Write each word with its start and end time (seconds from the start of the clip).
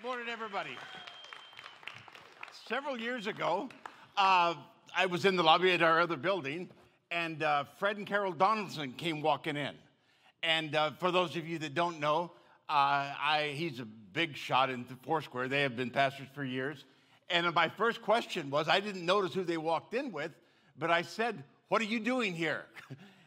Good 0.00 0.06
morning, 0.06 0.28
everybody. 0.30 0.70
Several 2.66 2.98
years 2.98 3.26
ago, 3.26 3.68
uh, 4.16 4.54
I 4.96 5.04
was 5.04 5.26
in 5.26 5.36
the 5.36 5.42
lobby 5.42 5.72
at 5.72 5.82
our 5.82 6.00
other 6.00 6.16
building, 6.16 6.70
and 7.10 7.42
uh, 7.42 7.64
Fred 7.78 7.98
and 7.98 8.06
Carol 8.06 8.32
Donaldson 8.32 8.92
came 8.92 9.20
walking 9.20 9.58
in. 9.58 9.74
And 10.42 10.74
uh, 10.74 10.92
for 10.92 11.10
those 11.10 11.36
of 11.36 11.46
you 11.46 11.58
that 11.58 11.74
don't 11.74 12.00
know, 12.00 12.32
uh, 12.70 13.12
I, 13.20 13.52
he's 13.54 13.78
a 13.78 13.84
big 13.84 14.36
shot 14.36 14.70
in 14.70 14.84
Foursquare. 15.02 15.48
They 15.48 15.60
have 15.60 15.76
been 15.76 15.90
pastors 15.90 16.28
for 16.34 16.44
years. 16.44 16.86
And 17.28 17.52
my 17.52 17.68
first 17.68 18.00
question 18.00 18.48
was 18.48 18.68
I 18.68 18.80
didn't 18.80 19.04
notice 19.04 19.34
who 19.34 19.44
they 19.44 19.58
walked 19.58 19.92
in 19.92 20.12
with, 20.12 20.32
but 20.78 20.90
I 20.90 21.02
said, 21.02 21.44
What 21.68 21.82
are 21.82 21.86
you 21.86 22.00
doing 22.00 22.34
here? 22.34 22.64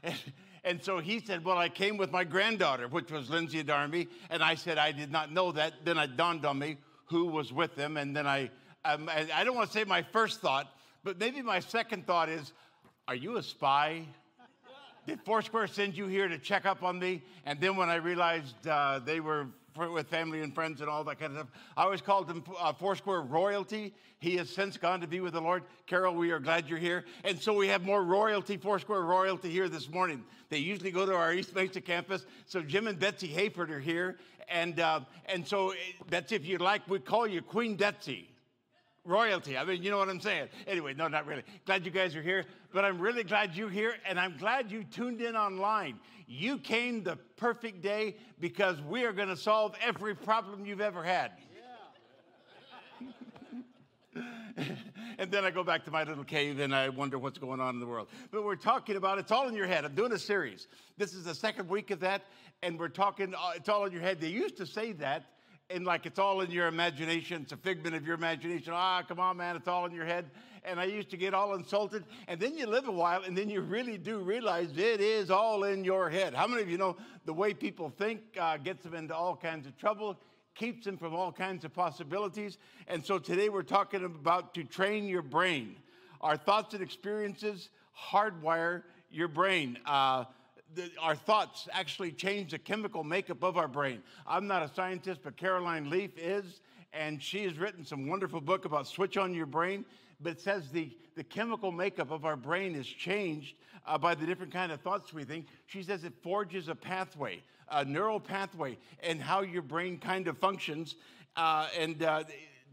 and, 0.64 0.84
so 0.84 1.00
he 1.00 1.20
said, 1.20 1.44
Well, 1.44 1.58
I 1.58 1.70
came 1.70 1.98
with 1.98 2.12
my 2.12 2.24
granddaughter, 2.24 2.88
which 2.88 3.12
was 3.12 3.30
Lindsay 3.30 3.64
Adarmy. 3.64 4.08
And 4.30 4.42
I 4.42 4.56
said, 4.56 4.78
I 4.78 4.92
did 4.92 5.12
not 5.12 5.32
know 5.32 5.52
that. 5.52 5.86
Then 5.86 5.98
it 5.98 6.16
dawned 6.16 6.46
on 6.46 6.60
me 6.60 6.78
who 7.06 7.26
was 7.26 7.52
with 7.52 7.76
them. 7.76 7.98
And 7.98 8.16
then 8.16 8.28
I, 8.28 8.50
um, 8.86 9.10
I 9.10 9.44
don't 9.44 9.56
want 9.56 9.72
to 9.72 9.74
say 9.74 9.84
my 9.84 10.02
first 10.02 10.42
thought, 10.42 10.74
but 11.04 11.20
maybe 11.20 11.42
my 11.42 11.60
second 11.60 12.08
thought 12.08 12.30
is, 12.30 12.54
Are 13.08 13.16
you 13.16 13.38
a 13.38 13.44
spy? 13.44 14.06
Did 15.06 15.20
Foursquare 15.26 15.68
send 15.68 15.98
you 15.98 16.08
here 16.08 16.30
to 16.30 16.38
check 16.38 16.66
up 16.66 16.82
on 16.82 16.98
me? 16.98 17.22
And 17.46 17.60
then 17.60 17.76
when 17.76 17.90
I 17.90 17.96
realized 17.96 18.66
uh, 18.66 19.00
they 19.00 19.20
were 19.20 19.48
with 19.78 20.08
family 20.08 20.42
and 20.42 20.54
friends 20.54 20.82
and 20.82 20.90
all 20.90 21.04
that 21.04 21.20
kind 21.20 21.34
of 21.34 21.40
stuff, 21.40 21.50
I 21.76 21.84
always 21.84 22.02
called 22.02 22.30
him 22.30 22.44
uh, 22.60 22.74
Foursquare 22.74 23.22
royalty. 23.22 23.94
He 24.20 24.38
has 24.38 24.50
since 24.50 24.78
gone 24.78 25.02
to 25.02 25.08
be 25.08 25.20
with 25.20 25.34
the 25.34 25.42
Lord. 25.42 25.64
Carol, 25.88 26.16
we 26.16 26.32
are 26.32 26.40
glad 26.40 26.70
you're 26.70 26.80
here. 26.80 27.06
And 27.24 27.40
so 27.40 27.54
we 27.54 27.68
have 27.68 27.84
more 27.84 28.04
royalty, 28.04 28.58
Foursquare 28.58 29.02
royalty 29.02 29.50
here 29.50 29.70
this 29.70 29.90
morning. 29.90 30.24
They 30.50 30.60
usually 30.60 30.92
go 30.92 31.06
to 31.06 31.16
our 31.16 31.34
East 31.34 31.54
Mesa 31.56 31.82
campus. 31.82 32.26
So 32.46 32.62
Jim 32.62 32.88
and 32.88 33.00
Betsy 33.00 33.28
Hayford 33.28 33.70
are 33.70 33.80
here. 33.80 34.18
And, 34.50 34.80
uh, 34.80 35.02
and 35.26 35.48
so, 35.48 35.72
eh, 35.72 35.76
Betsy, 36.10 36.36
if 36.36 36.46
you'd 36.46 36.62
like, 36.62 36.88
we 36.90 37.00
call 37.00 37.28
you 37.28 37.42
Queen 37.42 37.76
Betsy 37.76 38.30
royalty. 39.06 39.58
I 39.58 39.66
mean, 39.66 39.84
you 39.84 39.92
know 39.92 39.98
what 39.98 40.10
I'm 40.10 40.22
saying. 40.22 40.48
Anyway, 40.68 40.94
no, 40.94 41.08
not 41.08 41.26
really. 41.26 41.44
Glad 41.66 41.86
you 41.86 41.92
guys 41.92 42.16
are 42.16 42.22
here, 42.22 42.46
but 42.72 42.86
I'm 42.86 43.00
really 43.00 43.24
glad 43.24 43.56
you're 43.56 43.70
here, 43.70 43.96
and 44.08 44.20
I'm 44.20 44.38
glad 44.38 44.72
you 44.72 44.84
tuned 44.84 45.22
in 45.22 45.36
online. 45.36 46.00
You 46.28 46.58
came 46.58 47.04
the 47.04 47.18
perfect 47.38 47.82
day 47.82 48.18
because 48.40 48.82
we 48.82 49.04
are 49.06 49.14
going 49.14 49.30
to 49.30 49.38
solve 49.38 49.76
every 49.82 50.16
problem 50.16 50.66
you've 50.66 50.82
ever 50.82 51.04
had. 51.04 51.32
and 55.18 55.32
then 55.32 55.44
I 55.46 55.52
go 55.52 55.64
back 55.64 55.86
to 55.86 55.92
my 55.92 56.04
little 56.04 56.24
cave 56.24 56.60
and 56.60 56.76
I 56.76 56.90
wonder 56.90 57.18
what's 57.18 57.38
going 57.38 57.60
on 57.60 57.76
in 57.76 57.80
the 57.80 57.88
world. 57.88 58.10
But 58.32 58.44
we're 58.44 58.56
talking 58.56 58.96
about 58.96 59.18
it's 59.18 59.32
all 59.32 59.48
in 59.48 59.56
your 59.56 59.68
head. 59.68 59.86
I'm 59.86 59.96
doing 59.96 60.12
a 60.12 60.20
series. 60.20 60.68
This 60.98 61.14
is 61.14 61.26
the 61.26 61.36
second 61.36 61.70
week 61.70 61.92
of 61.92 62.00
that, 62.02 62.24
and 62.62 62.80
we're 62.80 62.90
talking, 62.90 63.34
uh, 63.34 63.52
it's 63.56 63.70
all 63.70 63.86
in 63.86 63.92
your 63.92 64.02
head. 64.02 64.22
They 64.22 64.30
used 64.30 64.58
to 64.58 64.66
say 64.66 64.92
that 64.94 65.26
and 65.70 65.86
like 65.86 66.06
it's 66.06 66.20
all 66.20 66.42
in 66.42 66.52
your 66.52 66.68
imagination. 66.68 67.44
It's 67.44 67.52
a 67.52 67.58
figment 67.58 67.96
of 67.96 68.06
your 68.06 68.16
imagination. 68.16 68.74
Ah, 68.76 69.02
come 69.08 69.20
on, 69.20 69.38
man, 69.38 69.56
it's 69.56 69.68
all 69.68 69.86
in 69.86 69.92
your 69.92 70.06
head. 70.06 70.30
And 70.66 70.80
I 70.80 70.86
used 70.86 71.10
to 71.10 71.18
get 71.18 71.34
all 71.34 71.56
insulted. 71.56 72.06
And 72.28 72.40
then 72.40 72.56
you 72.58 72.68
live 72.68 72.88
a 72.88 72.92
while, 72.92 73.24
and 73.24 73.38
then 73.38 73.50
you 73.50 73.62
really 73.62 73.98
do 73.98 74.20
realize 74.20 74.72
it 74.78 75.02
is 75.02 75.30
all 75.30 75.64
in 75.66 75.84
your 75.84 76.10
head. 76.10 76.34
How 76.34 76.48
many 76.48 76.62
of 76.62 76.70
you 76.70 76.78
know 76.78 76.96
the 77.26 77.34
way 77.34 77.54
people 77.54 77.90
think 77.90 78.22
uh, 78.40 78.58
gets 78.58 78.84
them 78.84 78.94
into 78.94 79.16
all 79.16 79.36
kinds 79.36 79.68
of 79.68 79.78
trouble? 79.78 80.18
Keeps 80.56 80.86
them 80.86 80.98
from 80.98 81.16
all 81.16 81.32
kinds 81.32 81.66
of 81.66 81.74
possibilities. 81.74 82.58
And 82.88 83.04
so 83.04 83.18
today 83.18 83.50
we're 83.50 83.64
talking 83.64 84.06
about 84.06 84.54
to 84.54 84.64
train 84.64 85.06
your 85.06 85.24
brain. 85.24 85.76
Our 86.22 86.38
thoughts 86.38 86.74
and 86.74 86.84
experiences 86.84 87.70
hardwire 88.12 88.84
your 89.12 89.28
brain. 89.28 89.78
Uh, 89.86 90.26
the, 90.76 90.90
our 91.00 91.16
thoughts 91.16 91.68
actually 91.72 92.12
change 92.12 92.52
the 92.52 92.60
chemical 92.60 93.04
makeup 93.04 93.44
of 93.44 93.58
our 93.58 93.68
brain. 93.68 94.02
I'm 94.28 94.48
not 94.48 94.64
a 94.64 94.74
scientist, 94.74 95.22
but 95.24 95.38
Caroline 95.38 95.90
Leaf 95.90 96.12
is, 96.18 96.62
and 96.94 97.22
she 97.22 97.44
has 97.44 97.58
written 97.58 97.86
some 97.86 98.08
wonderful 98.08 98.42
book 98.42 98.66
about 98.66 98.88
switch 98.88 99.18
on 99.18 99.34
your 99.34 99.46
brain. 99.46 99.86
But 100.22 100.34
it 100.34 100.42
says 100.42 100.70
the, 100.70 100.96
the 101.16 101.24
chemical 101.24 101.72
makeup 101.72 102.12
of 102.12 102.26
our 102.26 102.36
brain 102.36 102.76
is 102.76 102.88
changed 102.88 103.56
uh, 103.86 103.98
by 103.98 104.16
the 104.16 104.26
different 104.26 104.54
kind 104.54 104.72
of 104.72 104.82
thoughts 104.82 105.14
we 105.14 105.24
think. 105.24 105.48
She 105.68 105.84
says 105.84 106.04
it 106.04 106.14
forges 106.22 106.68
a 106.68 106.76
pathway, 106.76 107.42
a 107.70 107.84
neural 107.84 108.20
pathway, 108.20 108.78
and 109.02 109.22
how 109.22 109.42
your 109.42 109.62
brain 109.62 109.98
kind 109.98 110.28
of 110.28 110.38
functions. 110.38 110.96
Uh, 111.36 111.68
and 111.78 112.04
uh, 112.04 112.24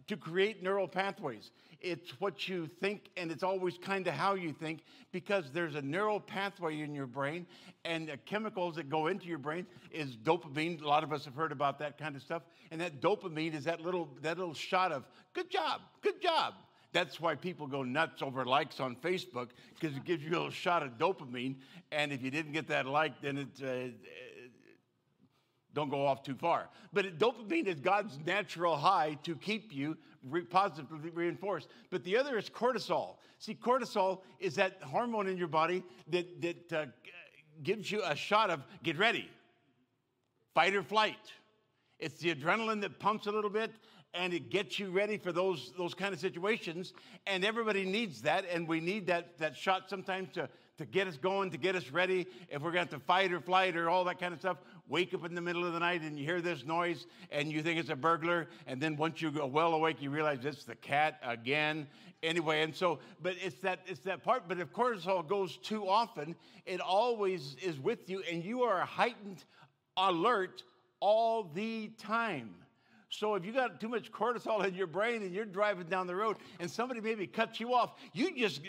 to 0.06 0.16
create 0.16 0.62
neural 0.62 0.88
pathways. 0.88 1.50
It's 1.80 2.20
what 2.20 2.48
you 2.48 2.68
think, 2.80 3.10
and 3.16 3.30
it's 3.30 3.42
always 3.42 3.78
kind 3.78 4.06
of 4.06 4.14
how 4.14 4.34
you 4.34 4.52
think, 4.52 4.82
because 5.12 5.50
there's 5.52 5.74
a 5.74 5.82
neural 5.82 6.20
pathway 6.20 6.80
in 6.80 6.94
your 6.94 7.06
brain, 7.06 7.46
and 7.84 8.08
the 8.08 8.18
chemicals 8.18 8.76
that 8.76 8.90
go 8.90 9.06
into 9.06 9.26
your 9.26 9.38
brain 9.38 9.66
is 9.90 10.16
dopamine. 10.16 10.82
A 10.82 10.86
lot 10.86 11.02
of 11.02 11.12
us 11.12 11.24
have 11.24 11.34
heard 11.34 11.52
about 11.52 11.78
that 11.78 11.96
kind 11.96 12.16
of 12.16 12.22
stuff. 12.22 12.42
And 12.70 12.80
that 12.80 13.00
dopamine 13.00 13.54
is 13.54 13.64
that 13.64 13.80
little, 13.80 14.08
that 14.22 14.38
little 14.38 14.54
shot 14.54 14.92
of, 14.92 15.04
good 15.32 15.50
job, 15.50 15.80
good 16.02 16.20
job. 16.20 16.54
That's 16.92 17.20
why 17.20 17.34
people 17.34 17.66
go 17.66 17.82
nuts 17.82 18.20
over 18.20 18.44
likes 18.44 18.80
on 18.80 18.96
Facebook, 18.96 19.48
because 19.78 19.96
it 19.96 20.04
gives 20.04 20.22
you 20.22 20.30
a 20.30 20.32
little 20.32 20.50
shot 20.50 20.82
of 20.82 20.98
dopamine. 20.98 21.56
And 21.92 22.12
if 22.12 22.22
you 22.22 22.30
didn't 22.30 22.52
get 22.52 22.68
that 22.68 22.86
like, 22.86 23.20
then 23.22 23.38
it's. 23.38 23.62
Uh, 23.62 23.88
don't 25.74 25.88
go 25.88 26.06
off 26.06 26.22
too 26.22 26.34
far. 26.34 26.68
But 26.92 27.18
dopamine 27.18 27.66
is 27.66 27.80
God's 27.80 28.18
natural 28.26 28.76
high 28.76 29.18
to 29.22 29.36
keep 29.36 29.72
you 29.72 29.96
re- 30.28 30.42
positively 30.42 31.10
reinforced. 31.10 31.68
But 31.90 32.04
the 32.04 32.16
other 32.16 32.38
is 32.38 32.50
cortisol. 32.50 33.16
See, 33.38 33.54
cortisol 33.54 34.20
is 34.38 34.56
that 34.56 34.82
hormone 34.82 35.28
in 35.28 35.36
your 35.36 35.48
body 35.48 35.82
that, 36.08 36.42
that 36.42 36.72
uh, 36.72 36.86
gives 37.62 37.90
you 37.90 38.02
a 38.04 38.16
shot 38.16 38.50
of 38.50 38.60
get 38.82 38.98
ready, 38.98 39.28
fight 40.54 40.74
or 40.74 40.82
flight. 40.82 41.32
It's 41.98 42.18
the 42.20 42.34
adrenaline 42.34 42.80
that 42.80 42.98
pumps 42.98 43.26
a 43.26 43.32
little 43.32 43.50
bit 43.50 43.70
and 44.14 44.34
it 44.34 44.50
gets 44.50 44.78
you 44.78 44.90
ready 44.90 45.16
for 45.16 45.32
those, 45.32 45.72
those 45.78 45.94
kind 45.94 46.12
of 46.12 46.20
situations. 46.20 46.92
And 47.26 47.44
everybody 47.44 47.84
needs 47.84 48.22
that. 48.22 48.44
And 48.52 48.66
we 48.66 48.80
need 48.80 49.06
that, 49.06 49.38
that 49.38 49.56
shot 49.56 49.88
sometimes 49.88 50.30
to, 50.34 50.48
to 50.78 50.86
get 50.86 51.06
us 51.06 51.16
going, 51.16 51.50
to 51.50 51.58
get 51.58 51.76
us 51.76 51.90
ready. 51.90 52.26
If 52.48 52.62
we're 52.62 52.72
going 52.72 52.88
to 52.88 52.98
fight 52.98 53.32
or 53.32 53.40
flight 53.40 53.76
or 53.76 53.88
all 53.88 54.04
that 54.04 54.18
kind 54.18 54.34
of 54.34 54.40
stuff, 54.40 54.58
wake 54.90 55.14
up 55.14 55.24
in 55.24 55.34
the 55.34 55.40
middle 55.40 55.64
of 55.64 55.72
the 55.72 55.78
night 55.78 56.02
and 56.02 56.18
you 56.18 56.24
hear 56.24 56.40
this 56.40 56.66
noise 56.66 57.06
and 57.30 57.50
you 57.50 57.62
think 57.62 57.78
it's 57.78 57.88
a 57.88 57.96
burglar. 57.96 58.48
And 58.66 58.80
then 58.80 58.96
once 58.96 59.22
you 59.22 59.30
go 59.30 59.46
well 59.46 59.72
awake, 59.72 60.02
you 60.02 60.10
realize 60.10 60.44
it's 60.44 60.64
the 60.64 60.74
cat 60.74 61.18
again. 61.22 61.86
Anyway, 62.22 62.62
and 62.62 62.74
so, 62.74 62.98
but 63.22 63.36
it's 63.40 63.56
that, 63.60 63.80
it's 63.86 64.00
that 64.00 64.22
part. 64.22 64.48
But 64.48 64.58
if 64.58 64.72
cortisol 64.72 65.26
goes 65.26 65.56
too 65.56 65.88
often, 65.88 66.34
it 66.66 66.80
always 66.80 67.56
is 67.62 67.78
with 67.78 68.10
you 68.10 68.22
and 68.30 68.44
you 68.44 68.62
are 68.64 68.80
heightened 68.80 69.44
alert 69.96 70.64
all 70.98 71.44
the 71.54 71.88
time. 71.96 72.54
So 73.12 73.34
if 73.34 73.44
you 73.44 73.52
got 73.52 73.80
too 73.80 73.88
much 73.88 74.12
cortisol 74.12 74.64
in 74.64 74.74
your 74.74 74.86
brain 74.86 75.22
and 75.22 75.34
you're 75.34 75.44
driving 75.44 75.86
down 75.86 76.06
the 76.06 76.14
road 76.14 76.36
and 76.60 76.70
somebody 76.70 77.00
maybe 77.00 77.26
cuts 77.26 77.58
you 77.58 77.74
off, 77.74 77.94
you 78.12 78.32
just 78.36 78.62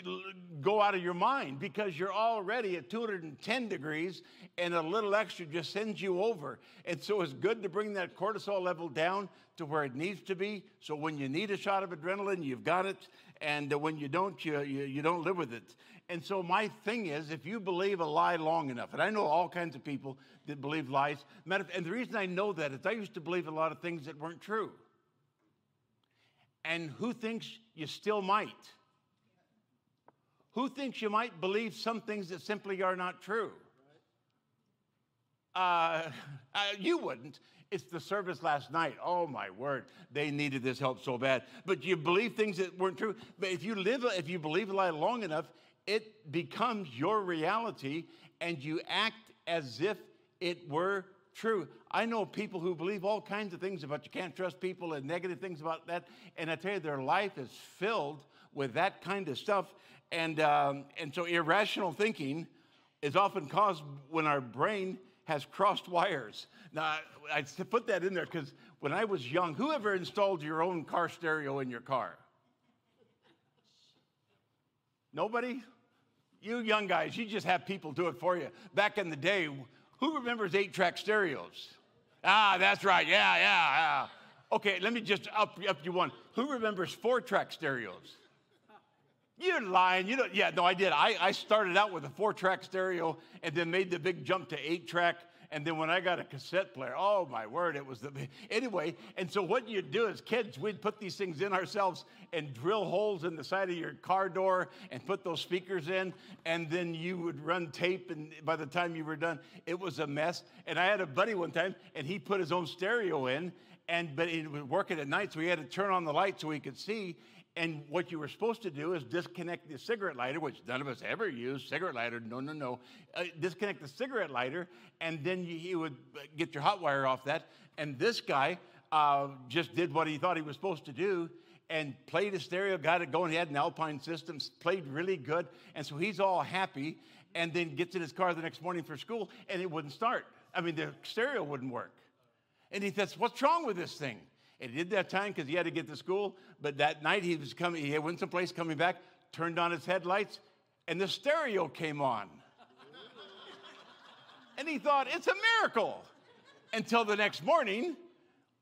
go 0.60 0.82
out 0.82 0.96
of 0.96 1.02
your 1.02 1.14
mind 1.14 1.60
because 1.60 1.96
you're 1.96 2.12
already 2.12 2.76
at 2.76 2.90
210 2.90 3.68
degrees 3.68 4.22
and 4.58 4.74
a 4.74 4.82
little 4.82 5.14
extra 5.14 5.46
just 5.46 5.72
sends 5.72 6.02
you 6.02 6.20
over. 6.20 6.58
And 6.84 7.00
so 7.00 7.20
it's 7.22 7.32
good 7.32 7.62
to 7.62 7.68
bring 7.68 7.92
that 7.94 8.16
cortisol 8.16 8.60
level 8.60 8.88
down 8.88 9.28
to 9.58 9.64
where 9.64 9.84
it 9.84 9.94
needs 9.94 10.20
to 10.22 10.34
be. 10.34 10.64
So 10.80 10.96
when 10.96 11.18
you 11.18 11.28
need 11.28 11.52
a 11.52 11.56
shot 11.56 11.84
of 11.84 11.90
adrenaline, 11.90 12.42
you've 12.42 12.64
got 12.64 12.84
it. 12.84 13.08
And 13.42 13.72
when 13.72 13.98
you 13.98 14.08
don't, 14.08 14.42
you, 14.44 14.60
you, 14.60 14.84
you 14.84 15.02
don't 15.02 15.24
live 15.24 15.36
with 15.36 15.52
it. 15.52 15.74
And 16.08 16.24
so 16.24 16.42
my 16.42 16.68
thing 16.84 17.06
is, 17.06 17.30
if 17.30 17.44
you 17.44 17.58
believe 17.58 18.00
a 18.00 18.06
lie 18.06 18.36
long 18.36 18.70
enough, 18.70 18.92
and 18.92 19.02
I 19.02 19.10
know 19.10 19.24
all 19.24 19.48
kinds 19.48 19.74
of 19.74 19.84
people 19.84 20.16
that 20.46 20.60
believe 20.60 20.88
lies, 20.88 21.24
and 21.44 21.84
the 21.84 21.90
reason 21.90 22.16
I 22.16 22.26
know 22.26 22.52
that 22.52 22.72
is 22.72 22.86
I 22.86 22.92
used 22.92 23.14
to 23.14 23.20
believe 23.20 23.48
a 23.48 23.50
lot 23.50 23.72
of 23.72 23.80
things 23.80 24.06
that 24.06 24.18
weren't 24.18 24.40
true. 24.40 24.70
And 26.64 26.90
who 26.90 27.12
thinks 27.12 27.48
you 27.74 27.86
still 27.86 28.22
might? 28.22 28.48
Who 30.52 30.68
thinks 30.68 31.02
you 31.02 31.10
might 31.10 31.40
believe 31.40 31.74
some 31.74 32.00
things 32.00 32.28
that 32.28 32.42
simply 32.42 32.82
are 32.82 32.94
not 32.94 33.22
true? 33.22 33.52
Uh, 35.54 36.02
uh, 36.54 36.60
you 36.78 36.98
wouldn't. 36.98 37.40
It's 37.70 37.84
the 37.84 38.00
service 38.00 38.42
last 38.42 38.70
night. 38.70 38.96
Oh 39.02 39.26
my 39.26 39.48
word, 39.48 39.86
they 40.12 40.30
needed 40.30 40.62
this 40.62 40.78
help 40.78 41.02
so 41.02 41.16
bad. 41.16 41.44
But 41.64 41.82
you 41.84 41.96
believe 41.96 42.34
things 42.34 42.58
that 42.58 42.78
weren't 42.78 42.98
true. 42.98 43.14
But 43.38 43.48
if 43.48 43.64
you 43.64 43.74
live, 43.74 44.04
if 44.16 44.28
you 44.28 44.38
believe 44.38 44.68
a 44.68 44.74
lie 44.74 44.90
long 44.90 45.22
enough, 45.22 45.46
it 45.86 46.30
becomes 46.30 46.88
your 46.94 47.22
reality 47.22 48.04
and 48.42 48.62
you 48.62 48.80
act 48.88 49.32
as 49.46 49.80
if 49.80 49.96
it 50.40 50.68
were 50.68 51.06
true. 51.34 51.66
I 51.90 52.04
know 52.04 52.26
people 52.26 52.60
who 52.60 52.74
believe 52.74 53.04
all 53.04 53.20
kinds 53.20 53.54
of 53.54 53.60
things 53.60 53.84
about 53.84 54.04
you 54.04 54.10
can't 54.10 54.36
trust 54.36 54.60
people 54.60 54.92
and 54.92 55.06
negative 55.06 55.40
things 55.40 55.60
about 55.60 55.86
that. 55.86 56.04
And 56.36 56.50
I 56.50 56.56
tell 56.56 56.74
you, 56.74 56.80
their 56.80 57.02
life 57.02 57.38
is 57.38 57.48
filled 57.78 58.26
with 58.52 58.74
that 58.74 59.02
kind 59.02 59.28
of 59.28 59.38
stuff. 59.38 59.72
And, 60.10 60.40
um, 60.40 60.84
and 61.00 61.14
so 61.14 61.24
irrational 61.24 61.92
thinking 61.92 62.46
is 63.00 63.16
often 63.16 63.46
caused 63.46 63.82
when 64.10 64.26
our 64.26 64.40
brain 64.40 64.98
has 65.24 65.44
crossed 65.44 65.88
wires. 65.88 66.46
Now, 66.72 66.96
I 67.32 67.42
put 67.42 67.86
that 67.86 68.04
in 68.04 68.14
there 68.14 68.26
because 68.26 68.52
when 68.80 68.92
I 68.92 69.04
was 69.04 69.30
young, 69.30 69.54
whoever 69.54 69.94
installed 69.94 70.42
your 70.42 70.62
own 70.62 70.84
car 70.84 71.08
stereo 71.08 71.60
in 71.60 71.70
your 71.70 71.80
car? 71.80 72.18
Nobody? 75.12 75.62
You 76.40 76.58
young 76.58 76.86
guys, 76.86 77.16
you 77.16 77.24
just 77.26 77.46
have 77.46 77.66
people 77.66 77.92
do 77.92 78.08
it 78.08 78.18
for 78.18 78.36
you. 78.36 78.48
Back 78.74 78.98
in 78.98 79.10
the 79.10 79.16
day, 79.16 79.48
who 80.00 80.14
remembers 80.16 80.54
eight 80.54 80.72
track 80.72 80.98
stereos? 80.98 81.74
Ah, 82.24 82.56
that's 82.58 82.84
right. 82.84 83.06
Yeah, 83.06 83.36
yeah, 83.36 83.42
yeah. 83.42 84.06
Okay, 84.50 84.80
let 84.80 84.92
me 84.92 85.00
just 85.00 85.28
up, 85.36 85.58
up 85.68 85.78
you 85.84 85.92
one. 85.92 86.10
Who 86.34 86.50
remembers 86.50 86.92
four 86.92 87.20
track 87.20 87.52
stereos? 87.52 88.16
You're 89.38 89.62
lying. 89.62 90.06
You 90.06 90.16
know, 90.16 90.26
yeah, 90.32 90.50
no, 90.54 90.64
I 90.64 90.74
did. 90.74 90.92
I, 90.92 91.16
I 91.20 91.32
started 91.32 91.76
out 91.76 91.92
with 91.92 92.04
a 92.04 92.10
four 92.10 92.32
track 92.32 92.62
stereo 92.62 93.18
and 93.42 93.54
then 93.54 93.70
made 93.70 93.90
the 93.90 93.98
big 93.98 94.24
jump 94.24 94.48
to 94.50 94.58
eight 94.58 94.86
track. 94.86 95.16
And 95.50 95.66
then 95.66 95.76
when 95.76 95.90
I 95.90 96.00
got 96.00 96.18
a 96.18 96.24
cassette 96.24 96.72
player, 96.72 96.94
oh 96.96 97.28
my 97.30 97.46
word, 97.46 97.76
it 97.76 97.84
was 97.84 97.98
the 98.00 98.10
anyway. 98.50 98.96
And 99.18 99.30
so 99.30 99.42
what 99.42 99.68
you'd 99.68 99.90
do 99.90 100.08
as 100.08 100.22
kids, 100.22 100.58
we'd 100.58 100.80
put 100.80 100.98
these 100.98 101.16
things 101.16 101.42
in 101.42 101.52
ourselves 101.52 102.06
and 102.32 102.54
drill 102.54 102.86
holes 102.86 103.24
in 103.24 103.36
the 103.36 103.44
side 103.44 103.68
of 103.68 103.76
your 103.76 103.92
car 103.92 104.30
door 104.30 104.70
and 104.90 105.04
put 105.04 105.22
those 105.22 105.42
speakers 105.42 105.90
in, 105.90 106.14
and 106.46 106.70
then 106.70 106.94
you 106.94 107.18
would 107.18 107.38
run 107.44 107.70
tape. 107.70 108.10
And 108.10 108.32
by 108.46 108.56
the 108.56 108.64
time 108.64 108.96
you 108.96 109.04
were 109.04 109.16
done, 109.16 109.38
it 109.66 109.78
was 109.78 109.98
a 109.98 110.06
mess. 110.06 110.42
And 110.66 110.78
I 110.78 110.86
had 110.86 111.02
a 111.02 111.06
buddy 111.06 111.34
one 111.34 111.50
time, 111.50 111.74
and 111.94 112.06
he 112.06 112.18
put 112.18 112.40
his 112.40 112.50
own 112.50 112.66
stereo 112.66 113.26
in, 113.26 113.52
and 113.88 114.16
but 114.16 114.28
it 114.28 114.50
was 114.50 114.62
working 114.62 114.98
at 115.00 115.08
night, 115.08 115.34
so 115.34 115.40
he 115.40 115.48
had 115.48 115.58
to 115.58 115.64
turn 115.64 115.90
on 115.90 116.04
the 116.04 116.14
light 116.14 116.40
so 116.40 116.48
he 116.48 116.60
could 116.60 116.78
see. 116.78 117.16
And 117.54 117.82
what 117.90 118.10
you 118.10 118.18
were 118.18 118.28
supposed 118.28 118.62
to 118.62 118.70
do 118.70 118.94
is 118.94 119.04
disconnect 119.04 119.70
the 119.70 119.78
cigarette 119.78 120.16
lighter, 120.16 120.40
which 120.40 120.62
none 120.66 120.80
of 120.80 120.88
us 120.88 121.02
ever 121.06 121.28
use. 121.28 121.66
Cigarette 121.68 121.94
lighter, 121.94 122.18
no, 122.18 122.40
no, 122.40 122.54
no. 122.54 122.78
Uh, 123.14 123.24
disconnect 123.40 123.82
the 123.82 123.88
cigarette 123.88 124.30
lighter, 124.30 124.68
and 125.02 125.22
then 125.22 125.44
you, 125.44 125.54
you, 125.54 125.78
would 125.78 125.96
get 126.36 126.54
your 126.54 126.62
hot 126.62 126.80
wire 126.80 127.06
off 127.06 127.24
that. 127.24 127.48
And 127.76 127.98
this 127.98 128.22
guy 128.22 128.58
uh, 128.90 129.28
just 129.48 129.74
did 129.74 129.92
what 129.92 130.06
he 130.06 130.16
thought 130.16 130.36
he 130.36 130.42
was 130.42 130.56
supposed 130.56 130.86
to 130.86 130.92
do 130.92 131.28
and 131.68 131.94
played 132.06 132.32
his 132.32 132.42
stereo, 132.42 132.78
got 132.78 133.02
it 133.02 133.10
going. 133.10 133.30
He 133.30 133.36
had 133.36 133.50
an 133.50 133.56
Alpine 133.56 134.00
system, 134.00 134.38
played 134.60 134.86
really 134.86 135.16
good. 135.16 135.46
And 135.74 135.86
so 135.86 135.96
he's 135.96 136.20
all 136.20 136.42
happy, 136.42 136.98
and 137.34 137.52
then 137.52 137.74
gets 137.74 137.94
in 137.94 138.02
his 138.02 138.12
car 138.12 138.34
the 138.34 138.42
next 138.42 138.62
morning 138.62 138.82
for 138.82 138.96
school, 138.96 139.30
and 139.48 139.60
it 139.60 139.70
wouldn't 139.70 139.92
start. 139.92 140.26
I 140.54 140.60
mean, 140.60 140.74
the 140.74 140.90
stereo 141.02 141.42
wouldn't 141.42 141.72
work. 141.72 141.92
And 142.72 142.82
he 142.82 142.90
says, 142.90 143.18
What's 143.18 143.40
wrong 143.42 143.66
with 143.66 143.76
this 143.76 143.94
thing? 143.94 144.18
And 144.62 144.70
he 144.70 144.76
did 144.78 144.90
that 144.90 145.10
time 145.10 145.32
because 145.32 145.48
he 145.48 145.56
had 145.56 145.64
to 145.64 145.72
get 145.72 145.88
to 145.88 145.96
school. 145.96 146.36
But 146.62 146.78
that 146.78 147.02
night 147.02 147.24
he 147.24 147.34
was 147.34 147.52
coming, 147.52 147.84
he 147.84 147.98
went 147.98 148.20
someplace 148.20 148.52
coming 148.52 148.76
back, 148.76 148.96
turned 149.32 149.58
on 149.58 149.72
his 149.72 149.84
headlights, 149.84 150.38
and 150.86 151.00
the 151.00 151.08
stereo 151.08 151.66
came 151.66 152.00
on. 152.00 152.28
and 154.56 154.68
he 154.68 154.78
thought, 154.78 155.08
it's 155.10 155.26
a 155.26 155.34
miracle. 155.60 156.04
Until 156.72 157.04
the 157.04 157.16
next 157.16 157.44
morning, 157.44 157.96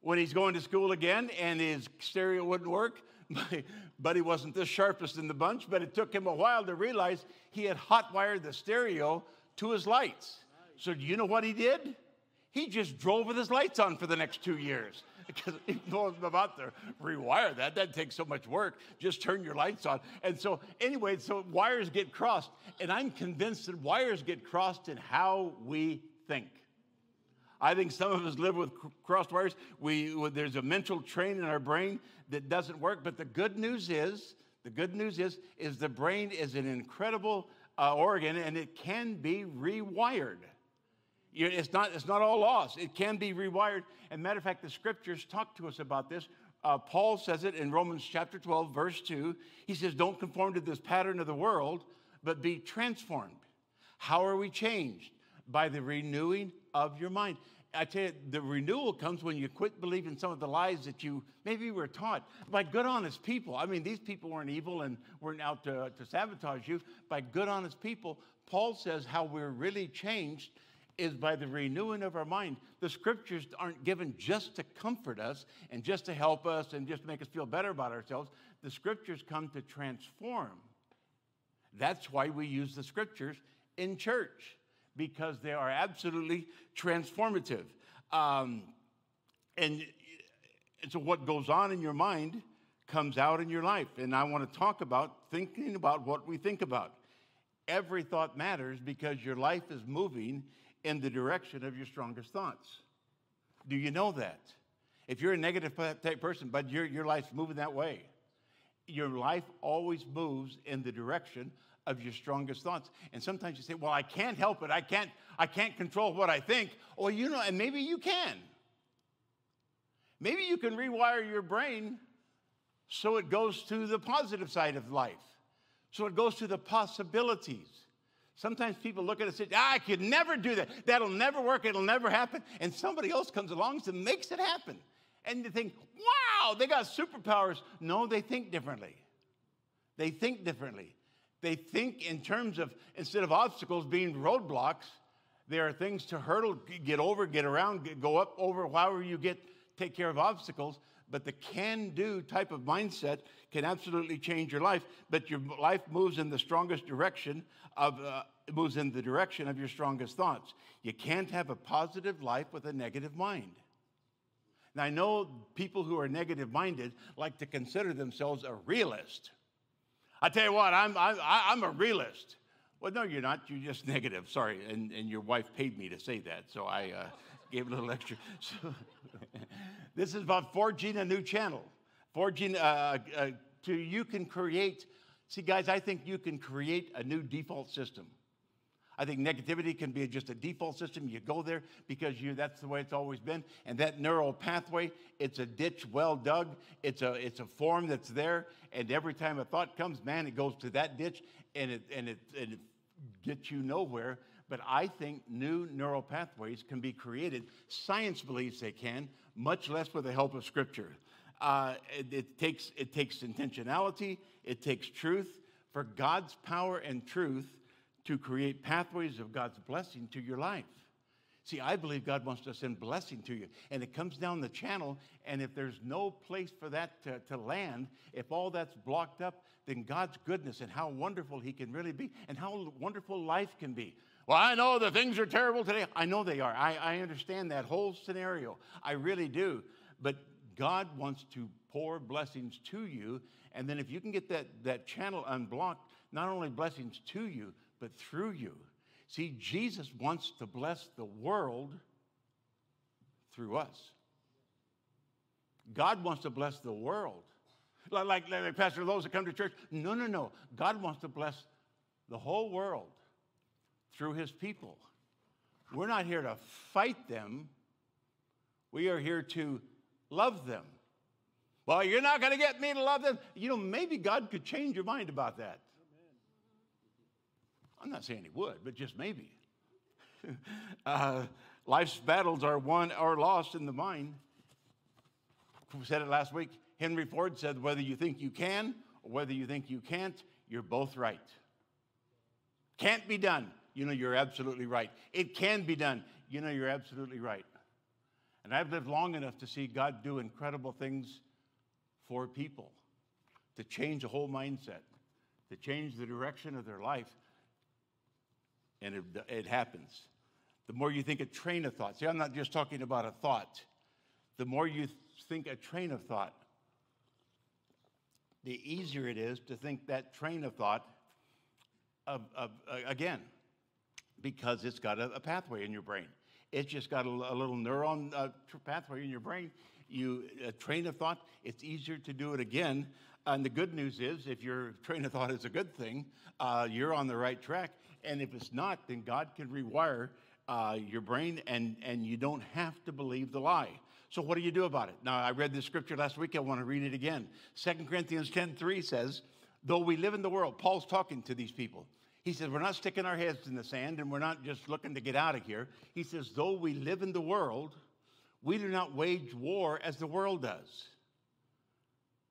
when 0.00 0.18
he's 0.18 0.32
going 0.32 0.54
to 0.54 0.60
school 0.62 0.92
again 0.92 1.30
and 1.38 1.60
his 1.60 1.88
stereo 1.98 2.44
wouldn't 2.44 2.70
work. 2.70 3.02
My 3.28 3.62
buddy 3.98 4.22
wasn't 4.22 4.54
the 4.54 4.64
sharpest 4.64 5.18
in 5.18 5.28
the 5.28 5.34
bunch, 5.34 5.66
but 5.68 5.82
it 5.82 5.94
took 5.94 6.12
him 6.12 6.26
a 6.26 6.34
while 6.34 6.64
to 6.64 6.74
realize 6.74 7.26
he 7.50 7.64
had 7.64 7.76
hot 7.76 8.12
wired 8.14 8.42
the 8.42 8.52
stereo 8.52 9.22
to 9.56 9.70
his 9.70 9.86
lights. 9.86 10.38
So, 10.76 10.94
do 10.94 11.04
you 11.04 11.18
know 11.18 11.26
what 11.26 11.44
he 11.44 11.52
did? 11.52 11.94
He 12.52 12.68
just 12.68 12.98
drove 12.98 13.26
with 13.26 13.36
his 13.36 13.50
lights 13.50 13.78
on 13.78 13.98
for 13.98 14.06
the 14.06 14.16
next 14.16 14.42
two 14.42 14.56
years 14.56 15.04
because 15.34 15.54
he 15.66 15.80
knows 15.90 16.14
about 16.22 16.56
to 16.56 16.72
rewire 17.02 17.56
that. 17.56 17.74
That 17.74 17.92
takes 17.92 18.14
so 18.14 18.24
much 18.24 18.46
work. 18.46 18.78
Just 18.98 19.22
turn 19.22 19.44
your 19.44 19.54
lights 19.54 19.86
on. 19.86 20.00
And 20.22 20.38
so, 20.38 20.60
anyway, 20.80 21.18
so 21.18 21.44
wires 21.50 21.90
get 21.90 22.12
crossed. 22.12 22.50
And 22.80 22.92
I'm 22.92 23.10
convinced 23.10 23.66
that 23.66 23.78
wires 23.78 24.22
get 24.22 24.44
crossed 24.44 24.88
in 24.88 24.96
how 24.96 25.52
we 25.64 26.02
think. 26.28 26.48
I 27.60 27.74
think 27.74 27.92
some 27.92 28.10
of 28.10 28.24
us 28.24 28.38
live 28.38 28.56
with 28.56 28.70
crossed 29.04 29.32
wires. 29.32 29.54
We, 29.78 30.14
there's 30.30 30.56
a 30.56 30.62
mental 30.62 31.02
train 31.02 31.38
in 31.38 31.44
our 31.44 31.58
brain 31.58 32.00
that 32.30 32.48
doesn't 32.48 32.80
work. 32.80 33.00
But 33.04 33.18
the 33.18 33.26
good 33.26 33.58
news 33.58 33.90
is, 33.90 34.34
the 34.64 34.70
good 34.70 34.94
news 34.94 35.18
is, 35.18 35.38
is 35.58 35.76
the 35.76 35.88
brain 35.88 36.30
is 36.30 36.54
an 36.54 36.66
incredible 36.66 37.48
uh, 37.78 37.94
organ 37.94 38.36
and 38.36 38.56
it 38.56 38.74
can 38.74 39.14
be 39.14 39.44
rewired. 39.44 40.38
It's 41.32 41.72
not, 41.72 41.92
it's 41.94 42.06
not 42.06 42.22
all 42.22 42.40
lost. 42.40 42.78
It 42.78 42.94
can 42.94 43.16
be 43.16 43.32
rewired. 43.32 43.82
And 44.10 44.22
matter 44.22 44.38
of 44.38 44.44
fact, 44.44 44.62
the 44.62 44.70
scriptures 44.70 45.24
talk 45.24 45.56
to 45.56 45.68
us 45.68 45.78
about 45.78 46.08
this. 46.08 46.28
Uh, 46.62 46.76
Paul 46.76 47.16
says 47.16 47.44
it 47.44 47.54
in 47.54 47.70
Romans 47.70 48.06
chapter 48.10 48.38
12, 48.38 48.74
verse 48.74 49.00
2. 49.00 49.34
He 49.66 49.74
says, 49.74 49.94
Don't 49.94 50.18
conform 50.18 50.54
to 50.54 50.60
this 50.60 50.78
pattern 50.78 51.20
of 51.20 51.26
the 51.26 51.34
world, 51.34 51.84
but 52.22 52.42
be 52.42 52.58
transformed. 52.58 53.36
How 53.96 54.24
are 54.24 54.36
we 54.36 54.50
changed? 54.50 55.12
By 55.48 55.68
the 55.68 55.80
renewing 55.80 56.52
of 56.74 57.00
your 57.00 57.10
mind. 57.10 57.36
I 57.72 57.84
tell 57.84 58.02
you, 58.02 58.12
the 58.30 58.40
renewal 58.40 58.92
comes 58.92 59.22
when 59.22 59.36
you 59.36 59.48
quit 59.48 59.80
believing 59.80 60.18
some 60.18 60.32
of 60.32 60.40
the 60.40 60.48
lies 60.48 60.84
that 60.86 61.04
you 61.04 61.22
maybe 61.44 61.70
were 61.70 61.86
taught 61.86 62.28
by 62.50 62.64
good, 62.64 62.84
honest 62.84 63.22
people. 63.22 63.56
I 63.56 63.66
mean, 63.66 63.84
these 63.84 64.00
people 64.00 64.30
weren't 64.30 64.50
evil 64.50 64.82
and 64.82 64.96
weren't 65.20 65.40
out 65.40 65.62
to, 65.64 65.92
to 65.96 66.06
sabotage 66.06 66.66
you. 66.66 66.80
By 67.08 67.20
good, 67.20 67.46
honest 67.46 67.80
people, 67.80 68.18
Paul 68.46 68.74
says 68.74 69.06
how 69.06 69.24
we're 69.24 69.50
really 69.50 69.86
changed 69.86 70.50
is 71.00 71.14
by 71.14 71.34
the 71.34 71.48
renewing 71.48 72.02
of 72.02 72.14
our 72.14 72.26
mind. 72.26 72.56
The 72.80 72.88
scriptures 72.88 73.46
aren't 73.58 73.82
given 73.84 74.14
just 74.18 74.54
to 74.56 74.62
comfort 74.62 75.18
us 75.18 75.46
and 75.70 75.82
just 75.82 76.04
to 76.06 76.14
help 76.14 76.46
us 76.46 76.74
and 76.74 76.86
just 76.86 77.02
to 77.02 77.08
make 77.08 77.22
us 77.22 77.28
feel 77.28 77.46
better 77.46 77.70
about 77.70 77.90
ourselves. 77.90 78.30
The 78.62 78.70
scriptures 78.70 79.24
come 79.26 79.48
to 79.48 79.62
transform. 79.62 80.50
That's 81.78 82.12
why 82.12 82.28
we 82.28 82.46
use 82.46 82.74
the 82.74 82.82
scriptures 82.82 83.36
in 83.78 83.96
church, 83.96 84.58
because 84.96 85.38
they 85.42 85.52
are 85.52 85.70
absolutely 85.70 86.46
transformative. 86.76 87.64
Um, 88.12 88.64
and, 89.56 89.82
and 90.82 90.92
so, 90.92 90.98
what 90.98 91.26
goes 91.26 91.48
on 91.48 91.72
in 91.72 91.80
your 91.80 91.92
mind 91.94 92.42
comes 92.88 93.16
out 93.16 93.40
in 93.40 93.48
your 93.48 93.62
life. 93.62 93.86
And 93.96 94.14
I 94.14 94.24
want 94.24 94.52
to 94.52 94.58
talk 94.58 94.80
about 94.80 95.16
thinking 95.30 95.76
about 95.76 96.06
what 96.06 96.26
we 96.26 96.36
think 96.36 96.60
about. 96.60 96.92
Every 97.68 98.02
thought 98.02 98.36
matters 98.36 98.80
because 98.84 99.24
your 99.24 99.36
life 99.36 99.70
is 99.70 99.80
moving 99.86 100.42
in 100.84 101.00
the 101.00 101.10
direction 101.10 101.64
of 101.64 101.76
your 101.76 101.86
strongest 101.86 102.32
thoughts. 102.32 102.68
Do 103.68 103.76
you 103.76 103.90
know 103.90 104.12
that? 104.12 104.40
If 105.08 105.20
you're 105.20 105.32
a 105.32 105.36
negative 105.36 105.76
type 105.76 106.20
person, 106.20 106.48
but 106.48 106.70
your, 106.70 106.84
your 106.84 107.04
life's 107.04 107.28
moving 107.32 107.56
that 107.56 107.72
way, 107.72 108.02
your 108.86 109.08
life 109.08 109.44
always 109.60 110.04
moves 110.06 110.58
in 110.64 110.82
the 110.82 110.92
direction 110.92 111.50
of 111.86 112.00
your 112.00 112.12
strongest 112.12 112.62
thoughts. 112.62 112.90
And 113.12 113.22
sometimes 113.22 113.58
you 113.58 113.64
say, 113.64 113.74
well, 113.74 113.90
I 113.90 114.02
can't 114.02 114.36
help 114.36 114.62
it. 114.62 114.70
I 114.70 114.80
can't, 114.80 115.10
I 115.38 115.46
can't 115.46 115.76
control 115.76 116.14
what 116.14 116.30
I 116.30 116.40
think. 116.40 116.70
Or, 116.96 117.10
you 117.10 117.28
know, 117.28 117.40
and 117.40 117.56
maybe 117.58 117.80
you 117.80 117.98
can. 117.98 118.36
Maybe 120.20 120.44
you 120.44 120.58
can 120.58 120.76
rewire 120.76 121.28
your 121.28 121.42
brain 121.42 121.98
so 122.88 123.16
it 123.16 123.30
goes 123.30 123.62
to 123.64 123.86
the 123.86 123.98
positive 123.98 124.50
side 124.50 124.76
of 124.76 124.92
life. 124.92 125.14
So 125.92 126.06
it 126.06 126.14
goes 126.14 126.34
to 126.36 126.46
the 126.46 126.58
possibilities. 126.58 127.68
Sometimes 128.40 128.76
people 128.82 129.04
look 129.04 129.20
at 129.20 129.26
it 129.26 129.28
and 129.28 129.36
say, 129.36 129.48
ah, 129.54 129.72
I 129.74 129.78
could 129.78 130.00
never 130.00 130.34
do 130.34 130.54
that. 130.54 130.70
That'll 130.86 131.10
never 131.10 131.42
work. 131.42 131.66
It'll 131.66 131.82
never 131.82 132.08
happen. 132.08 132.42
And 132.58 132.72
somebody 132.72 133.10
else 133.10 133.30
comes 133.30 133.50
along 133.50 133.82
and 133.86 134.02
makes 134.02 134.32
it 134.32 134.38
happen. 134.38 134.78
And 135.26 135.44
you 135.44 135.50
think, 135.50 135.74
wow, 135.98 136.54
they 136.54 136.66
got 136.66 136.86
superpowers. 136.86 137.60
No, 137.80 138.06
they 138.06 138.22
think 138.22 138.50
differently. 138.50 138.96
They 139.98 140.08
think 140.08 140.42
differently. 140.42 140.94
They 141.42 141.54
think 141.54 142.08
in 142.10 142.22
terms 142.22 142.58
of, 142.58 142.72
instead 142.94 143.24
of 143.24 143.30
obstacles 143.30 143.84
being 143.84 144.14
roadblocks, 144.14 144.86
there 145.46 145.68
are 145.68 145.72
things 145.74 146.06
to 146.06 146.18
hurdle, 146.18 146.56
get 146.82 146.98
over, 146.98 147.26
get 147.26 147.44
around, 147.44 147.90
go 148.00 148.16
up, 148.16 148.32
over, 148.38 148.66
however 148.66 149.02
you 149.02 149.18
get, 149.18 149.38
take 149.76 149.94
care 149.94 150.08
of 150.08 150.16
obstacles. 150.16 150.78
But 151.10 151.24
the 151.24 151.32
can 151.32 151.90
do 151.90 152.22
type 152.22 152.52
of 152.52 152.60
mindset 152.60 153.18
can 153.50 153.64
absolutely 153.64 154.18
change 154.18 154.52
your 154.52 154.60
life. 154.60 154.84
But 155.10 155.28
your 155.28 155.40
life 155.60 155.82
moves 155.90 156.18
in 156.18 156.30
the 156.30 156.38
strongest 156.38 156.86
direction 156.86 157.42
of, 157.76 158.00
uh, 158.00 158.22
moves 158.52 158.76
in 158.76 158.92
the 158.92 159.02
direction 159.02 159.48
of 159.48 159.58
your 159.58 159.68
strongest 159.68 160.16
thoughts. 160.16 160.54
You 160.82 160.92
can't 160.92 161.30
have 161.30 161.50
a 161.50 161.56
positive 161.56 162.22
life 162.22 162.46
with 162.52 162.64
a 162.64 162.72
negative 162.72 163.16
mind. 163.16 163.52
Now, 164.74 164.84
I 164.84 164.90
know 164.90 165.28
people 165.54 165.82
who 165.82 165.98
are 165.98 166.08
negative 166.08 166.52
minded 166.52 166.92
like 167.16 167.38
to 167.38 167.46
consider 167.46 167.92
themselves 167.92 168.44
a 168.44 168.54
realist. 168.66 169.30
I 170.22 170.28
tell 170.28 170.44
you 170.44 170.52
what, 170.52 170.72
I'm, 170.72 170.96
I'm, 170.96 171.16
I'm 171.20 171.62
a 171.64 171.70
realist. 171.70 172.36
Well, 172.80 172.92
no, 172.92 173.02
you're 173.02 173.20
not. 173.20 173.40
You're 173.48 173.58
just 173.58 173.86
negative. 173.86 174.28
Sorry. 174.28 174.60
And, 174.68 174.92
and 174.92 175.08
your 175.08 175.20
wife 175.20 175.46
paid 175.56 175.76
me 175.76 175.88
to 175.88 175.98
say 175.98 176.20
that, 176.20 176.44
so 176.48 176.64
I 176.64 176.92
uh, 176.96 177.06
gave 177.50 177.66
a 177.66 177.70
little 177.70 177.90
extra. 177.90 178.16
So, 178.40 178.74
this 179.94 180.14
is 180.14 180.22
about 180.22 180.52
forging 180.52 180.96
a 180.96 181.04
new 181.04 181.22
channel. 181.22 181.64
Forging, 182.14 182.56
uh, 182.56 182.98
uh, 183.16 183.30
to 183.64 183.74
you 183.74 184.04
can 184.04 184.24
create, 184.24 184.86
see, 185.28 185.42
guys, 185.42 185.68
I 185.68 185.78
think 185.78 186.02
you 186.04 186.18
can 186.18 186.38
create 186.38 186.90
a 186.94 187.02
new 187.02 187.22
default 187.22 187.70
system. 187.70 188.06
I 189.00 189.06
think 189.06 189.20
negativity 189.20 189.76
can 189.76 189.92
be 189.92 190.06
just 190.06 190.28
a 190.28 190.34
default 190.34 190.78
system. 190.78 191.08
You 191.08 191.20
go 191.20 191.40
there 191.40 191.62
because 191.88 192.20
you 192.20 192.34
that's 192.34 192.60
the 192.60 192.68
way 192.68 192.82
it's 192.82 192.92
always 192.92 193.18
been. 193.18 193.42
And 193.64 193.78
that 193.78 193.98
neural 193.98 194.30
pathway, 194.30 194.92
it's 195.18 195.38
a 195.38 195.46
ditch 195.46 195.86
well 195.90 196.16
dug. 196.16 196.54
It's 196.82 197.00
a 197.00 197.14
it's 197.14 197.40
a 197.40 197.46
form 197.46 197.86
that's 197.86 198.10
there. 198.10 198.48
And 198.72 198.90
every 198.90 199.14
time 199.14 199.38
a 199.38 199.44
thought 199.46 199.74
comes, 199.74 200.04
man, 200.04 200.26
it 200.26 200.36
goes 200.36 200.54
to 200.60 200.68
that 200.70 200.98
ditch 200.98 201.22
and 201.54 201.70
it 201.70 201.82
and 201.94 202.10
it, 202.10 202.18
and 202.38 202.52
it 202.52 202.58
gets 203.24 203.50
you 203.50 203.60
nowhere. 203.60 204.18
But 204.50 204.60
I 204.68 204.88
think 204.88 205.22
new 205.28 205.68
neural 205.72 206.02
pathways 206.02 206.64
can 206.68 206.80
be 206.80 206.92
created. 206.92 207.44
Science 207.68 208.20
believes 208.20 208.60
they 208.60 208.72
can, 208.72 209.08
much 209.36 209.70
less 209.70 209.94
with 209.94 210.04
the 210.04 210.12
help 210.12 210.34
of 210.34 210.44
Scripture. 210.44 210.96
Uh, 211.40 211.74
it, 211.96 212.06
it, 212.12 212.38
takes, 212.38 212.72
it 212.76 212.92
takes 212.92 213.18
intentionality, 213.18 214.18
it 214.44 214.60
takes 214.60 214.88
truth. 214.88 215.38
For 215.72 215.84
God's 215.84 216.36
power 216.42 216.78
and 216.78 217.06
truth 217.06 217.46
to 218.04 218.18
create 218.18 218.60
pathways 218.60 219.20
of 219.20 219.32
God's 219.32 219.56
blessing 219.68 220.08
to 220.10 220.20
your 220.20 220.36
life. 220.36 220.64
See, 221.44 221.60
I 221.60 221.76
believe 221.76 222.04
God 222.04 222.24
wants 222.24 222.42
to 222.42 222.54
send 222.54 222.80
blessing 222.80 223.22
to 223.22 223.34
you. 223.34 223.46
And 223.70 223.82
it 223.82 223.94
comes 223.94 224.16
down 224.16 224.40
the 224.40 224.48
channel, 224.48 224.98
and 225.24 225.40
if 225.40 225.54
there's 225.54 225.78
no 225.84 226.10
place 226.10 226.50
for 226.58 226.68
that 226.70 227.02
to, 227.04 227.20
to 227.28 227.36
land, 227.36 227.86
if 228.12 228.32
all 228.32 228.50
that's 228.50 228.74
blocked 228.84 229.22
up, 229.22 229.44
then 229.66 229.84
God's 229.84 230.18
goodness 230.26 230.60
and 230.60 230.70
how 230.70 230.88
wonderful 230.88 231.38
He 231.38 231.52
can 231.52 231.72
really 231.72 231.92
be 231.92 232.10
and 232.28 232.36
how 232.36 232.72
wonderful 232.80 233.24
life 233.24 233.50
can 233.58 233.72
be. 233.72 233.94
Well, 234.30 234.38
I 234.38 234.54
know 234.54 234.78
the 234.78 234.92
things 234.92 235.18
are 235.18 235.26
terrible 235.26 235.64
today. 235.64 235.86
I 235.96 236.04
know 236.04 236.22
they 236.22 236.38
are. 236.38 236.54
I, 236.54 236.76
I 236.76 236.98
understand 237.00 237.50
that 237.50 237.64
whole 237.64 237.96
scenario. 238.06 238.58
I 238.80 238.92
really 238.92 239.26
do. 239.26 239.64
But 240.00 240.14
God 240.54 240.86
wants 240.96 241.24
to 241.34 241.48
pour 241.72 241.98
blessings 241.98 242.60
to 242.66 242.86
you. 242.86 243.20
And 243.56 243.68
then 243.68 243.80
if 243.80 243.90
you 243.90 244.00
can 244.00 244.12
get 244.12 244.28
that, 244.28 244.46
that 244.62 244.86
channel 244.86 245.24
unblocked, 245.26 245.84
not 246.12 246.28
only 246.28 246.48
blessings 246.48 247.00
to 247.06 247.26
you, 247.26 247.52
but 247.80 247.90
through 247.96 248.30
you. 248.30 248.52
See, 249.08 249.34
Jesus 249.40 249.90
wants 250.00 250.30
to 250.38 250.46
bless 250.46 250.88
the 250.96 251.06
world 251.06 251.74
through 253.34 253.56
us. 253.56 253.80
God 255.74 256.04
wants 256.04 256.22
to 256.22 256.30
bless 256.30 256.60
the 256.60 256.70
world. 256.70 257.24
Like, 257.90 258.06
like, 258.06 258.30
like 258.30 258.56
Pastor, 258.56 258.84
those 258.84 259.02
that 259.02 259.12
come 259.12 259.24
to 259.24 259.32
church. 259.32 259.54
No, 259.72 259.94
no, 259.94 260.06
no. 260.06 260.30
God 260.54 260.80
wants 260.80 261.00
to 261.00 261.08
bless 261.08 261.34
the 262.08 262.18
whole 262.18 262.48
world 262.50 262.86
through 263.96 264.14
his 264.14 264.30
people. 264.30 264.78
We're 265.72 265.86
not 265.86 266.06
here 266.06 266.22
to 266.22 266.36
fight 266.72 267.08
them, 267.08 267.48
we 268.72 268.88
are 268.88 268.98
here 268.98 269.22
to 269.22 269.60
love 270.10 270.46
them. 270.46 270.64
Well, 271.66 271.84
you're 271.84 272.02
not 272.02 272.20
going 272.20 272.32
to 272.32 272.38
get 272.38 272.60
me 272.60 272.72
to 272.72 272.82
love 272.82 273.02
them. 273.02 273.18
You 273.34 273.48
know, 273.48 273.56
maybe 273.56 273.96
God 273.96 274.28
could 274.30 274.44
change 274.44 274.74
your 274.74 274.84
mind 274.84 275.08
about 275.08 275.38
that. 275.38 275.60
I'm 277.82 277.90
not 277.90 278.04
saying 278.04 278.24
he 278.24 278.30
would, 278.34 278.56
but 278.64 278.74
just 278.74 278.98
maybe. 278.98 279.30
uh, 280.86 281.22
life's 281.66 281.96
battles 281.96 282.44
are 282.44 282.58
won 282.58 282.92
or 282.92 283.16
lost 283.16 283.54
in 283.54 283.66
the 283.66 283.72
mind. 283.72 284.14
We 285.78 285.84
said 285.84 286.02
it 286.02 286.08
last 286.08 286.32
week. 286.32 286.50
Henry 286.78 287.04
Ford 287.04 287.38
said, 287.38 287.62
whether 287.62 287.80
you 287.80 287.94
think 287.94 288.20
you 288.20 288.30
can 288.30 288.74
or 289.02 289.12
whether 289.12 289.32
you 289.32 289.46
think 289.46 289.70
you 289.70 289.80
can't, 289.80 290.20
you're 290.48 290.62
both 290.62 290.96
right. 290.96 291.20
Can't 292.78 293.06
be 293.06 293.18
done. 293.18 293.50
You 293.80 293.86
know, 293.86 293.92
you're 293.92 294.14
absolutely 294.14 294.66
right. 294.66 294.90
It 295.14 295.34
can 295.34 295.62
be 295.62 295.74
done. 295.74 296.04
You 296.28 296.42
know, 296.42 296.50
you're 296.50 296.68
absolutely 296.68 297.18
right. 297.18 297.46
And 298.44 298.54
I've 298.54 298.70
lived 298.70 298.86
long 298.86 299.14
enough 299.14 299.38
to 299.38 299.46
see 299.46 299.66
God 299.66 300.04
do 300.04 300.18
incredible 300.18 300.72
things 300.72 301.20
for 302.06 302.26
people, 302.26 302.72
to 303.56 303.64
change 303.64 304.04
a 304.04 304.08
whole 304.08 304.28
mindset, 304.28 304.82
to 305.48 305.56
change 305.56 305.96
the 305.96 306.04
direction 306.04 306.58
of 306.58 306.66
their 306.66 306.80
life 306.80 307.06
and 308.82 308.96
it, 308.96 309.04
it 309.28 309.46
happens. 309.46 310.02
The 310.66 310.74
more 310.74 310.92
you 310.92 311.02
think 311.02 311.20
a 311.20 311.24
train 311.24 311.64
of 311.64 311.74
thought, 311.74 311.98
see, 311.98 312.06
I'm 312.06 312.18
not 312.18 312.34
just 312.34 312.52
talking 312.52 312.82
about 312.82 313.06
a 313.06 313.12
thought. 313.22 313.62
The 314.36 314.44
more 314.44 314.66
you 314.66 314.88
think 315.26 315.46
a 315.46 315.56
train 315.56 315.90
of 315.90 316.02
thought, 316.02 316.34
the 318.44 318.60
easier 318.62 319.08
it 319.08 319.16
is 319.16 319.38
to 319.48 319.56
think 319.56 319.86
that 319.86 320.12
train 320.12 320.44
of 320.44 320.54
thought 320.56 320.84
of, 322.06 322.20
of 322.36 322.50
uh, 322.70 322.76
again, 322.86 323.20
because 324.22 324.64
it's 324.64 324.78
got 324.78 324.98
a, 324.98 325.10
a, 325.12 325.20
pathway 325.20 325.64
in 325.64 325.72
your 325.72 325.82
brain. 325.82 326.06
It's 326.52 326.70
just 326.70 326.90
got 326.90 327.06
a, 327.06 327.08
a 327.08 327.34
little 327.34 327.56
neuron 327.56 328.12
uh, 328.14 328.28
pathway 328.64 329.04
in 329.04 329.10
your 329.10 329.20
brain. 329.20 329.50
You 329.88 330.24
a 330.46 330.52
train 330.52 330.86
of 330.86 330.96
thought. 330.96 331.18
It's 331.44 331.64
easier 331.64 331.98
to 331.98 332.12
do 332.12 332.34
it 332.34 332.40
again. 332.40 332.86
And 333.26 333.44
the 333.44 333.50
good 333.50 333.74
news 333.74 334.00
is, 334.00 334.26
if 334.26 334.42
your 334.42 334.72
train 334.82 335.04
of 335.04 335.12
thought 335.12 335.30
is 335.30 335.44
a 335.44 335.48
good 335.48 335.74
thing, 335.76 336.06
uh, 336.38 336.66
you're 336.70 336.94
on 336.94 337.06
the 337.06 337.16
right 337.16 337.40
track. 337.40 337.70
And 338.04 338.22
if 338.22 338.34
it's 338.34 338.52
not, 338.52 338.80
then 338.88 339.02
God 339.02 339.28
can 339.36 339.48
rewire 339.48 340.10
uh, 340.48 340.78
your 340.88 341.00
brain 341.00 341.42
and, 341.46 341.76
and 341.82 342.04
you 342.04 342.16
don't 342.16 342.42
have 342.54 342.82
to 342.84 342.92
believe 342.92 343.30
the 343.30 343.40
lie. 343.40 343.70
So 344.10 344.20
what 344.20 344.34
do 344.34 344.40
you 344.40 344.50
do 344.50 344.64
about 344.64 344.88
it? 344.88 344.96
Now, 345.04 345.18
I 345.18 345.30
read 345.30 345.52
this 345.52 345.64
scripture 345.64 345.96
last 345.96 346.18
week. 346.18 346.34
I 346.34 346.40
want 346.40 346.60
to 346.60 346.64
read 346.64 346.82
it 346.82 346.94
again. 346.94 347.28
2 347.62 347.70
Corinthians 347.88 348.28
10 348.30 348.56
3 348.56 348.82
says, 348.82 349.22
Though 349.62 349.78
we 349.78 349.96
live 349.96 350.14
in 350.14 350.22
the 350.22 350.30
world, 350.30 350.58
Paul's 350.58 350.86
talking 350.86 351.22
to 351.22 351.34
these 351.34 351.52
people. 351.52 351.86
He 352.24 352.32
says, 352.32 352.48
We're 352.48 352.60
not 352.60 352.74
sticking 352.74 353.06
our 353.06 353.16
heads 353.16 353.46
in 353.46 353.54
the 353.54 353.64
sand 353.64 353.98
and 353.98 354.10
we're 354.10 354.18
not 354.18 354.44
just 354.44 354.68
looking 354.68 354.94
to 354.94 355.00
get 355.00 355.16
out 355.16 355.34
of 355.34 355.44
here. 355.44 355.68
He 355.94 356.02
says, 356.02 356.30
Though 356.34 356.58
we 356.58 356.74
live 356.74 357.02
in 357.02 357.12
the 357.12 357.20
world, 357.20 357.76
we 358.42 358.58
do 358.58 358.68
not 358.68 358.94
wage 358.94 359.34
war 359.34 359.80
as 359.82 359.96
the 359.96 360.06
world 360.06 360.42
does. 360.42 360.86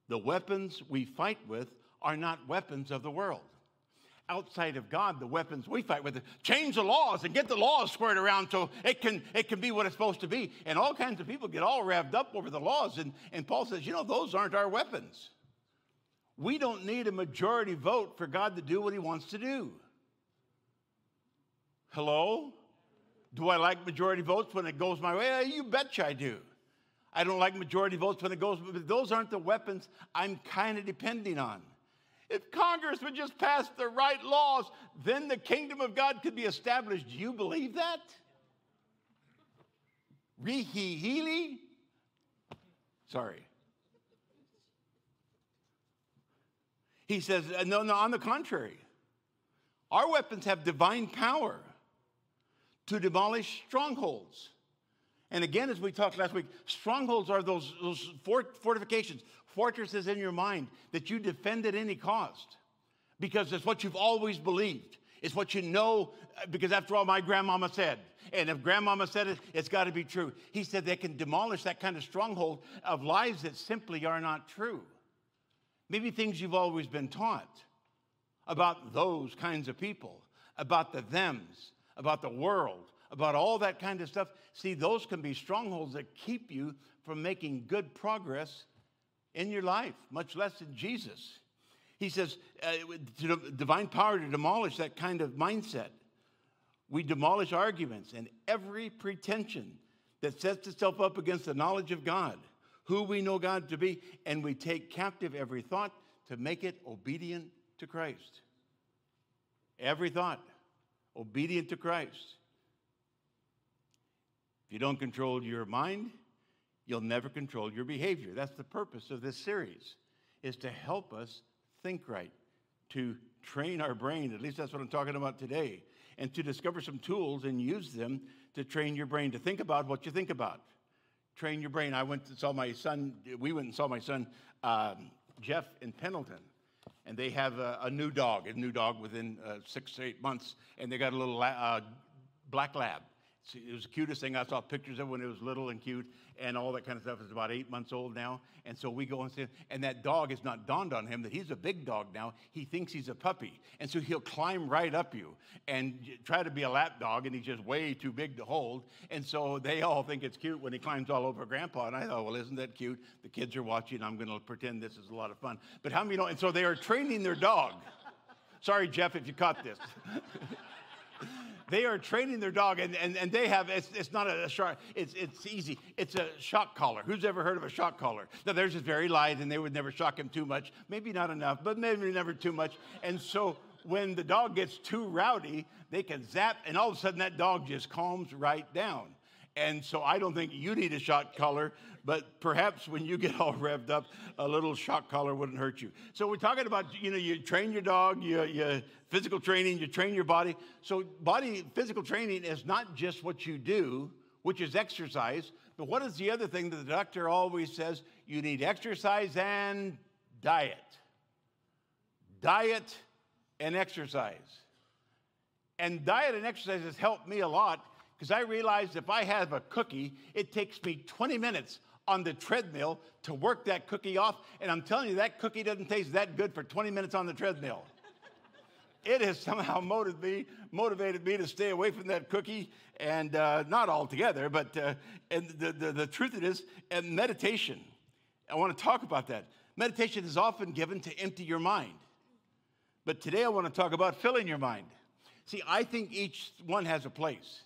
The 0.08 0.18
weapons 0.18 0.82
we 0.90 1.06
fight 1.06 1.38
with 1.48 1.68
are 2.02 2.18
not 2.18 2.48
weapons 2.48 2.92
of 2.92 3.04
the 3.04 3.12
world 3.12 3.42
outside 4.30 4.78
of 4.78 4.90
God, 4.90 5.20
the 5.20 5.28
weapons 5.28 5.68
we 5.68 5.82
fight 5.82 6.04
with. 6.04 6.22
Change 6.44 6.76
the 6.76 6.84
laws 6.84 7.24
and 7.24 7.34
get 7.34 7.48
the 7.48 7.56
laws 7.56 7.92
squared 7.92 8.18
around 8.18 8.50
so 8.52 8.70
it 8.86 9.02
can, 9.02 9.24
it 9.34 9.50
can 9.50 9.60
be 9.60 9.72
what 9.72 9.86
it's 9.86 9.96
supposed 9.96 10.22
to 10.22 10.28
be. 10.28 10.52
And 10.66 10.78
all 10.78 10.94
kinds 10.94 11.20
of 11.20 11.28
people 11.28 11.48
get 11.48 11.64
all 11.64 11.84
revved 11.84 12.14
up 12.14 12.32
over 12.36 12.50
the 12.50 12.60
laws. 12.60 12.98
And, 13.00 13.12
and 13.34 13.46
Paul 13.46 13.66
says, 13.66 13.86
you 13.86 13.92
know, 13.92 14.04
those 14.04 14.36
aren't 14.36 14.56
our 14.56 14.70
weapons. 14.70 15.32
We 16.40 16.58
don't 16.58 16.86
need 16.86 17.08
a 17.08 17.12
majority 17.12 17.76
vote 17.76 18.18
for 18.18 18.26
God 18.26 18.56
to 18.56 18.62
do 18.62 18.82
what 18.82 18.94
he 18.94 19.00
wants 19.00 19.26
to 19.32 19.38
do. 19.38 19.74
Hello? 21.90 22.54
Do 23.34 23.50
I 23.50 23.58
like 23.58 23.86
majority 23.86 24.22
votes 24.22 24.54
when 24.54 24.66
it 24.66 24.80
goes 24.80 25.02
my 25.02 25.14
way? 25.14 25.28
Eh, 25.28 25.42
you 25.42 25.64
betcha 25.64 26.08
I 26.08 26.14
do. 26.14 26.38
I 27.12 27.26
don't 27.26 27.40
like 27.40 27.56
majority 27.56 27.98
votes 27.98 28.24
when 28.24 28.32
it 28.32 28.40
goes, 28.40 28.60
but 28.66 28.88
those 28.88 29.12
aren't 29.12 29.32
the 29.32 29.38
weapons 29.38 29.90
I'm 30.16 30.40
kind 30.50 30.78
of 30.78 30.86
depending 30.86 31.38
on. 31.38 31.62
If 32.30 32.50
Congress 32.52 33.02
would 33.02 33.16
just 33.16 33.38
pass 33.38 33.68
the 33.78 33.90
right 33.90 34.24
laws, 34.24 34.66
then 35.04 35.28
the 35.28 35.38
kingdom 35.38 35.82
of 35.82 35.94
God 35.94 36.22
could 36.24 36.36
be 36.36 36.44
established. 36.44 37.10
Do 37.10 37.16
you 37.16 37.34
believe 37.34 37.76
that? 37.76 38.00
Rehihili? 40.42 41.58
Sorry. 43.12 43.49
He 47.10 47.20
says, 47.22 47.44
uh, 47.58 47.64
no, 47.64 47.82
no, 47.82 47.96
on 47.96 48.12
the 48.12 48.20
contrary. 48.20 48.78
Our 49.92 50.10
weapons 50.12 50.46
have 50.46 50.64
divine 50.64 51.08
power 51.08 51.60
to 52.86 53.00
demolish 53.00 53.64
strongholds. 53.68 54.50
And 55.32 55.44
again, 55.44 55.72
as 55.72 55.80
we 55.80 55.92
talked 55.92 56.20
last 56.20 56.36
week, 56.36 56.46
strongholds 56.68 57.32
are 57.32 57.42
those, 57.42 57.74
those 57.82 58.12
fortifications, 58.62 59.24
fortresses 59.48 60.08
in 60.08 60.20
your 60.20 60.32
mind 60.32 60.68
that 60.92 61.10
you 61.10 61.18
defend 61.18 61.66
at 61.66 61.74
any 61.74 61.96
cost 61.96 62.58
because 63.20 63.52
it's 63.54 63.66
what 63.66 63.84
you've 63.84 63.96
always 63.96 64.38
believed. 64.38 64.98
It's 65.24 65.36
what 65.36 65.56
you 65.56 65.64
know, 65.64 66.12
because 66.52 66.72
after 66.72 66.96
all, 66.96 67.06
my 67.06 67.22
grandmama 67.22 67.70
said. 67.74 67.98
And 68.34 68.52
if 68.52 68.62
grandmama 68.62 69.08
said 69.08 69.26
it, 69.26 69.40
it's 69.54 69.68
got 69.68 69.86
to 69.86 69.92
be 69.92 70.04
true. 70.04 70.32
He 70.52 70.64
said 70.64 70.86
they 70.86 70.96
can 70.96 71.18
demolish 71.18 71.64
that 71.64 71.80
kind 71.80 71.98
of 71.98 72.04
stronghold 72.04 72.60
of 72.84 73.04
lies 73.04 73.42
that 73.42 73.56
simply 73.56 74.06
are 74.06 74.22
not 74.22 74.48
true. 74.48 74.82
Maybe 75.90 76.12
things 76.12 76.40
you've 76.40 76.54
always 76.54 76.88
been 76.88 77.08
taught 77.08 77.58
about 78.48 78.94
those 78.94 79.36
kinds 79.36 79.68
of 79.68 79.78
people, 79.78 80.22
about 80.58 80.94
the 80.94 81.02
thems, 81.02 81.72
about 81.98 82.22
the 82.22 82.30
world, 82.30 82.92
about 83.12 83.36
all 83.36 83.58
that 83.60 83.80
kind 83.80 84.02
of 84.02 84.10
stuff. 84.10 84.28
See, 84.54 84.74
those 84.74 85.06
can 85.06 85.22
be 85.22 85.34
strongholds 85.34 85.94
that 85.94 86.14
keep 86.16 86.52
you 86.52 86.76
from 87.06 87.22
making 87.22 87.66
good 87.68 87.94
progress 87.96 88.66
in 89.34 89.50
your 89.50 89.62
life, 89.62 89.96
much 90.12 90.36
less 90.36 90.62
in 90.62 90.76
Jesus. 90.76 91.40
He 91.98 92.10
says, 92.10 92.38
uh, 92.64 92.72
divine 93.56 93.88
power 93.88 94.20
to 94.20 94.28
demolish 94.28 94.78
that 94.78 94.96
kind 94.96 95.22
of 95.22 95.32
mindset. 95.32 95.90
We 96.90 97.04
demolish 97.04 97.54
arguments 97.54 98.14
and 98.14 98.30
every 98.48 98.90
pretension 98.90 99.78
that 100.22 100.40
sets 100.42 100.68
itself 100.68 101.00
up 101.00 101.18
against 101.18 101.46
the 101.46 101.54
knowledge 101.54 101.92
of 101.92 102.04
God, 102.04 102.38
who 102.90 103.04
we 103.04 103.22
know 103.22 103.38
God 103.38 103.70
to 103.70 103.78
be, 103.78 104.02
and 104.26 104.44
we 104.44 104.56
take 104.56 104.90
captive 104.90 105.36
every 105.36 105.62
thought 105.62 105.92
to 106.28 106.38
make 106.38 106.64
it 106.64 106.82
obedient 106.88 107.46
to 107.78 107.86
Christ. 107.86 108.42
Every 109.80 110.10
thought, 110.10 110.44
obedient 111.16 111.70
to 111.70 111.78
Christ. 111.78 112.36
If 114.66 114.74
you 114.74 114.80
don't 114.80 115.00
control 115.00 115.44
your 115.44 115.66
mind, 115.66 116.10
you'll 116.88 117.02
never 117.02 117.30
control 117.30 117.72
your 117.72 117.86
behavior. 117.86 118.32
That's 118.34 118.56
the 118.56 118.64
purpose 118.64 119.12
of 119.12 119.22
this 119.22 119.38
series, 119.38 119.96
is 120.42 120.56
to 120.58 120.70
help 120.72 121.14
us 121.14 121.44
think 121.84 122.10
right, 122.10 122.32
to 122.90 123.16
train 123.44 123.82
our 123.82 123.94
brain, 123.94 124.34
at 124.34 124.42
least 124.42 124.58
that's 124.58 124.74
what 124.74 124.82
I'm 124.82 124.88
talking 124.88 125.16
about 125.16 125.38
today, 125.38 125.84
and 126.18 126.34
to 126.34 126.42
discover 126.42 126.82
some 126.82 126.98
tools 126.98 127.44
and 127.44 127.62
use 127.62 127.94
them 127.94 128.22
to 128.56 128.64
train 128.64 128.96
your 128.96 129.06
brain 129.06 129.30
to 129.34 129.38
think 129.38 129.60
about 129.60 129.88
what 129.88 130.08
you 130.08 130.12
think 130.12 130.32
about. 130.32 130.62
Train 131.40 131.62
your 131.62 131.70
brain. 131.70 131.94
I 131.94 132.04
went 132.04 132.28
and 132.28 132.38
saw 132.38 132.52
my 132.52 132.74
son, 132.74 133.14
we 133.40 133.54
went 133.54 133.68
and 133.68 133.74
saw 133.74 133.88
my 133.88 134.00
son, 134.00 134.28
um, 134.62 135.10
Jeff, 135.40 135.64
in 135.80 135.94
Pendleton. 135.94 136.44
And 137.06 137.16
they 137.16 137.30
have 137.30 137.60
a, 137.60 137.80
a, 137.84 137.90
new 137.90 138.12
dog, 138.12 138.48
a 138.48 138.54
new 138.54 138.74
dog 138.74 139.00
within 139.00 139.38
uh, 139.46 139.60
six 139.66 139.94
to 139.94 140.04
eight 140.04 140.22
months, 140.22 140.58
and 140.78 140.92
they 140.92 140.98
got 140.98 141.14
a 141.14 141.16
little 141.16 141.42
uh, 141.42 141.80
black 142.52 142.76
lab 142.76 143.04
it 143.54 143.74
was 143.74 143.84
the 143.84 143.90
cutest 143.90 144.22
thing. 144.22 144.36
I 144.36 144.46
saw 144.46 144.62
pictures 144.62 145.00
of 145.00 145.10
when 145.10 145.22
it 145.22 145.26
was 145.26 145.42
little 145.42 145.70
and 145.70 145.82
cute 145.82 146.06
and 146.40 146.58
all 146.58 146.72
that 146.74 146.86
kind 146.86 146.98
of 146.98 147.04
stuff. 147.04 147.20
It's 147.22 147.32
about 147.32 147.52
eight 147.52 147.70
months 147.70 147.92
old 147.92 148.16
now. 148.16 148.42
And 148.66 148.78
so 148.78 148.90
we 148.90 149.06
go 149.06 149.24
and 149.24 149.32
see, 149.32 149.48
and 149.70 149.84
that 149.84 150.04
dog 150.04 150.30
has 150.32 150.44
not 150.44 150.68
dawned 150.68 150.94
on 150.94 151.08
him 151.08 151.22
that 151.24 151.32
he's 151.32 151.52
a 151.52 151.56
big 151.56 151.86
dog 151.86 152.08
now. 152.14 152.34
He 152.52 152.66
thinks 152.66 152.92
he's 152.92 153.10
a 153.10 153.16
puppy. 153.16 153.60
And 153.80 153.90
so 153.90 154.00
he'll 154.00 154.20
climb 154.20 154.70
right 154.70 154.94
up 154.94 155.16
you 155.16 155.36
and 155.68 156.00
try 156.24 156.44
to 156.44 156.50
be 156.50 156.64
a 156.64 156.70
lap 156.70 157.00
dog, 157.00 157.26
and 157.26 157.36
he's 157.36 157.46
just 157.46 157.64
way 157.66 157.94
too 157.94 158.12
big 158.12 158.38
to 158.38 158.46
hold. 158.46 158.84
And 159.12 159.26
so 159.26 159.60
they 159.60 159.82
all 159.82 160.04
think 160.04 160.24
it's 160.24 160.38
cute 160.38 160.62
when 160.62 160.74
he 160.74 160.80
climbs 160.80 161.10
all 161.10 161.26
over 161.26 161.46
grandpa. 161.46 161.88
And 161.88 161.96
I 161.96 162.06
thought, 162.06 162.26
well, 162.26 162.36
isn't 162.36 162.56
that 162.56 162.76
cute? 162.76 163.00
The 163.24 163.30
kids 163.30 163.56
are 163.56 163.64
watching. 163.64 164.02
I'm 164.04 164.16
going 164.16 164.30
to 164.30 164.40
pretend 164.40 164.82
this 164.82 164.94
is 164.94 165.10
a 165.10 165.16
lot 165.16 165.32
of 165.32 165.38
fun. 165.40 165.58
But 165.84 165.92
how 165.92 166.04
many 166.04 166.18
know? 166.18 166.28
And 166.28 166.40
so 166.40 166.52
they 166.52 166.64
are 166.64 166.76
training 166.76 167.24
their 167.24 167.36
dog. 167.36 167.74
Sorry, 168.62 168.88
Jeff, 168.88 169.16
if 169.16 169.26
you 169.26 169.34
caught 169.34 169.64
this. 169.64 169.78
they 171.70 171.86
are 171.86 171.98
training 171.98 172.40
their 172.40 172.52
dog, 172.52 172.80
and, 172.80 172.96
and, 172.96 173.18
and 173.18 173.32
they 173.32 173.48
have, 173.48 173.70
it's, 173.70 173.90
it's 173.96 174.12
not 174.12 174.28
a, 174.28 174.46
a 174.46 174.78
it's, 174.96 175.14
it's 175.14 175.46
easy. 175.46 175.78
It's 175.98 176.16
a 176.16 176.28
shock 176.40 176.76
collar. 176.76 177.04
Who's 177.06 177.26
ever 177.26 177.44
heard 177.44 177.58
of 177.58 177.64
a 177.64 177.70
shock 177.70 178.00
collar? 178.00 178.28
Now, 178.46 178.54
theirs 178.54 178.76
is 178.76 178.82
very 178.82 179.08
light, 179.08 179.40
and 179.40 179.52
they 179.52 179.58
would 179.58 179.74
never 179.74 179.92
shock 179.92 180.20
him 180.20 180.30
too 180.30 180.46
much. 180.46 180.72
Maybe 180.90 181.14
not 181.14 181.30
enough, 181.30 181.60
but 181.64 181.78
maybe 181.78 182.12
never 182.12 182.34
too 182.34 182.52
much. 182.52 182.78
And 183.04 183.20
so 183.20 183.58
when 183.84 184.16
the 184.16 184.24
dog 184.24 184.56
gets 184.56 184.78
too 184.78 185.06
rowdy, 185.06 185.66
they 185.92 186.04
can 186.04 186.24
zap, 186.30 186.58
and 186.66 186.78
all 186.78 186.90
of 186.90 186.98
a 186.98 187.00
sudden 187.00 187.20
that 187.20 187.38
dog 187.38 187.68
just 187.68 187.90
calms 187.90 188.34
right 188.34 188.72
down. 188.74 189.08
And 189.60 189.84
so 189.84 190.02
I 190.02 190.18
don't 190.20 190.34
think 190.34 190.54
you 190.54 190.74
need 190.74 190.94
a 190.94 191.00
shock 191.00 191.36
collar, 191.36 191.74
but 192.06 192.40
perhaps 192.40 192.88
when 192.88 193.06
you 193.06 193.18
get 193.18 193.40
all 193.42 193.54
revved 193.54 193.90
up, 193.90 194.06
a 194.38 194.48
little 194.48 194.74
shock 194.74 195.10
collar 195.12 195.36
wouldn't 195.36 195.58
hurt 195.58 195.82
you. 195.82 195.92
So 196.14 196.28
we're 196.28 196.38
talking 196.38 196.66
about, 196.66 196.86
you 197.02 197.12
know, 197.12 197.18
you 197.18 197.40
train 197.40 197.74
your 197.74 197.82
dog, 197.82 198.24
you, 198.24 198.44
you 198.44 198.82
physical 199.10 199.40
training, 199.40 199.78
you 199.78 199.88
train 199.88 200.14
your 200.14 200.24
body. 200.24 200.56
So 200.82 201.04
body 201.22 201.66
physical 201.76 202.04
training 202.04 202.46
is 202.46 202.66
not 202.66 202.96
just 202.96 203.22
what 203.22 203.46
you 203.46 203.58
do, 203.58 204.10
which 204.44 204.62
is 204.62 204.76
exercise, 204.78 205.52
but 205.78 205.90
what 205.90 206.02
is 206.04 206.16
the 206.16 206.32
other 206.32 206.48
thing 206.48 206.70
that 206.70 206.78
the 206.78 206.92
doctor 206.92 207.28
always 207.28 207.74
says? 207.74 208.02
You 208.28 208.42
need 208.42 208.64
exercise 208.64 209.36
and 209.36 209.98
diet. 210.42 210.78
Diet 212.42 212.96
and 213.60 213.76
exercise. 213.76 214.38
And 215.78 216.06
diet 216.06 216.36
and 216.36 216.46
exercise 216.46 216.84
has 216.84 216.98
helped 216.98 217.28
me 217.28 217.42
a 217.42 217.48
lot 217.48 217.86
because 218.20 218.32
I 218.32 218.42
realized 218.42 218.98
if 218.98 219.10
I 219.10 219.24
have 219.24 219.54
a 219.54 219.62
cookie, 219.62 220.14
it 220.34 220.52
takes 220.52 220.84
me 220.84 221.04
20 221.08 221.38
minutes 221.38 221.80
on 222.06 222.22
the 222.22 222.34
treadmill 222.34 223.00
to 223.24 223.34
work 223.34 223.64
that 223.64 223.88
cookie 223.88 224.18
off. 224.18 224.36
And 224.60 224.70
I'm 224.70 224.82
telling 224.82 225.08
you, 225.08 225.16
that 225.16 225.40
cookie 225.40 225.64
doesn't 225.64 225.88
taste 225.88 226.12
that 226.12 226.36
good 226.36 226.54
for 226.54 226.64
20 226.64 226.92
minutes 226.92 227.16
on 227.16 227.26
the 227.26 227.34
treadmill. 227.34 227.86
it 229.06 229.22
has 229.22 229.40
somehow 229.40 229.80
motivated 229.84 230.22
me, 230.22 230.46
motivated 230.72 231.26
me 231.26 231.38
to 231.38 231.48
stay 231.48 231.70
away 231.70 231.92
from 231.92 232.08
that 232.08 232.30
cookie, 232.30 232.70
and 233.00 233.38
uh, 233.38 233.64
not 233.70 233.88
altogether, 233.88 234.50
but 234.50 234.76
uh, 234.76 234.96
and 235.32 235.52
the, 235.52 235.72
the, 235.72 235.92
the 235.94 236.08
truth 236.08 236.36
it 236.36 236.44
is, 236.44 236.64
and 236.92 237.10
meditation. 237.10 237.80
I 238.52 238.56
want 238.56 238.78
to 238.78 238.84
talk 238.84 239.04
about 239.04 239.28
that. 239.28 239.46
Meditation 239.78 240.26
is 240.26 240.36
often 240.36 240.74
given 240.74 241.00
to 241.02 241.18
empty 241.18 241.46
your 241.46 241.60
mind. 241.60 241.94
But 243.06 243.22
today 243.22 243.46
I 243.46 243.48
want 243.48 243.66
to 243.66 243.72
talk 243.72 243.94
about 243.94 244.18
filling 244.18 244.46
your 244.46 244.58
mind. 244.58 244.88
See, 245.46 245.62
I 245.66 245.84
think 245.84 246.12
each 246.12 246.52
one 246.66 246.84
has 246.84 247.06
a 247.06 247.10
place. 247.10 247.62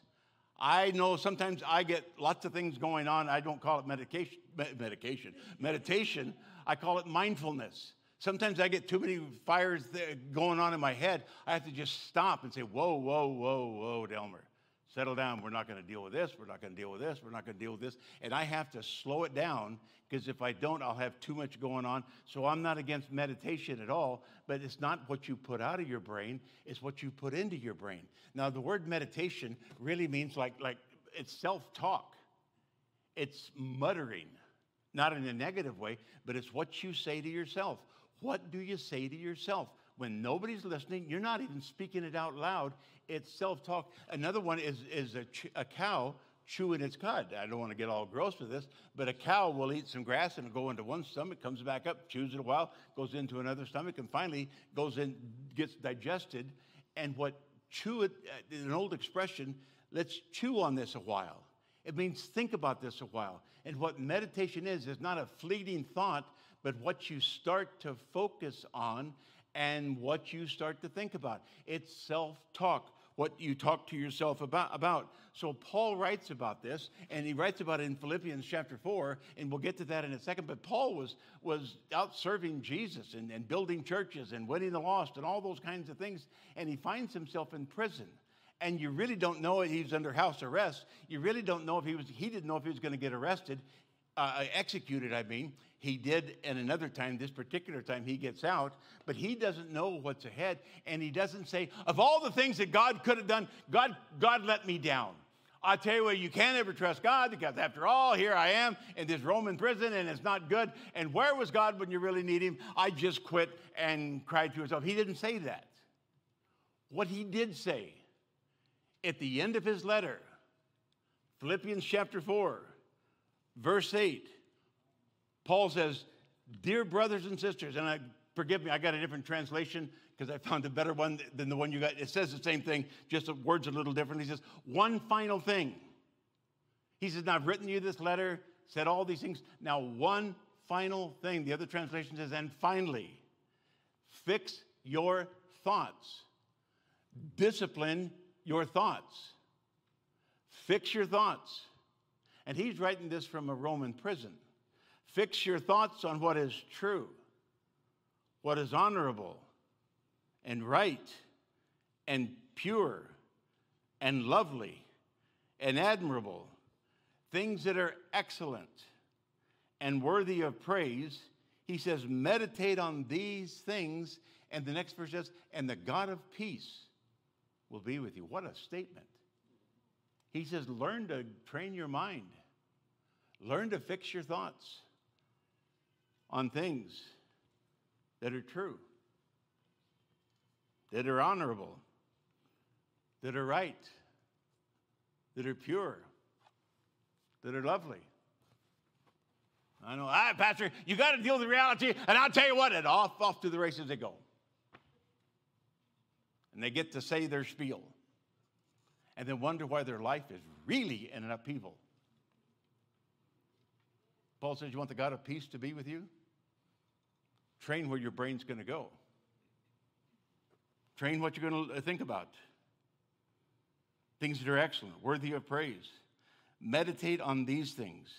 I 0.65 0.91
know 0.91 1.17
sometimes 1.17 1.62
I 1.67 1.84
get 1.84 2.05
lots 2.17 2.46
of 2.46 2.53
things 2.53 2.77
going 2.77 3.05
on. 3.05 3.27
I 3.27 3.41
don't 3.41 3.60
call 3.60 3.79
it 3.79 3.86
medication, 3.86 4.38
medication, 4.79 5.36
meditation. 5.60 6.34
I 6.65 6.75
call 6.75 7.00
it 7.00 7.05
mindfulness. 7.05 7.91
Sometimes 8.20 8.62
I 8.62 8.70
get 8.70 8.88
too 8.88 8.98
many 8.98 9.20
fires 9.46 9.84
going 10.32 10.62
on 10.62 10.74
in 10.74 10.79
my 10.79 10.93
head. 10.93 11.25
I 11.46 11.51
have 11.51 11.65
to 11.65 11.72
just 11.72 12.08
stop 12.08 12.46
and 12.46 12.53
say, 12.53 12.62
whoa, 12.62 12.96
whoa, 12.96 13.27
whoa, 13.27 13.65
whoa, 13.74 14.08
Delmer. 14.08 14.46
Settle 14.94 15.16
down. 15.16 15.42
We're 15.42 15.50
not 15.50 15.68
going 15.68 15.82
to 15.82 15.88
deal 15.88 16.04
with 16.04 16.14
this. 16.14 16.32
We're 16.38 16.46
not 16.46 16.62
going 16.62 16.76
to 16.76 16.80
deal 16.80 16.92
with 16.92 17.02
this. 17.02 17.20
We're 17.24 17.32
not 17.32 17.46
going 17.46 17.58
to 17.58 17.64
deal 17.64 17.72
with 17.72 17.82
this. 17.82 17.98
And 18.22 18.34
I 18.34 18.44
have 18.44 18.70
to 18.72 18.84
slow 18.84 19.24
it 19.24 19.34
down 19.34 19.80
because 20.08 20.28
if 20.28 20.44
I 20.44 20.52
don't, 20.52 20.84
I'll 20.84 20.94
have 20.96 21.20
too 21.20 21.34
much 21.34 21.60
going 21.60 21.86
on. 21.86 22.04
So 22.26 22.46
I'm 22.46 22.62
not 22.62 22.78
against 22.78 23.12
meditation 23.12 23.82
at 23.82 23.90
all, 23.90 24.24
but 24.46 24.62
it's 24.62 24.80
not 24.80 25.00
what 25.08 25.28
you 25.28 25.36
put 25.36 25.62
out 25.62 25.80
of 25.80 25.90
your 25.90 26.00
brain, 26.00 26.40
it's 26.68 26.82
what 26.82 27.02
you 27.02 27.10
put 27.10 27.34
into 27.34 27.56
your 27.56 27.74
brain. 27.74 28.02
Now, 28.36 28.52
the 28.52 28.62
word 28.62 28.88
meditation 28.88 29.58
really 29.80 30.08
means 30.08 30.38
like, 30.38 30.54
like 30.62 30.78
it's 31.14 31.34
self 31.34 31.74
talk, 31.74 32.14
it's 33.16 33.50
muttering, 33.56 34.28
not 34.94 35.14
in 35.14 35.26
a 35.26 35.34
negative 35.34 35.80
way, 35.80 35.98
but 36.26 36.36
it's 36.36 36.54
what 36.54 36.84
you 36.84 36.94
say 36.94 37.20
to 37.20 37.30
yourself. 37.30 37.80
What 38.20 38.52
do 38.52 38.60
you 38.60 38.78
say 38.78 39.08
to 39.08 39.16
yourself? 39.16 39.70
When 39.98 40.22
nobody's 40.22 40.66
listening, 40.66 41.06
you're 41.08 41.20
not 41.20 41.42
even 41.42 41.62
speaking 41.62 42.03
it 42.03 42.16
out 42.16 42.36
loud. 42.36 42.74
It's 43.08 43.32
self 43.32 43.64
talk. 43.64 43.92
Another 44.10 44.40
one 44.40 44.60
is, 44.60 44.84
is 44.92 45.16
a, 45.16 45.25
a 45.56 45.66
cow 45.66 46.16
chewing 46.46 46.82
its 46.82 46.96
cud. 46.96 47.27
I 47.38 47.46
don't 47.46 47.60
want 47.60 47.72
to 47.72 47.77
get 47.77 47.90
all 47.90 48.06
gross 48.06 48.40
with 48.40 48.50
this, 48.50 48.68
but 48.96 49.08
a 49.08 49.14
cow 49.14 49.50
will 49.50 49.72
eat 49.72 49.88
some 49.88 50.03
grass 50.03 50.38
and 50.38 50.53
go 50.53 50.70
into 50.70 50.84
one 50.84 51.03
stomach, 51.03 51.42
comes 51.42 51.62
back 51.62 51.88
up, 51.88 52.10
chews 52.10 52.34
it 52.34 52.40
a 52.40 52.44
while, 52.44 52.72
goes 52.96 53.14
into 53.14 53.40
another 53.40 53.66
stomach, 53.66 53.98
and 53.98 54.10
finally 54.10 54.50
goes 54.75 54.98
in, 54.98 55.16
gets 55.56 55.75
digested. 55.75 56.51
And 56.98 57.16
what 57.16 57.40
chew 57.70 58.03
it, 58.03 58.12
uh, 58.27 58.56
an 58.56 58.74
old 58.74 58.94
expression, 58.94 59.56
let's 59.92 60.20
chew 60.32 60.60
on 60.60 60.75
this 60.75 60.96
a 60.96 61.00
while. 61.00 61.44
It 61.86 61.96
means 61.96 62.24
think 62.24 62.53
about 62.53 62.82
this 62.82 63.01
a 63.01 63.06
while. 63.06 63.42
And 63.66 63.77
what 63.77 64.00
meditation 64.00 64.68
is, 64.68 64.88
is 64.88 65.00
not 65.00 65.18
a 65.18 65.25
fleeting 65.25 65.86
thought, 65.96 66.25
but 66.64 66.79
what 66.79 67.10
you 67.10 67.20
start 67.20 67.79
to 67.82 67.96
focus 68.14 68.66
on 68.74 69.14
and 69.55 69.98
what 70.00 70.33
you 70.33 70.48
start 70.48 70.81
to 70.81 70.89
think 70.89 71.13
about. 71.13 71.42
It's 71.68 71.96
self 71.96 72.37
talk 72.53 72.89
what 73.16 73.39
you 73.39 73.53
talk 73.53 73.87
to 73.87 73.96
yourself 73.96 74.42
about, 74.42 74.70
about. 74.74 75.13
So 75.33 75.53
Paul 75.53 75.96
writes 75.96 76.29
about 76.29 76.61
this, 76.61 76.89
and 77.09 77.25
he 77.25 77.33
writes 77.33 77.61
about 77.61 77.79
it 77.79 77.83
in 77.83 77.96
Philippians 77.96 78.46
chapter 78.46 78.77
4, 78.77 79.18
and 79.37 79.51
we'll 79.51 79.59
get 79.59 79.77
to 79.77 79.85
that 79.85 80.05
in 80.05 80.13
a 80.13 80.20
second. 80.20 80.48
But 80.48 80.61
Paul 80.63 80.96
was, 80.96 81.16
was 81.42 81.77
out 81.92 82.16
serving 82.16 82.61
Jesus 82.61 83.13
and, 83.13 83.31
and 83.31 83.48
building 83.48 83.83
churches 83.83 84.31
and 84.31 84.48
winning 84.48 84.72
the 84.72 84.79
lost 84.79 85.18
and 85.18 85.25
all 85.25 85.42
those 85.42 85.59
kinds 85.59 85.89
of 85.89 85.98
things, 85.98 86.27
and 86.55 86.70
he 86.70 86.75
finds 86.75 87.13
himself 87.13 87.53
in 87.53 87.66
prison. 87.66 88.07
And 88.61 88.79
you 88.79 88.92
really 88.92 89.16
don't 89.16 89.42
know 89.42 89.61
if 89.61 89.70
he's 89.70 89.92
under 89.92 90.13
house 90.13 90.42
arrest. 90.42 90.85
You 91.07 91.20
really 91.20 91.42
don't 91.42 91.66
know 91.66 91.79
if 91.79 91.85
he 91.85 91.96
was, 91.96 92.05
he 92.07 92.29
didn't 92.29 92.46
know 92.46 92.55
if 92.55 92.63
he 92.63 92.70
was 92.70 92.79
going 92.79 92.94
to 92.94 92.98
get 92.98 93.11
arrested, 93.11 93.59
uh, 94.18 94.46
executed, 94.54 95.14
I 95.14 95.24
mean. 95.24 95.54
He 95.80 95.98
did, 95.98 96.38
and 96.46 96.58
another 96.58 96.88
time, 96.88 97.18
this 97.18 97.30
particular 97.30 97.82
time, 97.82 98.06
he 98.06 98.16
gets 98.16 98.46
out, 98.46 98.78
but 99.06 99.18
he 99.18 99.36
doesn't 99.36 99.70
know 99.70 99.90
what's 99.90 100.24
ahead, 100.24 100.60
and 100.88 101.02
he 101.02 101.12
doesn't 101.12 101.50
say, 101.50 101.70
of 101.86 102.00
all 102.00 102.22
the 102.22 102.32
things 102.32 102.58
that 102.60 102.72
God 102.72 103.04
could 103.04 103.18
have 103.18 103.28
done, 103.28 103.50
God, 103.70 103.98
God 104.18 104.46
let 104.46 104.66
me 104.66 104.78
down. 104.78 105.12
I 105.62 105.78
tell 105.78 105.96
you 105.96 106.04
what, 106.04 106.18
you 106.18 106.30
can't 106.30 106.58
ever 106.58 106.74
trust 106.74 107.04
God 107.04 107.32
because 107.32 107.58
after 107.58 107.88
all, 107.88 108.14
here 108.14 108.34
I 108.34 108.50
am 108.50 108.76
in 108.98 109.08
this 109.08 109.22
Roman 109.22 109.56
prison 109.56 109.94
and 109.94 110.10
it's 110.10 110.24
not 110.24 110.50
good. 110.50 110.72
And 110.94 111.14
where 111.14 111.34
was 111.36 111.52
God 111.52 111.80
when 111.80 111.90
you 111.90 112.00
really 112.00 112.24
need 112.24 112.42
him? 112.42 112.58
I 112.76 112.90
just 112.90 113.24
quit 113.24 113.50
and 113.78 114.26
cried 114.26 114.54
to 114.56 114.60
himself. 114.60 114.84
He 114.84 114.94
didn't 114.94 115.16
say 115.16 115.38
that. 115.40 115.68
What 116.90 117.08
he 117.08 117.24
did 117.24 117.56
say 117.56 117.94
at 119.06 119.20
the 119.20 119.42
end 119.42 119.56
of 119.56 119.64
his 119.64 119.86
letter, 119.86 120.20
Philippians 121.40 121.84
chapter 121.84 122.20
4, 122.20 122.60
verse 123.57 123.94
8, 123.94 124.27
Paul 125.46 125.70
says, 125.70 126.05
Dear 126.61 126.85
brothers 126.85 127.25
and 127.25 127.39
sisters, 127.39 127.75
and 127.75 127.87
I, 127.87 128.00
forgive 128.35 128.63
me, 128.63 128.72
I 128.72 128.77
got 128.77 128.94
a 128.94 129.00
different 129.00 129.25
translation 129.25 129.89
because 130.16 130.29
I 130.29 130.37
found 130.37 130.66
a 130.66 130.70
better 130.70 130.94
one 130.94 131.20
than 131.35 131.50
the 131.50 131.55
one 131.55 131.72
you 131.72 131.79
got. 131.79 132.00
It 132.00 132.09
says 132.09 132.35
the 132.35 132.44
same 132.44 132.61
thing, 132.61 132.85
just 133.09 133.27
the 133.27 133.33
words 133.33 133.68
a 133.68 133.72
little 133.72 133.94
different. 133.94 134.22
He 134.22 134.27
says, 134.27 134.42
One 134.66 135.00
final 135.09 135.39
thing. 135.39 135.75
He 137.00 137.09
says, 137.09 137.25
Now 137.25 137.35
I've 137.35 137.48
written 137.48 137.68
you 137.68 137.79
this 137.79 138.00
letter, 138.00 138.39
said 138.68 138.87
all 138.87 139.05
these 139.05 139.22
things. 139.22 139.42
Now, 139.61 139.79
one 139.79 140.35
final 140.68 141.16
thing. 141.22 141.44
The 141.44 141.53
other 141.53 141.66
translation 141.66 142.18
says, 142.18 142.31
And 142.31 142.51
finally, 142.61 143.20
fix 144.25 144.63
your 144.83 145.27
thoughts, 145.63 146.24
discipline 147.35 148.11
your 148.44 148.66
thoughts. 148.66 149.33
Fix 150.68 150.94
your 150.94 151.05
thoughts. 151.05 151.61
And 152.46 152.58
he's 152.58 152.79
writing 152.79 153.10
this 153.10 153.25
from 153.25 153.50
a 153.50 153.56
Roman 153.56 153.94
prison. 153.94 154.32
Fix 155.06 155.46
your 155.46 155.60
thoughts 155.60 156.03
on 156.03 156.20
what 156.20 156.38
is 156.38 156.53
true, 156.72 157.08
what 158.42 158.58
is 158.58 158.74
honorable 158.74 159.40
and 160.44 160.64
right 160.64 161.10
and 162.08 162.36
pure 162.56 163.03
and 164.01 164.24
lovely 164.24 164.84
and 165.60 165.79
admirable, 165.79 166.48
things 167.32 167.64
that 167.64 167.77
are 167.77 167.96
excellent 168.12 168.68
and 169.79 170.01
worthy 170.01 170.42
of 170.42 170.62
praise. 170.62 171.20
He 171.66 171.77
says, 171.77 172.06
meditate 172.08 172.79
on 172.79 173.06
these 173.08 173.53
things. 173.66 174.20
And 174.51 174.66
the 174.66 174.74
next 174.74 174.98
verse 174.98 175.12
says, 175.12 175.32
and 175.53 175.70
the 175.70 175.75
God 175.75 176.10
of 176.10 176.20
peace 176.34 176.70
will 177.70 177.79
be 177.79 178.00
with 178.00 178.18
you. 178.18 178.25
What 178.25 178.44
a 178.44 178.53
statement. 178.56 179.08
He 180.33 180.46
says, 180.46 180.67
learn 180.67 181.07
to 181.09 181.24
train 181.46 181.75
your 181.75 181.87
mind, 181.87 182.27
learn 183.39 183.69
to 183.69 183.79
fix 183.79 184.13
your 184.13 184.24
thoughts 184.24 184.81
on 186.29 186.50
things 186.50 187.00
that 188.19 188.33
are 188.33 188.41
true, 188.41 188.79
that 190.91 191.07
are 191.07 191.22
honorable, 191.22 191.79
that 193.22 193.35
are 193.35 193.46
right, 193.46 193.77
that 195.35 195.46
are 195.46 195.53
pure, 195.53 196.00
that 197.43 197.53
are 197.53 197.63
lovely. 197.63 198.01
I 199.85 199.96
know, 199.96 200.03
all 200.03 200.07
right, 200.07 200.37
Pastor, 200.37 200.72
you 200.85 200.96
got 200.96 201.11
to 201.11 201.22
deal 201.22 201.37
with 201.37 201.48
reality, 201.48 201.93
and 202.07 202.17
I'll 202.17 202.29
tell 202.31 202.48
you 202.48 202.55
what, 202.55 202.72
and 202.72 202.87
off, 202.87 203.22
off 203.22 203.41
to 203.41 203.50
the 203.50 203.59
races 203.59 203.87
they 203.87 203.98
go. 203.98 204.13
And 206.55 206.63
they 206.63 206.69
get 206.72 206.93
to 206.93 207.01
say 207.01 207.27
their 207.27 207.43
spiel, 207.43 207.81
and 209.16 209.28
then 209.28 209.40
wonder 209.40 209.66
why 209.66 209.84
their 209.84 210.00
life 210.00 210.24
is 210.32 210.42
really 210.66 211.10
in 211.14 211.24
an 211.24 211.32
upheaval. 211.32 211.76
Paul 214.42 214.56
says, 214.56 214.72
You 214.72 214.78
want 214.78 214.90
the 214.90 214.96
God 214.96 215.14
of 215.14 215.24
peace 215.24 215.48
to 215.48 215.58
be 215.58 215.74
with 215.74 215.88
you? 215.88 216.04
Train 217.62 217.90
where 217.90 218.00
your 218.00 218.12
brain's 218.12 218.44
going 218.44 218.58
to 218.58 218.66
go. 218.66 218.88
Train 220.98 221.22
what 221.22 221.38
you're 221.38 221.50
going 221.50 221.70
to 221.70 221.76
uh, 221.76 221.82
think 221.82 222.02
about. 222.02 222.30
Things 224.20 224.40
that 224.40 224.50
are 224.50 224.58
excellent, 224.58 225.02
worthy 225.02 225.34
of 225.34 225.48
praise. 225.48 225.88
Meditate 226.60 227.22
on 227.22 227.46
these 227.46 227.72
things. 227.72 228.10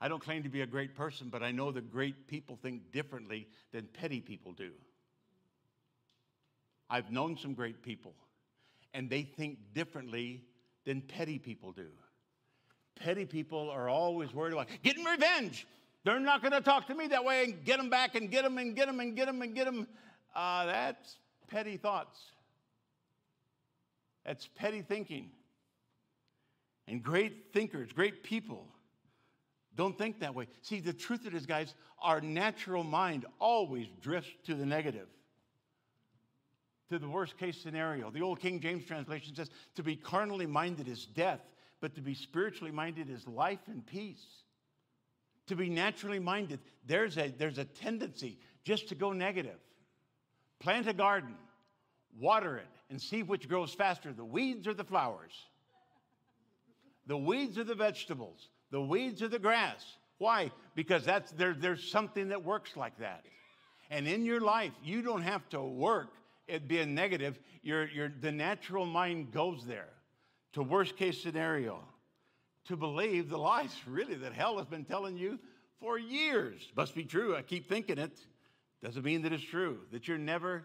I 0.00 0.08
don't 0.08 0.22
claim 0.22 0.42
to 0.42 0.48
be 0.48 0.62
a 0.62 0.66
great 0.66 0.96
person, 0.96 1.28
but 1.30 1.42
I 1.42 1.52
know 1.52 1.70
that 1.70 1.92
great 1.92 2.26
people 2.26 2.58
think 2.60 2.90
differently 2.90 3.46
than 3.72 3.86
petty 3.86 4.20
people 4.20 4.52
do. 4.52 4.70
I've 6.90 7.10
known 7.10 7.38
some 7.38 7.54
great 7.54 7.82
people, 7.82 8.14
and 8.94 9.08
they 9.08 9.22
think 9.22 9.58
differently 9.74 10.44
than 10.84 11.00
petty 11.00 11.38
people 11.38 11.72
do. 11.72 11.88
Petty 12.96 13.24
people 13.24 13.70
are 13.70 13.88
always 13.88 14.32
worried 14.32 14.52
about 14.52 14.68
getting 14.82 15.04
revenge. 15.04 15.66
They're 16.04 16.20
not 16.20 16.42
going 16.42 16.52
to 16.52 16.60
talk 16.60 16.88
to 16.88 16.94
me 16.94 17.06
that 17.08 17.24
way 17.24 17.44
and 17.44 17.64
get 17.64 17.78
them 17.78 17.88
back 17.88 18.14
and 18.14 18.30
get 18.30 18.42
them 18.42 18.58
and 18.58 18.74
get 18.74 18.86
them 18.86 19.00
and 19.00 19.16
get 19.16 19.26
them 19.26 19.40
and 19.42 19.54
get 19.54 19.66
them. 19.66 19.86
Uh, 20.34 20.66
that's 20.66 21.16
petty 21.48 21.76
thoughts. 21.76 22.18
That's 24.24 24.48
petty 24.56 24.82
thinking. 24.82 25.30
And 26.88 27.02
great 27.02 27.52
thinkers, 27.52 27.92
great 27.92 28.22
people, 28.22 28.66
don't 29.74 29.96
think 29.96 30.20
that 30.20 30.34
way. 30.34 30.48
See, 30.60 30.80
the 30.80 30.92
truth 30.92 31.20
of 31.20 31.28
it 31.28 31.36
is, 31.36 31.46
guys, 31.46 31.74
our 32.00 32.20
natural 32.20 32.84
mind 32.84 33.24
always 33.38 33.86
drifts 34.00 34.30
to 34.44 34.54
the 34.54 34.66
negative, 34.66 35.08
to 36.92 36.98
the 36.98 37.08
worst 37.08 37.36
case 37.38 37.60
scenario. 37.60 38.10
The 38.10 38.22
old 38.22 38.40
King 38.40 38.60
James 38.60 38.84
translation 38.84 39.34
says, 39.34 39.50
to 39.74 39.82
be 39.82 39.96
carnally 39.96 40.46
minded 40.46 40.88
is 40.88 41.06
death, 41.06 41.40
but 41.80 41.94
to 41.96 42.00
be 42.00 42.14
spiritually 42.14 42.70
minded 42.70 43.10
is 43.10 43.26
life 43.26 43.60
and 43.66 43.84
peace. 43.84 44.24
To 45.48 45.56
be 45.56 45.68
naturally 45.68 46.20
minded, 46.20 46.60
there's 46.86 47.18
a, 47.18 47.28
there's 47.36 47.58
a 47.58 47.64
tendency 47.64 48.38
just 48.64 48.88
to 48.90 48.94
go 48.94 49.12
negative. 49.12 49.58
Plant 50.60 50.86
a 50.86 50.92
garden, 50.92 51.34
water 52.20 52.58
it, 52.58 52.68
and 52.90 53.00
see 53.00 53.22
which 53.22 53.48
grows 53.48 53.74
faster 53.74 54.12
the 54.12 54.24
weeds 54.24 54.68
or 54.68 54.74
the 54.74 54.84
flowers. 54.84 55.32
The 57.06 57.18
weeds 57.18 57.58
are 57.58 57.64
the 57.64 57.74
vegetables, 57.74 58.48
the 58.70 58.80
weeds 58.80 59.22
are 59.22 59.28
the 59.28 59.38
grass. 59.38 59.84
Why? 60.18 60.52
Because 60.76 61.04
that's, 61.04 61.32
there, 61.32 61.52
there's 61.58 61.90
something 61.90 62.28
that 62.28 62.44
works 62.44 62.76
like 62.76 62.96
that. 62.98 63.24
And 63.90 64.06
in 64.06 64.24
your 64.24 64.40
life, 64.40 64.72
you 64.84 65.02
don't 65.02 65.22
have 65.22 65.48
to 65.48 65.60
work 65.60 66.10
at 66.48 66.68
being 66.68 66.94
negative. 66.94 67.38
Your, 67.62 67.86
your, 67.88 68.08
the 68.20 68.32
natural 68.32 68.86
mind 68.86 69.32
goes 69.32 69.64
there 69.66 69.88
to 70.52 70.62
worst 70.62 70.96
case 70.96 71.22
scenario 71.22 71.80
to 72.66 72.76
believe 72.76 73.28
the 73.28 73.38
lies 73.38 73.74
really 73.86 74.14
that 74.14 74.32
hell 74.32 74.58
has 74.58 74.66
been 74.66 74.84
telling 74.84 75.16
you 75.16 75.38
for 75.80 75.98
years. 75.98 76.70
Must 76.76 76.94
be 76.94 77.04
true. 77.04 77.36
I 77.36 77.42
keep 77.42 77.68
thinking 77.68 77.98
it. 77.98 78.16
Doesn't 78.82 79.04
mean 79.04 79.22
that 79.22 79.32
it's 79.32 79.44
true, 79.44 79.78
that 79.92 80.08
you're 80.08 80.18
never 80.18 80.64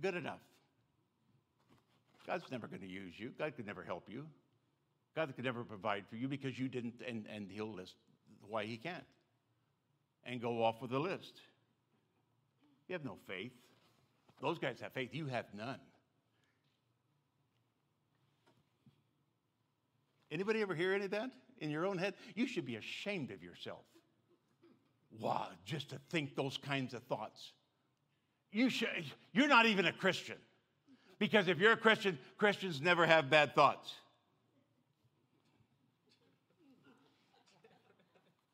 good 0.00 0.14
enough. 0.14 0.40
God's 2.26 2.50
never 2.50 2.66
going 2.66 2.80
to 2.80 2.88
use 2.88 3.14
you. 3.18 3.32
God 3.38 3.54
could 3.56 3.66
never 3.66 3.82
help 3.82 4.08
you. 4.08 4.26
God 5.14 5.32
could 5.36 5.44
never 5.44 5.64
provide 5.64 6.04
for 6.08 6.16
you 6.16 6.28
because 6.28 6.58
you 6.58 6.68
didn't, 6.68 6.94
and, 7.06 7.26
and 7.32 7.50
He'll 7.50 7.72
list 7.72 7.94
why 8.48 8.64
He 8.64 8.76
can't 8.76 9.04
and 10.24 10.40
go 10.40 10.62
off 10.62 10.80
with 10.80 10.92
a 10.92 10.98
list. 10.98 11.40
You 12.88 12.94
have 12.94 13.04
no 13.04 13.16
faith. 13.26 13.52
Those 14.44 14.58
guys 14.58 14.78
have 14.82 14.92
faith. 14.92 15.14
You 15.14 15.24
have 15.28 15.46
none. 15.54 15.78
Anybody 20.30 20.60
ever 20.60 20.74
hear 20.74 20.92
any 20.92 21.06
of 21.06 21.12
that 21.12 21.30
in 21.60 21.70
your 21.70 21.86
own 21.86 21.96
head? 21.96 22.12
You 22.34 22.46
should 22.46 22.66
be 22.66 22.76
ashamed 22.76 23.30
of 23.30 23.42
yourself. 23.42 23.84
Wow, 25.18 25.48
just 25.64 25.88
to 25.90 26.00
think 26.10 26.36
those 26.36 26.58
kinds 26.58 26.92
of 26.92 27.02
thoughts. 27.04 27.52
You 28.52 28.68
should, 28.68 28.88
you're 29.32 29.48
not 29.48 29.64
even 29.64 29.86
a 29.86 29.92
Christian. 29.92 30.36
Because 31.18 31.48
if 31.48 31.58
you're 31.58 31.72
a 31.72 31.76
Christian, 31.78 32.18
Christians 32.36 32.82
never 32.82 33.06
have 33.06 33.30
bad 33.30 33.54
thoughts. 33.54 33.94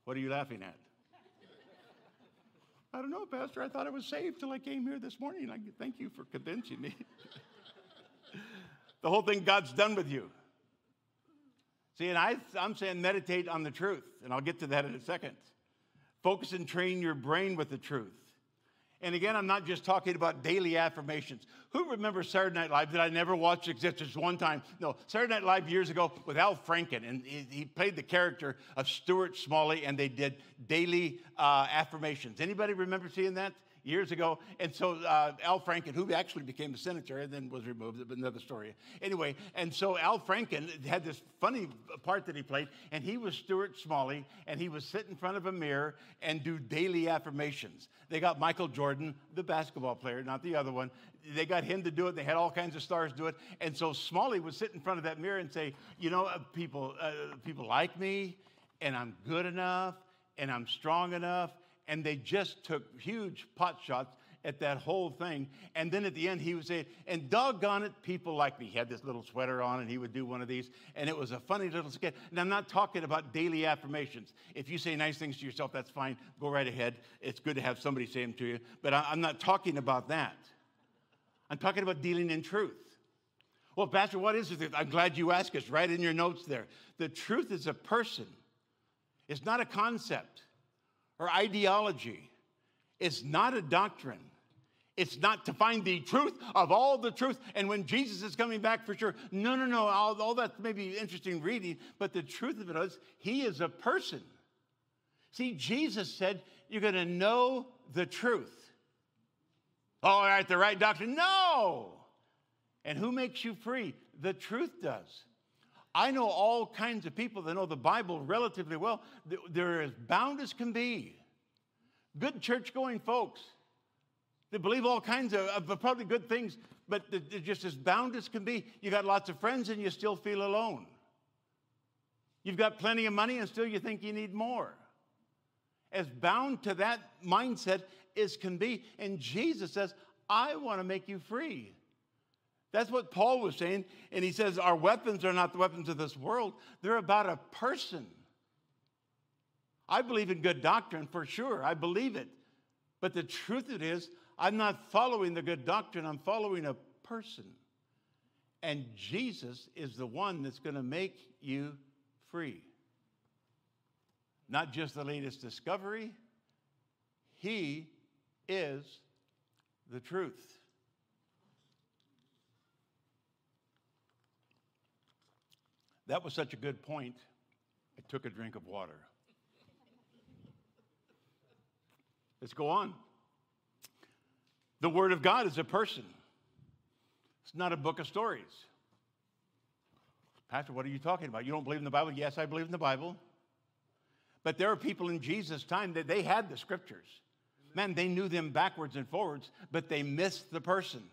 What 0.05 0.17
are 0.17 0.21
you 0.21 0.31
laughing 0.31 0.63
at? 0.63 0.77
I 2.93 2.99
don't 2.99 3.11
know, 3.11 3.25
Pastor. 3.25 3.63
I 3.63 3.69
thought 3.69 3.87
I 3.87 3.91
was 3.91 4.05
saved 4.05 4.41
till 4.41 4.51
I 4.51 4.59
came 4.59 4.83
here 4.83 4.99
this 4.99 5.21
morning. 5.21 5.51
I 5.51 5.59
thank 5.79 6.01
you 6.01 6.11
for 6.11 6.25
convincing 6.25 6.81
me. 6.81 6.97
the 9.03 9.09
whole 9.09 9.23
thing 9.23 9.45
God's 9.45 9.73
done 9.73 9.95
with 9.95 10.09
you. 10.09 10.31
See, 11.97 12.09
and 12.09 12.19
I, 12.19 12.37
I'm 12.59 12.75
saying 12.75 13.01
meditate 13.01 13.49
on 13.49 13.63
the 13.63 13.71
truth, 13.71 14.05
and 14.25 14.33
I'll 14.33 14.41
get 14.41 14.59
to 14.61 14.67
that 14.69 14.85
in 14.87 14.95
a 14.95 15.01
second. 15.01 15.37
Focus 16.23 16.53
and 16.53 16.67
train 16.67 17.01
your 17.01 17.15
brain 17.15 17.55
with 17.57 17.71
the 17.71 17.79
truth. 17.79 18.13
And 19.03 19.15
again, 19.15 19.35
I'm 19.35 19.47
not 19.47 19.65
just 19.65 19.85
talking 19.85 20.15
about 20.15 20.43
daily 20.43 20.77
affirmations. 20.77 21.47
Who 21.71 21.91
remembers 21.91 22.29
Saturday 22.29 22.55
Night 22.55 22.71
Live 22.71 22.93
that 22.93 23.01
I 23.01 23.09
never 23.09 23.35
watched 23.35 23.69
exist 23.69 23.97
just 23.97 24.17
one 24.17 24.37
time? 24.37 24.63
No, 24.79 24.97
Saturday 25.07 25.33
Night 25.33 25.45
Live 25.45 25.71
years 25.71 25.89
ago 25.89 26.13
with 26.27 26.37
Al 26.37 26.55
Franken, 26.55 27.09
and 27.09 27.25
he 27.25 27.65
played 27.65 27.97
the 27.97 28.03
character 28.03 28.57
of 28.77 28.89
Stuart 28.89 29.37
Smalley, 29.37 29.87
and 29.87 29.99
they 29.99 30.09
did 30.09 30.37
daily 30.69 31.21
uh, 31.39 31.67
affirmations. 31.73 32.41
Anybody 32.41 32.75
remember 32.75 33.09
seeing 33.09 33.35
that? 33.35 33.55
Years 33.83 34.13
ago. 34.13 34.39
And 34.59 34.75
so 34.75 34.93
uh, 34.93 35.33
Al 35.43 35.61
Franken, 35.61 35.95
who 35.95 36.13
actually 36.13 36.43
became 36.43 36.75
a 36.75 36.79
senator 36.79 37.21
and 37.21 37.33
then 37.33 37.51
was 37.51 37.67
removed, 37.67 38.07
but 38.09 38.17
another 38.17 38.41
story. 38.41 38.75
Anyway, 39.03 39.37
and 39.55 39.73
so 39.73 39.99
Al 39.99 40.19
Franken 40.19 40.85
had 40.85 41.05
this 41.05 41.21
funny 41.41 41.69
part 42.03 42.27
that 42.27 42.37
he 42.37 42.43
played, 42.43 42.69
and 42.93 43.03
he 43.03 43.17
was 43.17 43.35
Stuart 43.35 43.79
Smalley, 43.79 44.25
and 44.47 44.61
he 44.61 44.69
was 44.69 44.85
sit 44.85 45.07
in 45.09 45.17
front 45.17 45.37
of 45.37 45.47
a 45.47 45.53
mirror 45.53 45.95
and 46.23 46.43
do 46.43 46.59
daily 46.59 47.09
affirmations. 47.09 47.89
They 48.09 48.21
got 48.21 48.39
Michael 48.39 48.69
Jordan, 48.69 49.15
the 49.35 49.43
basketball 49.43 49.95
player, 49.95 50.23
not 50.23 50.43
the 50.43 50.57
other 50.57 50.73
one. 50.73 50.91
They 51.35 51.47
got 51.47 51.65
him 51.65 51.83
to 51.85 51.91
do 51.91 52.07
it. 52.09 52.17
They 52.17 52.25
had 52.25 52.37
all 52.37 52.51
kinds 52.51 52.75
of 52.75 52.83
stars 52.83 53.13
do 53.13 53.27
it. 53.27 53.37
And 53.61 53.77
so 53.77 53.93
Smalley 53.93 54.41
would 54.41 54.55
sit 54.55 54.73
in 54.73 54.81
front 54.81 54.99
of 54.99 55.05
that 55.05 55.19
mirror 55.19 55.39
and 55.39 55.53
say, 55.53 55.75
you 55.99 56.11
know, 56.11 56.25
uh, 56.25 56.39
people, 56.53 56.95
uh, 57.01 57.13
people 57.45 57.67
like 57.67 57.99
me, 57.99 58.37
and 58.81 58.97
I'm 58.97 59.15
good 59.29 59.47
enough, 59.47 59.95
and 60.39 60.51
I'm 60.51 60.67
strong 60.67 61.13
enough, 61.13 61.51
and 61.91 62.05
they 62.05 62.15
just 62.15 62.63
took 62.63 62.85
huge 63.01 63.49
pot 63.57 63.81
shots 63.85 64.15
at 64.45 64.61
that 64.61 64.79
whole 64.79 65.11
thing. 65.11 65.49
And 65.75 65.91
then 65.91 66.05
at 66.05 66.15
the 66.15 66.29
end, 66.29 66.41
he 66.41 66.55
would 66.55 66.67
say, 66.67 66.87
and 67.09 67.29
doggone 67.29 67.83
it, 67.83 67.93
people 68.01 68.37
like 68.37 68.61
me. 68.61 68.67
He 68.67 68.79
had 68.79 68.89
this 68.89 69.03
little 69.03 69.25
sweater 69.25 69.61
on, 69.61 69.81
and 69.81 69.91
he 69.91 69.99
would 69.99 70.13
do 70.13 70.25
one 70.25 70.41
of 70.41 70.47
these. 70.47 70.71
And 70.95 71.11
it 71.11 71.17
was 71.19 71.33
a 71.33 71.41
funny 71.41 71.69
little 71.69 71.91
skit. 71.91 72.15
And 72.31 72.39
I'm 72.39 72.49
not 72.49 72.69
talking 72.69 73.03
about 73.03 73.35
daily 73.35 73.67
affirmations. 73.67 74.33
If 74.55 74.69
you 74.69 74.79
say 74.79 74.95
nice 74.95 75.19
things 75.19 75.37
to 75.39 75.45
yourself, 75.45 75.73
that's 75.73 75.91
fine. 75.91 76.17
Go 76.41 76.49
right 76.49 76.67
ahead. 76.67 76.95
It's 77.21 77.41
good 77.41 77.57
to 77.57 77.61
have 77.61 77.81
somebody 77.81 78.07
say 78.07 78.23
them 78.23 78.35
to 78.35 78.47
you. 78.47 78.61
But 78.83 78.95
I'm 78.95 79.21
not 79.21 79.41
talking 79.41 79.77
about 79.77 80.09
that. 80.09 80.37
I'm 81.51 81.59
talking 81.59 81.83
about 81.83 82.01
dealing 82.01 82.31
in 82.31 82.43
truth. 82.43 82.77
Well, 83.75 83.89
Pastor, 83.89 84.21
what 84.21 84.37
is 84.37 84.53
it? 84.53 84.73
I'm 84.75 84.91
glad 84.91 85.19
you 85.19 85.33
asked 85.33 85.57
us. 85.57 85.69
Right 85.69 85.91
in 85.91 86.01
your 86.01 86.15
notes 86.15 86.45
there. 86.45 86.69
The 86.99 87.09
truth 87.09 87.51
is 87.51 87.67
a 87.67 87.75
person, 87.75 88.27
it's 89.29 89.45
not 89.45 89.61
a 89.61 89.65
concept 89.65 90.43
or 91.21 91.31
ideology. 91.31 92.31
It's 92.99 93.23
not 93.23 93.55
a 93.55 93.63
doctrine. 93.63 94.19
It's 94.97 95.19
not 95.19 95.47
to 95.47 95.53
find 95.53 95.85
the 95.85 96.01
truth 96.01 96.33
of 96.55 96.73
all 96.73 96.99
the 96.99 97.11
truth. 97.11 97.39
And 97.55 97.69
when 97.69 97.87
Jesus 97.87 98.23
is 98.23 98.35
coming 98.35 98.61
back 98.61 98.85
for 98.85 98.95
sure, 98.95 99.15
no, 99.31 99.55
no, 99.55 99.67
no, 99.67 99.87
all, 99.87 100.21
all 100.21 100.35
that 100.35 100.59
may 100.59 100.73
be 100.73 100.99
interesting 100.99 101.43
reading, 101.43 101.77
but 101.99 102.13
the 102.13 102.23
truth 102.23 102.61
of 102.61 102.69
it 102.69 102.77
is, 102.77 102.99
he 103.19 103.43
is 103.43 103.61
a 103.61 103.69
person. 103.69 104.23
See, 105.33 105.55
Jesus 105.55 106.13
said, 106.13 106.43
You're 106.69 106.81
going 106.81 106.95
to 106.95 107.05
know 107.05 107.69
the 107.93 108.07
truth. 108.07 108.57
Oh, 110.03 110.09
all 110.09 110.23
right, 110.23 110.49
the 110.49 110.59
right 110.59 110.79
doctrine? 110.79 111.15
No. 111.15 111.93
And 112.85 112.99
who 112.99 113.13
makes 113.13 113.45
you 113.45 113.55
free? 113.55 113.95
The 114.21 114.33
truth 114.33 114.73
does. 114.83 115.25
I 115.95 116.11
know 116.11 116.27
all 116.27 116.67
kinds 116.67 117.07
of 117.07 117.15
people 117.15 117.43
that 117.43 117.55
know 117.55 117.67
the 117.67 117.77
Bible 117.77 118.21
relatively 118.21 118.77
well. 118.77 119.03
They're 119.51 119.83
as 119.83 119.93
bound 120.09 120.41
as 120.41 120.53
can 120.53 120.73
be. 120.73 121.17
Good 122.19 122.41
church 122.41 122.73
going 122.73 123.01
folks. 123.01 123.41
They 124.51 124.59
believe 124.59 124.85
all 124.85 125.01
kinds 125.01 125.33
of, 125.33 125.49
of 125.49 125.81
probably 125.81 126.05
good 126.05 126.29
things, 126.29 126.59
but 126.89 127.05
they're 127.11 127.41
just 127.41 127.65
as 127.65 127.75
bound 127.75 128.17
as 128.17 128.29
can 128.29 128.45
be. 128.45 128.67
You 128.81 128.91
got 128.91 129.05
lots 129.05 129.29
of 129.29 129.39
friends 129.39 129.69
and 129.69 129.81
you 129.81 129.91
still 129.91 130.17
feel 130.17 130.43
alone. 130.43 130.87
You've 132.43 132.57
got 132.57 132.79
plenty 132.79 133.07
of 133.07 133.13
money 133.13 133.39
and 133.39 133.49
still 133.49 133.67
you 133.67 133.79
think 133.79 134.03
you 134.03 134.13
need 134.13 134.33
more. 134.33 134.75
As 135.93 136.09
bound 136.09 136.63
to 136.65 136.75
that 136.75 137.01
mindset 137.25 137.83
as 138.17 138.37
can 138.37 138.57
be. 138.57 138.85
And 138.99 139.19
Jesus 139.19 139.73
says, 139.73 139.95
I 140.29 140.57
want 140.57 140.79
to 140.81 140.85
make 140.85 141.09
you 141.09 141.19
free. 141.19 141.75
That's 142.73 142.91
what 142.91 143.11
Paul 143.11 143.41
was 143.41 143.57
saying. 143.57 143.85
And 144.13 144.25
he 144.25 144.33
says, 144.33 144.59
Our 144.59 144.77
weapons 144.77 145.25
are 145.25 145.33
not 145.33 145.53
the 145.53 145.59
weapons 145.59 145.89
of 145.89 145.99
this 145.99 146.17
world, 146.17 146.55
they're 146.83 146.97
about 146.97 147.29
a 147.29 147.39
person. 147.53 148.07
I 149.89 150.03
believe 150.03 150.31
in 150.31 150.41
good 150.41 150.63
doctrine 150.63 151.09
for 151.09 151.27
sure. 151.27 151.65
I 151.65 151.75
believe 151.75 152.15
it. 152.15 152.29
But 153.01 153.13
the 153.13 153.25
truth 153.25 153.71
it 153.71 153.83
is, 153.83 154.09
I'm 154.39 154.57
not 154.57 154.91
following 154.93 155.35
the 155.35 155.43
good 155.43 155.67
doctrine, 155.67 156.07
I'm 156.07 156.19
following 156.19 156.67
a 156.67 156.75
person. 157.03 157.45
And 158.63 158.85
Jesus 158.95 159.69
is 159.75 159.97
the 159.97 160.07
one 160.07 160.43
that's 160.43 160.59
going 160.59 160.77
to 160.77 160.83
make 160.83 161.17
you 161.41 161.73
free. 162.31 162.63
Not 164.49 164.73
just 164.73 164.95
the 164.95 165.05
latest 165.05 165.41
discovery, 165.41 166.13
He 167.39 167.89
is 168.49 168.85
the 169.91 170.01
truth. 170.01 170.60
That 176.11 176.25
was 176.25 176.35
such 176.35 176.53
a 176.55 176.57
good 176.57 176.83
point. 176.83 177.15
I 177.97 178.03
took 178.09 178.25
a 178.25 178.31
drink 178.31 178.57
of 178.57 178.67
water. 178.67 178.99
Let's 182.41 182.53
go 182.53 182.69
on. 182.69 182.95
The 184.81 184.91
Word 184.91 185.13
of 185.13 185.23
God 185.23 185.47
is 185.47 185.57
a 185.57 185.63
person, 185.63 186.05
it's 187.45 187.55
not 187.55 187.73
a 187.73 187.77
book 187.77 188.01
of 188.01 188.09
stories. 188.09 188.43
Pastor, 190.51 190.73
what 190.73 190.85
are 190.85 190.89
you 190.89 190.99
talking 190.99 191.29
about? 191.29 191.45
You 191.45 191.53
don't 191.53 191.63
believe 191.63 191.79
in 191.79 191.85
the 191.85 191.91
Bible? 191.91 192.11
Yes, 192.11 192.39
I 192.39 192.45
believe 192.45 192.67
in 192.67 192.73
the 192.73 192.79
Bible. 192.79 193.15
But 194.43 194.59
there 194.59 194.73
are 194.73 194.77
people 194.77 195.11
in 195.11 195.21
Jesus' 195.21 195.63
time 195.63 195.93
that 195.93 196.09
they 196.09 196.23
had 196.23 196.51
the 196.51 196.57
scriptures. 196.57 197.07
Man, 197.77 197.95
they 197.95 198.09
knew 198.09 198.27
them 198.27 198.51
backwards 198.51 198.97
and 198.97 199.09
forwards, 199.09 199.53
but 199.71 199.89
they 199.89 200.03
missed 200.03 200.51
the 200.51 200.61
person. 200.61 201.05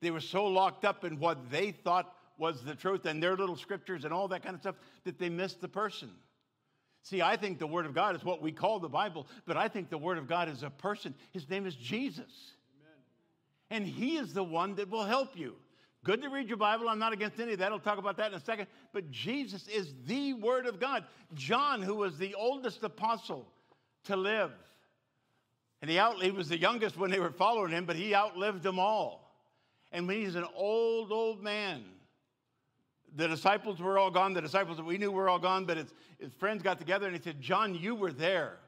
They 0.00 0.12
were 0.12 0.20
so 0.20 0.44
locked 0.44 0.84
up 0.84 1.04
in 1.04 1.18
what 1.18 1.50
they 1.50 1.72
thought 1.72 2.14
was 2.38 2.62
the 2.62 2.74
truth 2.74 3.06
and 3.06 3.22
their 3.22 3.36
little 3.36 3.56
scriptures 3.56 4.04
and 4.04 4.12
all 4.12 4.28
that 4.28 4.42
kind 4.42 4.54
of 4.54 4.60
stuff 4.60 4.76
that 5.04 5.18
they 5.18 5.28
missed 5.28 5.60
the 5.60 5.68
person. 5.68 6.10
See, 7.02 7.20
I 7.20 7.36
think 7.36 7.58
the 7.58 7.66
Word 7.66 7.86
of 7.86 7.94
God 7.94 8.14
is 8.14 8.24
what 8.24 8.40
we 8.40 8.52
call 8.52 8.78
the 8.78 8.88
Bible, 8.88 9.26
but 9.46 9.56
I 9.56 9.68
think 9.68 9.90
the 9.90 9.98
Word 9.98 10.18
of 10.18 10.28
God 10.28 10.48
is 10.48 10.62
a 10.62 10.70
person. 10.70 11.14
His 11.32 11.48
name 11.50 11.66
is 11.66 11.74
Jesus. 11.74 12.52
Amen. 12.80 12.98
And 13.70 13.86
He 13.86 14.16
is 14.16 14.32
the 14.32 14.44
one 14.44 14.76
that 14.76 14.88
will 14.88 15.04
help 15.04 15.36
you. 15.36 15.56
Good 16.04 16.22
to 16.22 16.28
read 16.28 16.48
your 16.48 16.56
Bible. 16.56 16.88
I'm 16.88 16.98
not 16.98 17.12
against 17.12 17.38
any 17.38 17.52
of 17.52 17.58
that. 17.60 17.70
I'll 17.70 17.78
talk 17.78 17.98
about 17.98 18.16
that 18.16 18.32
in 18.32 18.38
a 18.38 18.44
second. 18.44 18.66
But 18.92 19.10
Jesus 19.10 19.68
is 19.68 19.94
the 20.06 20.34
Word 20.34 20.66
of 20.66 20.80
God. 20.80 21.04
John, 21.34 21.82
who 21.82 21.96
was 21.96 22.18
the 22.18 22.34
oldest 22.34 22.82
apostle 22.82 23.46
to 24.04 24.16
live, 24.16 24.50
and 25.80 25.90
he, 25.90 25.98
out, 25.98 26.22
he 26.22 26.30
was 26.30 26.48
the 26.48 26.58
youngest 26.58 26.96
when 26.96 27.10
they 27.10 27.18
were 27.18 27.32
following 27.32 27.72
him, 27.72 27.84
but 27.84 27.96
he 27.96 28.14
outlived 28.14 28.62
them 28.62 28.78
all. 28.78 29.22
And 29.90 30.06
when 30.06 30.20
he's 30.20 30.36
an 30.36 30.46
old, 30.54 31.10
old 31.10 31.42
man, 31.42 31.82
the 33.14 33.28
disciples 33.28 33.80
were 33.80 33.98
all 33.98 34.10
gone. 34.10 34.32
The 34.32 34.40
disciples 34.40 34.76
that 34.76 34.84
we 34.84 34.98
knew 34.98 35.10
were 35.10 35.28
all 35.28 35.38
gone, 35.38 35.64
but 35.64 35.76
his, 35.76 35.92
his 36.18 36.32
friends 36.34 36.62
got 36.62 36.78
together 36.78 37.06
and 37.06 37.16
he 37.16 37.22
said, 37.22 37.40
John, 37.40 37.74
you 37.74 37.94
were 37.94 38.12
there. 38.12 38.58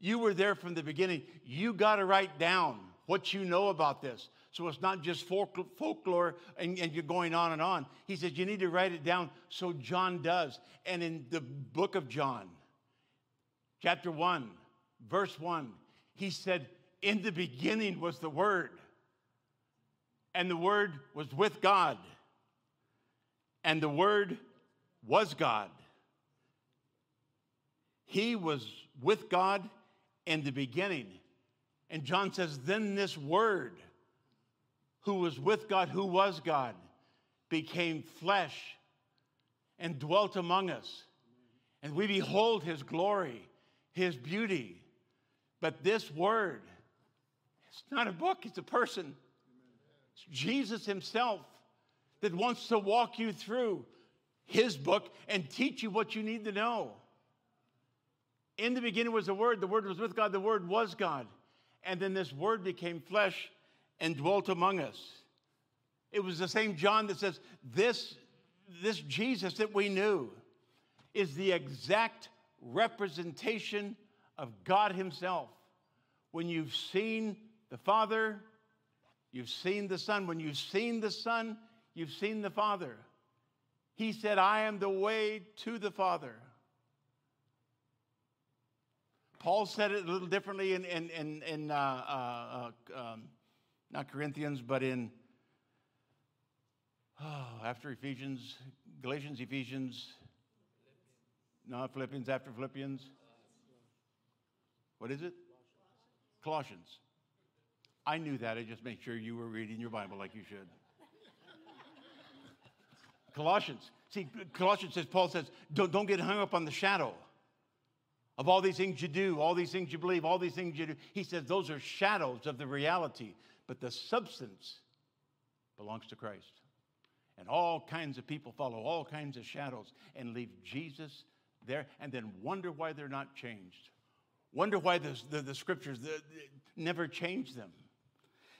You 0.00 0.18
were 0.18 0.34
there 0.34 0.54
from 0.54 0.74
the 0.74 0.82
beginning. 0.82 1.22
You 1.44 1.72
got 1.72 1.96
to 1.96 2.04
write 2.04 2.38
down 2.38 2.80
what 3.06 3.32
you 3.32 3.44
know 3.44 3.68
about 3.68 4.02
this. 4.02 4.28
So 4.50 4.68
it's 4.68 4.80
not 4.80 5.02
just 5.02 5.26
folklore 5.28 6.36
and, 6.56 6.78
and, 6.78 6.92
you're 6.92 7.02
going 7.02 7.34
on 7.34 7.52
and 7.52 7.62
on. 7.62 7.86
He 8.06 8.16
said, 8.16 8.36
You 8.36 8.46
need 8.46 8.60
to 8.60 8.68
write 8.68 8.92
it 8.92 9.04
down. 9.04 9.30
So 9.48 9.72
John 9.72 10.22
does. 10.22 10.58
And 10.84 11.02
in 11.02 11.26
the 11.30 11.40
book 11.40 11.94
of 11.94 12.08
John, 12.08 12.48
chapter 13.82 14.10
1, 14.10 14.50
verse 15.08 15.38
1, 15.38 15.72
he 16.14 16.30
said, 16.30 16.68
In 17.02 17.22
the 17.22 17.32
beginning 17.32 18.00
was 18.00 18.18
the 18.18 18.30
Word, 18.30 18.70
and 20.34 20.50
the 20.50 20.56
Word 20.56 20.92
was 21.14 21.32
with 21.32 21.60
God 21.60 21.98
and 23.66 23.82
the 23.82 23.88
Word 23.88 24.38
was 25.06 25.34
God. 25.34 25.68
He 28.04 28.36
was 28.36 28.64
with 29.02 29.28
God 29.28 29.68
in 30.24 30.44
the 30.44 30.52
beginning. 30.52 31.08
And 31.90 32.04
John 32.04 32.32
says, 32.32 32.58
Then 32.60 32.94
this 32.94 33.18
Word, 33.18 33.74
who 35.00 35.14
was 35.14 35.40
with 35.40 35.68
God, 35.68 35.88
who 35.88 36.04
was 36.04 36.40
God, 36.40 36.76
became 37.48 38.04
flesh 38.20 38.56
and 39.80 39.98
dwelt 39.98 40.36
among 40.36 40.70
us. 40.70 41.02
And 41.82 41.96
we 41.96 42.06
behold 42.06 42.62
his 42.62 42.84
glory, 42.84 43.42
his 43.90 44.14
beauty. 44.14 44.80
But 45.60 45.82
this 45.82 46.08
Word, 46.12 46.62
it's 47.68 47.82
not 47.90 48.06
a 48.06 48.12
book, 48.12 48.46
it's 48.46 48.58
a 48.58 48.62
person. 48.62 49.16
It's 50.14 50.24
Jesus 50.30 50.86
himself 50.86 51.40
that 52.26 52.34
wants 52.34 52.66
to 52.66 52.78
walk 52.78 53.20
you 53.20 53.32
through 53.32 53.84
his 54.46 54.76
book 54.76 55.14
and 55.28 55.48
teach 55.48 55.80
you 55.80 55.90
what 55.90 56.16
you 56.16 56.24
need 56.24 56.44
to 56.44 56.50
know. 56.50 56.90
In 58.58 58.74
the 58.74 58.80
beginning 58.80 59.12
was 59.12 59.26
the 59.26 59.34
Word, 59.34 59.60
the 59.60 59.66
Word 59.68 59.86
was 59.86 60.00
with 60.00 60.16
God, 60.16 60.32
the 60.32 60.40
Word 60.40 60.66
was 60.66 60.96
God. 60.96 61.28
And 61.84 62.00
then 62.00 62.14
this 62.14 62.32
Word 62.32 62.64
became 62.64 63.00
flesh 63.00 63.48
and 64.00 64.16
dwelt 64.16 64.48
among 64.48 64.80
us. 64.80 64.98
It 66.10 66.18
was 66.18 66.40
the 66.40 66.48
same 66.48 66.74
John 66.74 67.06
that 67.06 67.20
says, 67.20 67.38
This, 67.62 68.16
this 68.82 68.98
Jesus 68.98 69.54
that 69.54 69.72
we 69.72 69.88
knew 69.88 70.30
is 71.14 71.36
the 71.36 71.52
exact 71.52 72.30
representation 72.60 73.94
of 74.36 74.50
God 74.64 74.92
Himself. 74.92 75.48
When 76.32 76.48
you've 76.48 76.74
seen 76.74 77.36
the 77.70 77.78
Father, 77.78 78.40
you've 79.30 79.48
seen 79.48 79.86
the 79.86 79.98
Son. 79.98 80.26
When 80.26 80.40
you've 80.40 80.56
seen 80.56 81.00
the 81.00 81.10
Son, 81.10 81.56
You've 81.96 82.12
seen 82.12 82.42
the 82.42 82.50
Father. 82.50 82.94
He 83.94 84.12
said, 84.12 84.36
I 84.36 84.60
am 84.64 84.78
the 84.78 84.88
way 84.88 85.40
to 85.64 85.78
the 85.78 85.90
Father. 85.90 86.34
Paul 89.38 89.64
said 89.64 89.92
it 89.92 90.06
a 90.06 90.12
little 90.12 90.28
differently 90.28 90.74
in, 90.74 90.84
in, 90.84 91.08
in, 91.08 91.42
in 91.44 91.70
uh, 91.70 91.74
uh, 91.74 92.70
um, 92.94 93.22
not 93.90 94.12
Corinthians, 94.12 94.60
but 94.60 94.82
in, 94.82 95.10
oh, 97.24 97.46
after 97.64 97.90
Ephesians, 97.90 98.56
Galatians, 99.00 99.40
Ephesians, 99.40 100.06
not 101.66 101.94
Philippians, 101.94 102.28
after 102.28 102.50
Philippians. 102.50 103.00
What 104.98 105.10
is 105.10 105.22
it? 105.22 105.32
Colossians. 106.44 106.98
I 108.06 108.18
knew 108.18 108.36
that. 108.36 108.58
I 108.58 108.64
just 108.64 108.84
made 108.84 108.98
sure 109.02 109.16
you 109.16 109.34
were 109.34 109.48
reading 109.48 109.80
your 109.80 109.90
Bible 109.90 110.18
like 110.18 110.34
you 110.34 110.42
should. 110.46 110.68
Colossians. 113.36 113.90
See, 114.08 114.28
Colossians 114.54 114.94
says, 114.94 115.04
Paul 115.04 115.28
says, 115.28 115.44
don't, 115.74 115.92
don't 115.92 116.06
get 116.06 116.18
hung 116.18 116.38
up 116.38 116.54
on 116.54 116.64
the 116.64 116.70
shadow 116.70 117.12
of 118.38 118.48
all 118.48 118.62
these 118.62 118.78
things 118.78 119.00
you 119.00 119.08
do, 119.08 119.40
all 119.40 119.54
these 119.54 119.70
things 119.70 119.92
you 119.92 119.98
believe, 119.98 120.24
all 120.24 120.38
these 120.38 120.54
things 120.54 120.78
you 120.78 120.86
do. 120.86 120.96
He 121.12 121.22
says 121.22 121.44
those 121.44 121.68
are 121.70 121.78
shadows 121.78 122.46
of 122.46 122.56
the 122.56 122.66
reality, 122.66 123.34
but 123.66 123.80
the 123.80 123.90
substance 123.90 124.80
belongs 125.76 126.06
to 126.08 126.16
Christ. 126.16 126.62
And 127.38 127.46
all 127.48 127.86
kinds 127.88 128.16
of 128.16 128.26
people 128.26 128.52
follow 128.56 128.78
all 128.78 129.04
kinds 129.04 129.36
of 129.36 129.44
shadows 129.44 129.92
and 130.14 130.32
leave 130.32 130.48
Jesus 130.64 131.24
there 131.66 131.86
and 132.00 132.10
then 132.10 132.32
wonder 132.42 132.72
why 132.72 132.94
they're 132.94 133.08
not 133.08 133.34
changed. 133.34 133.90
Wonder 134.54 134.78
why 134.78 134.96
the, 134.96 135.14
the, 135.28 135.42
the 135.42 135.54
scriptures 135.54 136.00
the, 136.00 136.22
never 136.74 137.06
change 137.06 137.54
them. 137.54 137.70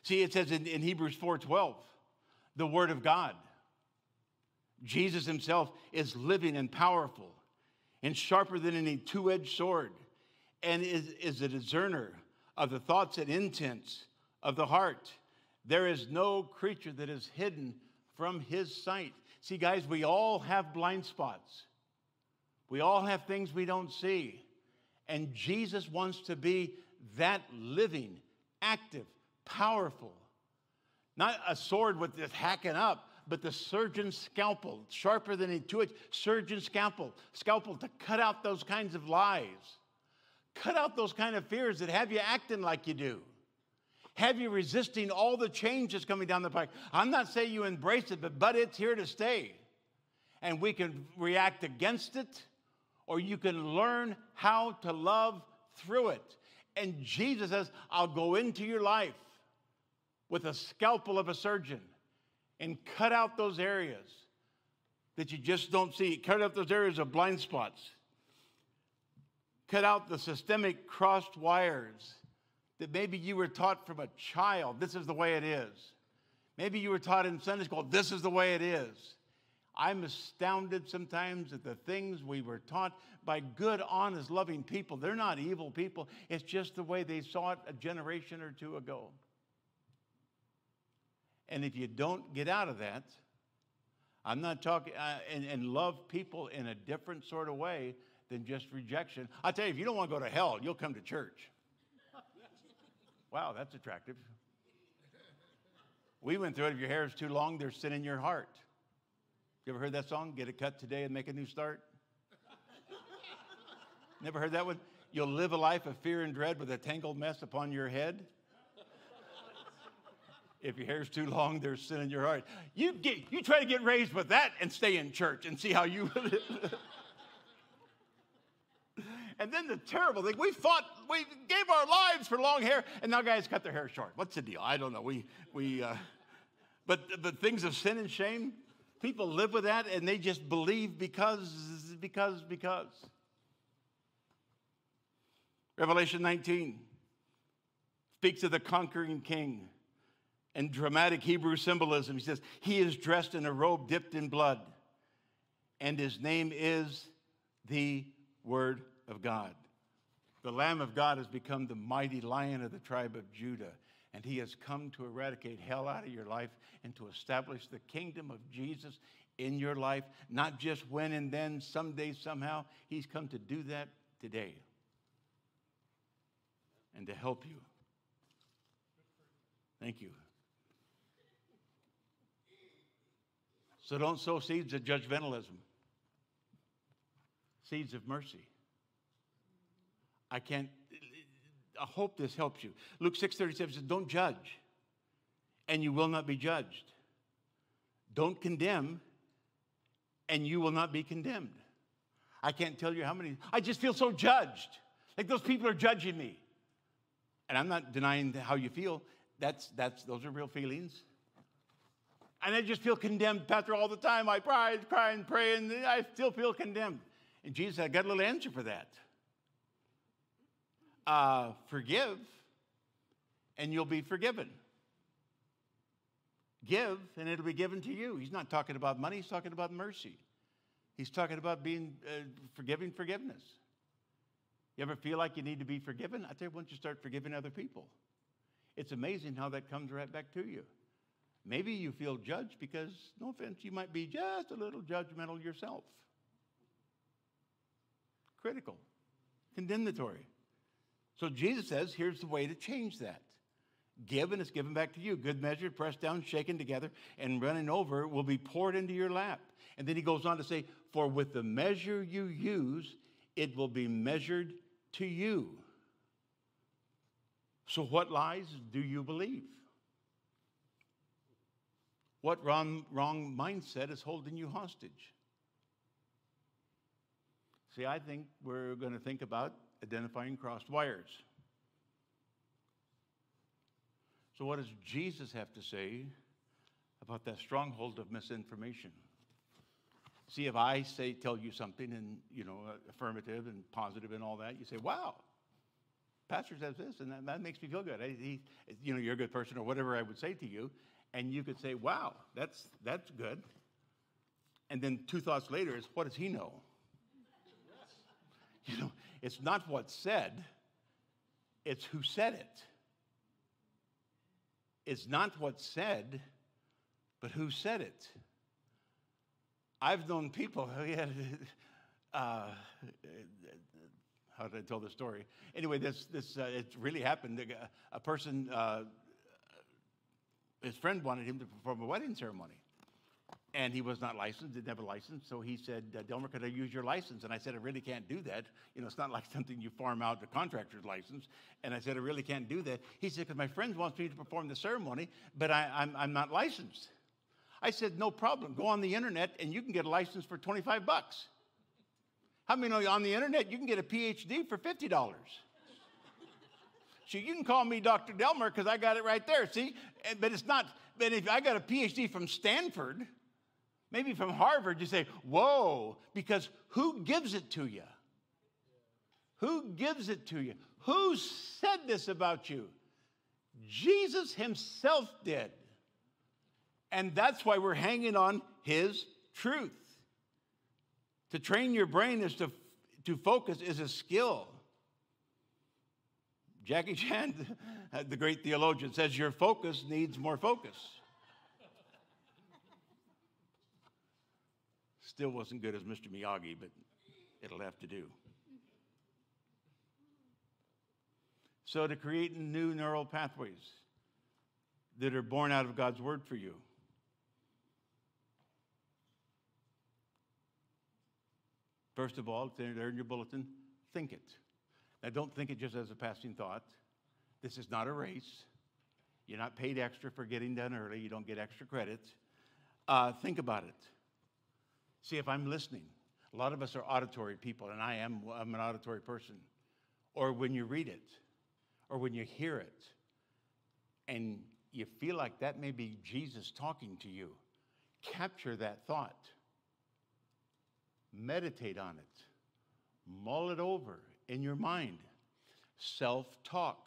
See, 0.03 0.23
it 0.23 0.35
says 0.35 0.51
in, 0.51 0.67
in 0.67 0.83
Hebrews 0.83 1.17
4.12, 1.17 1.75
the 2.57 2.67
word 2.67 2.91
of 2.91 3.03
God 3.03 3.35
Jesus 4.85 5.27
himself 5.27 5.71
is 5.93 6.15
living 6.17 6.57
and 6.57 6.71
powerful 6.71 7.31
and 8.03 8.17
sharper 8.17 8.59
than 8.59 8.77
any 8.77 8.97
two 8.97 9.31
edged 9.31 9.57
sword 9.57 9.93
and 10.63 10.83
is, 10.83 11.09
is 11.21 11.43
a 11.43 11.49
discerner 11.49 12.13
of 12.57 12.71
the 12.71 12.81
thoughts 12.81 13.19
and 13.19 13.29
intents 13.29 14.07
of 14.43 14.57
the 14.57 14.67
heart. 14.67 15.11
There 15.65 15.87
is 15.87 16.09
no 16.11 16.43
creature 16.43 16.93
that 16.93 17.09
is 17.09 17.31
hidden 17.35 17.75
from 18.17 18.41
his 18.41 18.83
sight. 18.85 19.13
See, 19.41 19.59
guys, 19.59 19.87
we 19.87 20.05
all 20.05 20.39
have 20.41 20.73
blind 20.73 21.05
spots. 21.05 21.65
We 22.69 22.81
all 22.81 23.05
have 23.05 23.25
things 23.27 23.55
we 23.55 23.65
don't 23.65 23.93
see. 23.93 24.43
And 25.09 25.35
Jesus 25.35 25.89
wants 25.89 26.21
to 26.23 26.37
be 26.37 26.75
that 27.17 27.43
living, 27.53 28.19
active, 28.61 29.07
powerful. 29.45 30.13
Not 31.17 31.39
a 31.49 31.57
sword 31.57 31.99
with 31.99 32.17
this 32.17 32.33
hacking 32.33 32.73
up, 32.73 33.09
but 33.29 33.43
the 33.43 33.51
surgeon's 33.51 34.17
scalpel, 34.17 34.85
sharper 34.89 35.37
than 35.37 35.51
a 35.51 35.59
two-edged 35.59 35.93
surgeon's 36.11 36.65
scalpel, 36.65 37.13
scalpel 37.33 37.77
to 37.77 37.89
cut 37.99 38.21
out 38.21 38.43
those 38.43 38.63
kinds 38.63 38.95
of 38.95 39.09
lies, 39.09 39.79
cut 40.55 40.77
out 40.77 40.97
those 40.97 41.13
kind 41.13 41.35
of 41.35 41.45
fears 41.47 41.79
that 41.81 41.89
have 41.89 42.13
you 42.13 42.19
acting 42.19 42.63
like 42.63 42.87
you 42.87 42.95
do, 42.95 43.21
have 44.15 44.39
you 44.39 44.49
resisting 44.49 45.11
all 45.11 45.37
the 45.37 45.49
changes 45.49 46.05
coming 46.05 46.27
down 46.27 46.43
the 46.43 46.51
pike. 46.51 46.71
I'm 46.93 47.11
not 47.11 47.29
saying 47.29 47.53
you 47.53 47.65
embrace 47.65 48.11
it, 48.11 48.21
but 48.21 48.39
but 48.39 48.57
it's 48.57 48.79
here 48.79 48.95
to 48.95 49.07
stay, 49.07 49.53
and 50.41 50.61
we 50.61 50.73
can 50.73 51.07
react 51.17 51.65
against 51.65 52.17
it, 52.17 52.43
or 53.07 53.21
you 53.21 53.37
can 53.37 53.75
learn 53.75 54.17
how 54.35 54.73
to 54.83 54.93
love 54.93 55.43
through 55.75 56.09
it. 56.11 56.37
And 56.77 57.03
Jesus 57.03 57.51
says, 57.51 57.71
"I'll 57.91 58.07
go 58.07 58.37
into 58.37 58.65
your 58.65 58.83
life." 58.83 59.15
With 60.29 60.45
a 60.47 60.55
scalpel 60.55 61.19
of 61.19 61.29
a 61.29 61.35
surgeon 61.35 61.81
and 62.61 62.77
cut 62.97 63.13
out 63.13 63.37
those 63.37 63.59
areas 63.59 64.11
that 65.17 65.33
you 65.33 65.39
just 65.39 65.73
don't 65.73 65.95
see. 65.95 66.17
Cut 66.17 66.43
out 66.43 66.55
those 66.55 66.71
areas 66.71 66.99
of 66.99 67.13
blind 67.13 67.41
spots. 67.41 67.81
Cut 69.69 69.85
out 69.85 70.09
the 70.09 70.19
systemic 70.19 70.87
crossed 70.87 71.37
wires 71.37 72.15
that 72.79 72.93
maybe 72.93 73.19
you 73.19 73.37
were 73.37 73.49
taught 73.49 73.87
from 73.87 74.01
a 74.01 74.09
child. 74.17 74.79
This 74.79 74.95
is 74.95 75.07
the 75.07 75.15
way 75.15 75.35
it 75.35 75.45
is. 75.45 75.93
Maybe 76.59 76.79
you 76.79 76.91
were 76.91 76.99
taught 76.99 77.27
in 77.27 77.41
Sunday 77.41 77.65
school, 77.65 77.83
this 77.83 78.13
is 78.13 78.23
the 78.23 78.31
way 78.31 78.55
it 78.55 78.63
is. 78.63 79.15
I'm 79.77 80.05
astounded 80.05 80.89
sometimes 80.89 81.53
at 81.53 81.63
the 81.63 81.75
things 81.75 82.23
we 82.23 82.41
were 82.41 82.61
taught 82.61 82.93
by 83.27 83.41
good, 83.41 83.83
honest, 83.91 84.31
loving 84.31 84.63
people. 84.63 84.97
They're 84.97 85.15
not 85.15 85.39
evil 85.39 85.71
people, 85.71 86.09
it's 86.29 86.45
just 86.45 86.77
the 86.77 86.83
way 86.83 87.03
they 87.03 87.21
saw 87.21 87.53
it 87.53 87.59
a 87.67 87.73
generation 87.73 88.41
or 88.41 88.53
two 88.59 88.77
ago. 88.77 89.09
And 91.49 91.65
if 91.65 91.77
you 91.77 91.87
don't 91.87 92.35
get 92.35 92.49
out 92.49 92.69
of 92.69 92.79
that, 92.79 93.05
I'm 94.25 94.41
not 94.41 94.61
talking, 94.61 94.93
uh, 94.97 95.19
and, 95.33 95.45
and 95.45 95.67
love 95.67 96.09
people 96.09 96.49
in 96.49 96.67
a 96.67 96.75
different 96.75 97.25
sort 97.25 97.49
of 97.49 97.55
way 97.55 97.95
than 98.29 98.45
just 98.45 98.67
rejection. 98.73 99.29
I 99.45 99.53
tell 99.53 99.67
you, 99.67 99.71
if 99.71 99.79
you 99.79 99.85
don't 99.85 99.97
want 99.97 100.11
to 100.11 100.17
go 100.17 100.25
to 100.25 100.29
hell, 100.29 100.59
you'll 100.61 100.75
come 100.75 100.95
to 100.95 101.01
church. 101.01 101.51
wow, 103.33 103.55
that's 103.57 103.75
attractive. 103.75 104.17
We 106.21 106.39
went 106.39 106.57
through 106.57 106.67
it. 106.67 106.73
If 106.73 106.81
your 106.81 106.89
hair 106.89 107.05
is 107.05 107.15
too 107.15 107.29
long, 107.29 107.57
there's 107.57 107.77
sin 107.77 107.93
in 107.93 108.03
your 108.03 108.19
heart. 108.19 108.49
You 109.65 109.73
ever 109.73 109.79
heard 109.79 109.93
that 109.93 110.09
song? 110.09 110.33
Get 110.37 110.49
it 110.49 110.59
cut 110.59 110.81
today 110.81 111.05
and 111.05 111.15
make 111.15 111.29
a 111.29 111.33
new 111.33 111.47
start? 111.47 111.81
Never 114.23 114.41
heard 114.41 114.53
that 114.53 114.67
one? 114.67 114.81
You'll 115.13 115.29
live 115.29 115.53
a 115.53 115.57
life 115.57 115.87
of 115.87 115.97
fear 115.99 116.23
and 116.23 116.35
dread 116.35 116.59
with 116.59 116.71
a 116.73 116.79
tangled 116.79 117.17
mess 117.17 117.43
upon 117.43 117.71
your 117.71 117.89
head. 117.89 118.27
If 120.67 120.79
your 120.79 120.87
hair's 120.87 121.09
too 121.09 121.27
long, 121.27 121.61
there's 121.61 121.81
sin 121.81 122.01
in 122.01 122.11
your 122.11 122.23
heart. 122.23 122.45
You, 122.75 122.93
get, 122.93 123.19
you 123.31 123.43
try 123.43 123.61
to 123.61 123.67
get 123.67 123.83
raised 123.83 124.13
with 124.13 124.29
that 124.29 124.53
and 124.61 124.73
stay 124.73 124.97
in 124.97 125.13
church 125.13 125.47
and 125.47 125.59
see 125.59 125.73
how 125.73 125.85
you. 125.85 126.11
and 129.39 129.53
then 129.53 129.67
the 129.69 129.77
terrible 129.77 130.23
thing, 130.23 130.35
we 130.39 130.53
fought, 130.53 130.85
we 131.09 131.25
gave 131.49 131.71
our 131.71 131.87
lives 131.87 132.29
for 132.29 132.39
long 132.39 132.63
hair, 132.63 132.85
and 133.03 133.11
now 133.11 133.23
guys 133.23 133.47
cut 133.47 133.63
their 133.63 133.73
hair 133.73 133.89
short. 133.89 134.13
What's 134.17 134.35
the 134.35 134.43
deal? 134.43 134.61
I 134.63 134.77
don't 134.77 134.93
know. 134.93 135.03
We, 135.03 135.25
we, 135.53 135.83
uh, 135.83 135.95
but 136.87 137.01
the 137.23 137.33
things 137.33 137.65
of 137.65 137.75
sin 137.75 137.99
and 137.99 138.11
shame, 138.11 138.53
People 139.03 139.29
live 139.29 139.53
with 139.53 139.65
that 139.65 139.87
and 139.87 140.07
they 140.07 140.19
just 140.19 140.49
believe 140.49 140.99
because, 140.99 141.49
because, 142.01 142.43
because. 142.43 142.89
Revelation 145.79 146.23
19 146.23 146.81
speaks 148.19 148.43
of 148.43 148.51
the 148.51 148.61
conquering 148.61 149.21
king 149.21 149.69
and 150.57 150.73
dramatic 150.73 151.23
Hebrew 151.23 151.55
symbolism. 151.55 152.17
He 152.17 152.25
says, 152.25 152.41
He 152.61 152.79
is 152.79 152.97
dressed 152.97 153.37
in 153.37 153.47
a 153.47 153.53
robe 153.53 153.89
dipped 153.89 154.17
in 154.17 154.29
blood, 154.29 154.61
and 155.81 155.97
his 155.97 156.21
name 156.21 156.53
is 156.53 157.07
the 157.69 158.05
Word 158.43 158.83
of 159.07 159.23
God. 159.23 159.55
The 160.43 160.51
Lamb 160.51 160.81
of 160.81 160.97
God 160.97 161.19
has 161.19 161.29
become 161.29 161.69
the 161.69 161.77
mighty 161.77 162.21
lion 162.21 162.65
of 162.65 162.73
the 162.73 162.79
tribe 162.81 163.15
of 163.15 163.33
Judah 163.33 163.73
and 164.17 164.25
he 164.25 164.39
has 164.39 164.57
come 164.67 164.91
to 164.97 165.05
eradicate 165.05 165.61
hell 165.61 165.87
out 165.87 166.05
of 166.05 166.09
your 166.09 166.25
life 166.25 166.49
and 166.83 166.97
to 166.97 167.07
establish 167.09 167.69
the 167.69 167.81
kingdom 167.81 168.31
of 168.31 168.39
Jesus 168.51 168.99
in 169.37 169.59
your 169.59 169.77
life, 169.77 170.05
not 170.31 170.59
just 170.59 170.91
when 170.91 171.13
and 171.13 171.31
then, 171.31 171.61
someday, 171.61 172.15
somehow. 172.15 172.65
He's 172.87 173.05
come 173.05 173.29
to 173.29 173.39
do 173.39 173.63
that 173.65 173.89
today 174.23 174.55
and 176.97 177.07
to 177.09 177.15
help 177.15 177.45
you. 177.45 177.61
Thank 179.81 180.01
you. 180.01 180.09
So 183.87 183.99
don't 183.99 184.19
sow 184.19 184.41
seeds 184.41 184.75
of 184.75 184.83
judgmentalism, 184.83 185.57
seeds 187.63 187.95
of 187.95 188.07
mercy. 188.09 188.45
I 190.29 190.41
can't 190.41 190.69
I 191.81 191.85
hope 191.85 192.17
this 192.17 192.35
helps 192.35 192.65
you. 192.65 192.73
Luke 192.99 193.15
6:37 193.15 193.75
says, 193.75 193.83
"Don't 193.83 194.09
judge, 194.09 194.59
and 195.69 195.85
you 195.85 195.93
will 195.93 196.09
not 196.09 196.27
be 196.27 196.37
judged. 196.37 196.93
Don't 198.13 198.41
condemn, 198.41 199.01
and 200.29 200.45
you 200.45 200.61
will 200.61 200.73
not 200.73 200.93
be 200.93 201.05
condemned." 201.05 201.63
I 202.43 202.51
can't 202.51 202.77
tell 202.77 202.93
you 202.93 203.05
how 203.05 203.15
many. 203.15 203.37
I 203.53 203.61
just 203.61 203.81
feel 203.81 203.95
so 203.95 204.11
judged. 204.11 204.71
Like 205.17 205.29
those 205.29 205.43
people 205.43 205.69
are 205.69 205.75
judging 205.75 206.19
me. 206.19 206.41
And 207.49 207.57
I'm 207.57 207.69
not 207.69 207.93
denying 207.93 208.33
how 208.33 208.57
you 208.57 208.69
feel. 208.69 209.05
That's 209.39 209.69
that's 209.77 210.03
those 210.05 210.25
are 210.25 210.31
real 210.33 210.49
feelings. 210.49 211.05
And 212.45 212.55
I 212.55 212.63
just 212.63 212.83
feel 212.83 212.97
condemned, 212.97 213.49
Pastor, 213.49 213.75
all 213.75 213.89
the 213.89 213.97
time. 213.97 214.29
I 214.29 214.41
cry, 214.41 214.77
cry, 214.89 215.13
and 215.13 215.27
pray, 215.27 215.57
and 215.57 215.73
I 215.73 216.05
still 216.15 216.31
feel 216.31 216.53
condemned. 216.53 217.01
And 217.45 217.55
Jesus, 217.55 217.79
I 217.79 217.89
got 217.89 218.05
a 218.05 218.09
little 218.09 218.23
answer 218.23 218.51
for 218.51 218.63
that 218.63 218.89
uh, 221.07 221.53
forgive 221.69 222.19
and 223.59 223.73
you'll 223.73 223.85
be 223.85 224.03
forgiven. 224.03 224.51
Give 226.67 226.99
and 227.17 227.29
it'll 227.29 227.45
be 227.45 227.53
given 227.53 227.81
to 227.83 227.93
you. 227.93 228.17
He's 228.17 228.33
not 228.33 228.51
talking 228.51 228.77
about 228.77 228.99
money, 228.99 229.17
he's 229.17 229.29
talking 229.29 229.53
about 229.53 229.73
mercy. 229.73 230.19
He's 230.97 231.11
talking 231.11 231.39
about 231.39 231.63
being 231.63 231.95
uh, 232.07 232.23
forgiving 232.55 232.91
forgiveness. 232.91 233.43
You 234.77 234.83
ever 234.83 234.97
feel 234.97 235.19
like 235.19 235.37
you 235.37 235.43
need 235.43 235.59
to 235.59 235.65
be 235.65 235.79
forgiven? 235.79 236.25
I 236.25 236.33
tell 236.33 236.49
you, 236.49 236.51
once 236.55 236.71
you 236.71 236.77
start 236.77 237.03
forgiving 237.03 237.35
other 237.35 237.51
people, 237.51 237.87
it's 238.77 238.93
amazing 238.93 239.37
how 239.37 239.51
that 239.51 239.71
comes 239.71 239.91
right 239.93 240.11
back 240.11 240.33
to 240.35 240.47
you. 240.47 240.63
Maybe 241.49 241.73
you 241.73 241.93
feel 241.93 242.17
judged 242.17 242.57
because, 242.59 242.91
no 243.21 243.31
offense, 243.31 243.59
you 243.63 243.71
might 243.71 243.93
be 243.93 244.07
just 244.07 244.51
a 244.51 244.55
little 244.55 244.81
judgmental 244.81 245.43
yourself. 245.43 245.85
Critical, 248.43 248.77
condemnatory. 249.55 250.27
So 251.19 251.29
Jesus 251.29 251.69
says, 251.69 251.95
here's 251.95 252.21
the 252.21 252.27
way 252.27 252.47
to 252.47 252.55
change 252.55 252.99
that. 252.99 253.23
Give 254.05 254.33
and 254.33 254.43
it's 254.43 254.51
given 254.51 254.75
back 254.75 254.93
to 254.95 255.01
you. 255.01 255.17
Good 255.17 255.41
measure, 255.41 255.71
pressed 255.71 256.01
down, 256.01 256.23
shaken 256.23 256.59
together, 256.59 256.91
and 257.19 257.41
running 257.41 257.71
over 257.71 258.07
will 258.07 258.23
be 258.23 258.37
poured 258.37 258.77
into 258.77 258.93
your 258.93 259.11
lap. 259.11 259.41
And 259.79 259.87
then 259.87 259.97
he 259.97 260.03
goes 260.03 260.27
on 260.27 260.37
to 260.37 260.45
say, 260.45 260.67
For 260.93 261.09
with 261.09 261.33
the 261.33 261.43
measure 261.43 262.03
you 262.03 262.25
use, 262.25 262.97
it 263.37 263.57
will 263.57 263.69
be 263.69 263.89
measured 263.89 264.53
to 264.95 265.07
you. 265.07 265.51
So, 267.69 267.85
what 267.85 268.11
lies 268.11 268.47
do 268.71 268.81
you 268.81 269.03
believe? 269.03 269.45
What 272.23 272.45
wrong, 272.45 272.85
wrong 272.91 273.37
mindset 273.39 273.91
is 273.91 274.03
holding 274.03 274.37
you 274.37 274.49
hostage? 274.49 275.15
See, 277.77 277.85
I 277.85 277.99
think 277.99 278.27
we're 278.43 278.75
going 278.75 278.93
to 278.93 278.99
think 278.99 279.23
about 279.23 279.53
identifying 279.83 280.37
crossed 280.37 280.71
wires. 280.71 281.11
So, 284.39 284.45
what 284.45 284.59
does 284.59 284.71
Jesus 284.85 285.33
have 285.33 285.53
to 285.55 285.63
say 285.63 286.07
about 287.03 287.25
that 287.27 287.39
stronghold 287.39 287.99
of 287.99 288.11
misinformation? 288.11 288.91
See, 290.29 290.47
if 290.47 290.57
I 290.57 290.83
say, 290.83 291.13
tell 291.13 291.39
you 291.39 291.53
something 291.53 291.93
and, 291.93 292.17
you 292.35 292.45
know, 292.45 292.59
affirmative 292.91 293.47
and 293.47 293.63
positive 293.73 294.13
and 294.13 294.25
all 294.25 294.39
that, 294.39 294.59
you 294.59 294.67
say, 294.67 294.77
wow, 294.77 295.15
pastor 296.29 296.57
says 296.59 296.75
this, 296.77 297.01
and 297.01 297.13
that, 297.13 297.25
that 297.27 297.41
makes 297.41 297.63
me 297.63 297.69
feel 297.69 297.83
good. 297.83 298.01
I, 298.03 298.09
he, 298.09 298.43
you 298.83 298.93
know, 298.93 299.01
you're 299.01 299.15
a 299.15 299.17
good 299.17 299.33
person 299.33 299.57
or 299.57 299.65
whatever 299.65 299.97
I 299.97 300.03
would 300.03 300.19
say 300.19 300.35
to 300.35 300.47
you. 300.47 300.71
And 301.15 301.33
you 301.33 301.43
could 301.43 301.59
say, 301.59 301.75
wow, 301.75 302.15
that's, 302.35 302.69
that's 302.85 303.11
good. 303.11 303.43
And 304.71 304.83
then 304.83 305.01
two 305.07 305.21
thoughts 305.21 305.51
later 305.51 305.77
is, 305.77 305.85
what 305.95 306.05
does 306.05 306.17
he 306.17 306.29
know? 306.29 306.53
You 308.69 308.79
know, 308.79 308.93
it's 309.23 309.41
not 309.41 309.69
what's 309.69 309.95
said, 309.95 310.43
it's 311.65 311.85
who 311.85 312.03
said 312.03 312.35
it. 312.35 312.63
It's 314.87 315.07
not 315.07 315.39
what's 315.39 315.65
said, 315.65 316.21
but 317.21 317.31
who 317.31 317.51
said 317.51 317.81
it. 317.81 318.09
I've 319.81 320.09
known 320.09 320.31
people 320.31 320.69
uh, 322.15 322.49
how 324.37 324.49
did 324.49 324.59
I 324.59 324.61
tell 324.63 324.81
the 324.81 324.91
story? 324.91 325.25
Anyway, 325.55 325.79
this, 325.79 326.07
this 326.13 326.37
uh, 326.37 326.45
it 326.45 326.75
really 326.79 327.01
happened. 327.01 327.45
A, 327.93 328.01
person, 328.01 328.51
uh, 328.53 328.83
his 330.67 330.77
friend 330.77 331.03
wanted 331.03 331.27
him 331.27 331.39
to 331.39 331.47
perform 331.47 331.83
a 331.83 331.87
wedding 331.87 332.15
ceremony 332.15 332.59
and 333.57 333.73
he 333.73 333.81
was 333.81 334.01
not 334.03 334.17
licensed, 334.17 334.53
didn't 334.53 334.69
have 334.69 334.79
a 334.79 334.85
license. 334.85 335.25
So 335.29 335.41
he 335.41 335.57
said, 335.57 335.85
uh, 335.99 336.03
Delmer, 336.03 336.29
could 336.29 336.45
I 336.45 336.49
use 336.49 336.75
your 336.75 336.85
license? 336.85 337.25
And 337.25 337.33
I 337.33 337.39
said, 337.39 337.55
I 337.55 337.57
really 337.57 337.81
can't 337.81 338.07
do 338.07 338.21
that. 338.23 338.45
You 338.75 338.83
know, 338.83 338.87
it's 338.87 338.99
not 338.99 339.11
like 339.17 339.25
something 339.33 339.59
you 339.59 339.71
farm 339.71 340.03
out 340.03 340.21
the 340.21 340.27
contractor's 340.27 340.85
license. 340.85 341.27
And 341.65 341.73
I 341.73 341.81
said, 341.81 341.97
I 341.97 342.01
really 342.01 342.23
can't 342.23 342.49
do 342.49 342.61
that. 342.63 342.81
He 343.01 343.09
said, 343.09 343.27
because 343.27 343.39
my 343.39 343.49
friend 343.49 343.75
wants 343.75 343.99
me 343.99 344.09
to 344.09 344.15
perform 344.15 344.49
the 344.49 344.57
ceremony, 344.57 345.09
but 345.39 345.51
I, 345.51 345.71
I'm, 345.75 345.95
I'm 345.97 346.13
not 346.13 346.31
licensed. 346.31 346.89
I 347.63 347.71
said, 347.71 347.99
no 347.99 348.11
problem. 348.11 348.53
Go 348.55 348.67
on 348.67 348.83
the 348.83 348.95
internet 348.95 349.31
and 349.41 349.55
you 349.55 349.63
can 349.63 349.73
get 349.73 349.87
a 349.87 349.89
license 349.89 350.27
for 350.27 350.37
25 350.37 350.85
bucks. 350.85 351.17
How 352.45 352.57
many 352.57 352.69
know 352.69 352.79
you 352.81 352.89
on 352.89 353.03
the 353.03 353.15
internet 353.15 353.51
you 353.51 353.57
can 353.57 353.67
get 353.67 353.79
a 353.79 353.83
PhD 353.83 354.47
for 354.47 354.59
$50? 354.59 355.15
So 357.07 357.19
you 357.19 357.35
can 357.35 357.45
call 357.45 357.65
me 357.65 357.81
Dr. 357.81 358.13
Delmer 358.13 358.51
because 358.51 358.67
I 358.67 358.77
got 358.77 358.97
it 358.97 359.05
right 359.05 359.25
there. 359.27 359.51
See, 359.51 359.75
eh, 360.05 360.15
but 360.19 360.33
it's 360.33 360.47
not 360.47 360.67
But 360.99 361.13
if 361.13 361.29
I 361.29 361.41
got 361.41 361.57
a 361.57 361.61
PhD 361.61 362.11
from 362.11 362.27
Stanford, 362.27 363.07
maybe 363.93 364.13
from 364.13 364.31
Harvard, 364.31 364.81
you 364.81 364.87
say, 364.87 365.07
whoa, 365.23 365.99
because 366.15 366.49
who 366.69 367.03
gives 367.05 367.35
it 367.35 367.51
to 367.53 367.67
you? 367.67 367.83
Who 369.39 369.71
gives 369.77 370.09
it 370.09 370.27
to 370.29 370.41
you? 370.41 370.55
Who 370.81 371.17
said 371.17 371.81
this 371.87 372.09
about 372.09 372.51
you? 372.51 372.69
Jesus 373.69 374.35
himself 374.35 375.09
did. 375.25 375.51
And 376.91 377.15
that's 377.15 377.45
why 377.45 377.59
we're 377.59 377.75
hanging 377.75 378.17
on 378.17 378.43
his 378.63 379.05
truth. 379.35 379.71
To 381.33 381.39
train 381.39 381.75
your 381.75 381.87
brain 381.87 382.23
is 382.23 382.35
to, 382.37 382.51
to 383.05 383.17
focus 383.17 383.61
is 383.61 383.81
a 383.81 383.89
skill. 383.89 384.49
Jackie 386.67 386.95
Chan, 386.95 387.57
the 388.09 388.17
great 388.17 388.43
theologian, 388.43 388.93
says 388.93 389.17
your 389.17 389.31
focus 389.31 389.85
needs 389.89 390.19
more 390.19 390.37
focus. 390.37 390.77
Still 395.01 395.31
wasn't 395.31 395.63
good 395.63 395.77
as 395.77 395.83
Mr. 395.83 396.09
Miyagi, 396.13 396.57
but 396.59 396.71
it'll 397.41 397.61
have 397.61 397.79
to 397.79 397.87
do. 397.87 398.07
So, 401.65 401.87
to 401.87 401.95
create 401.95 402.37
new 402.37 402.75
neural 402.75 403.05
pathways 403.05 403.63
that 404.99 405.15
are 405.15 405.23
born 405.23 405.53
out 405.53 405.67
of 405.67 405.77
God's 405.77 406.01
word 406.01 406.23
for 406.29 406.35
you. 406.35 406.55
First 411.95 412.19
of 412.19 412.29
all, 412.29 412.53
there 412.59 412.89
in 412.89 412.97
your 412.97 413.05
bulletin, 413.05 413.47
think 413.95 414.13
it. 414.13 414.37
Now, 415.07 415.11
don't 415.11 415.33
think 415.33 415.51
it 415.51 415.61
just 415.61 415.77
as 415.77 415.93
a 415.93 415.95
passing 415.95 416.35
thought. 416.35 416.65
This 417.41 417.59
is 417.59 417.71
not 417.71 417.87
a 417.87 417.93
race. 417.93 418.43
You're 419.29 419.39
not 419.39 419.55
paid 419.55 419.79
extra 419.79 420.11
for 420.11 420.25
getting 420.25 420.57
done 420.57 420.75
early. 420.75 420.99
You 420.99 421.09
don't 421.09 421.25
get 421.25 421.39
extra 421.39 421.65
credit. 421.65 422.01
Uh, 422.89 423.13
think 423.13 423.39
about 423.39 423.63
it. 423.63 423.77
See 425.03 425.17
if 425.17 425.29
I'm 425.29 425.49
listening. 425.49 425.85
A 426.35 426.37
lot 426.37 426.53
of 426.53 426.61
us 426.61 426.75
are 426.75 426.83
auditory 426.83 427.37
people, 427.37 427.71
and 427.71 427.81
I 427.81 427.95
am 427.95 428.23
I'm 428.35 428.53
an 428.53 428.61
auditory 428.61 429.01
person. 429.01 429.37
Or 430.17 430.33
when 430.33 430.53
you 430.53 430.65
read 430.65 430.89
it, 430.89 431.09
or 431.89 431.99
when 431.99 432.13
you 432.13 432.25
hear 432.25 432.59
it, 432.59 432.83
and 434.09 434.41
you 434.73 434.87
feel 434.99 435.15
like 435.15 435.39
that 435.39 435.61
may 435.61 435.71
be 435.71 435.99
Jesus 436.03 436.51
talking 436.51 436.97
to 437.03 437.09
you, 437.09 437.31
capture 438.03 438.57
that 438.57 438.81
thought. 438.89 439.31
Meditate 441.15 441.79
on 441.79 441.97
it. 441.97 442.25
Mull 443.07 443.51
it 443.51 443.61
over 443.61 444.01
in 444.29 444.43
your 444.43 444.57
mind. 444.57 444.99
Self 445.79 446.27
talk. 446.45 446.87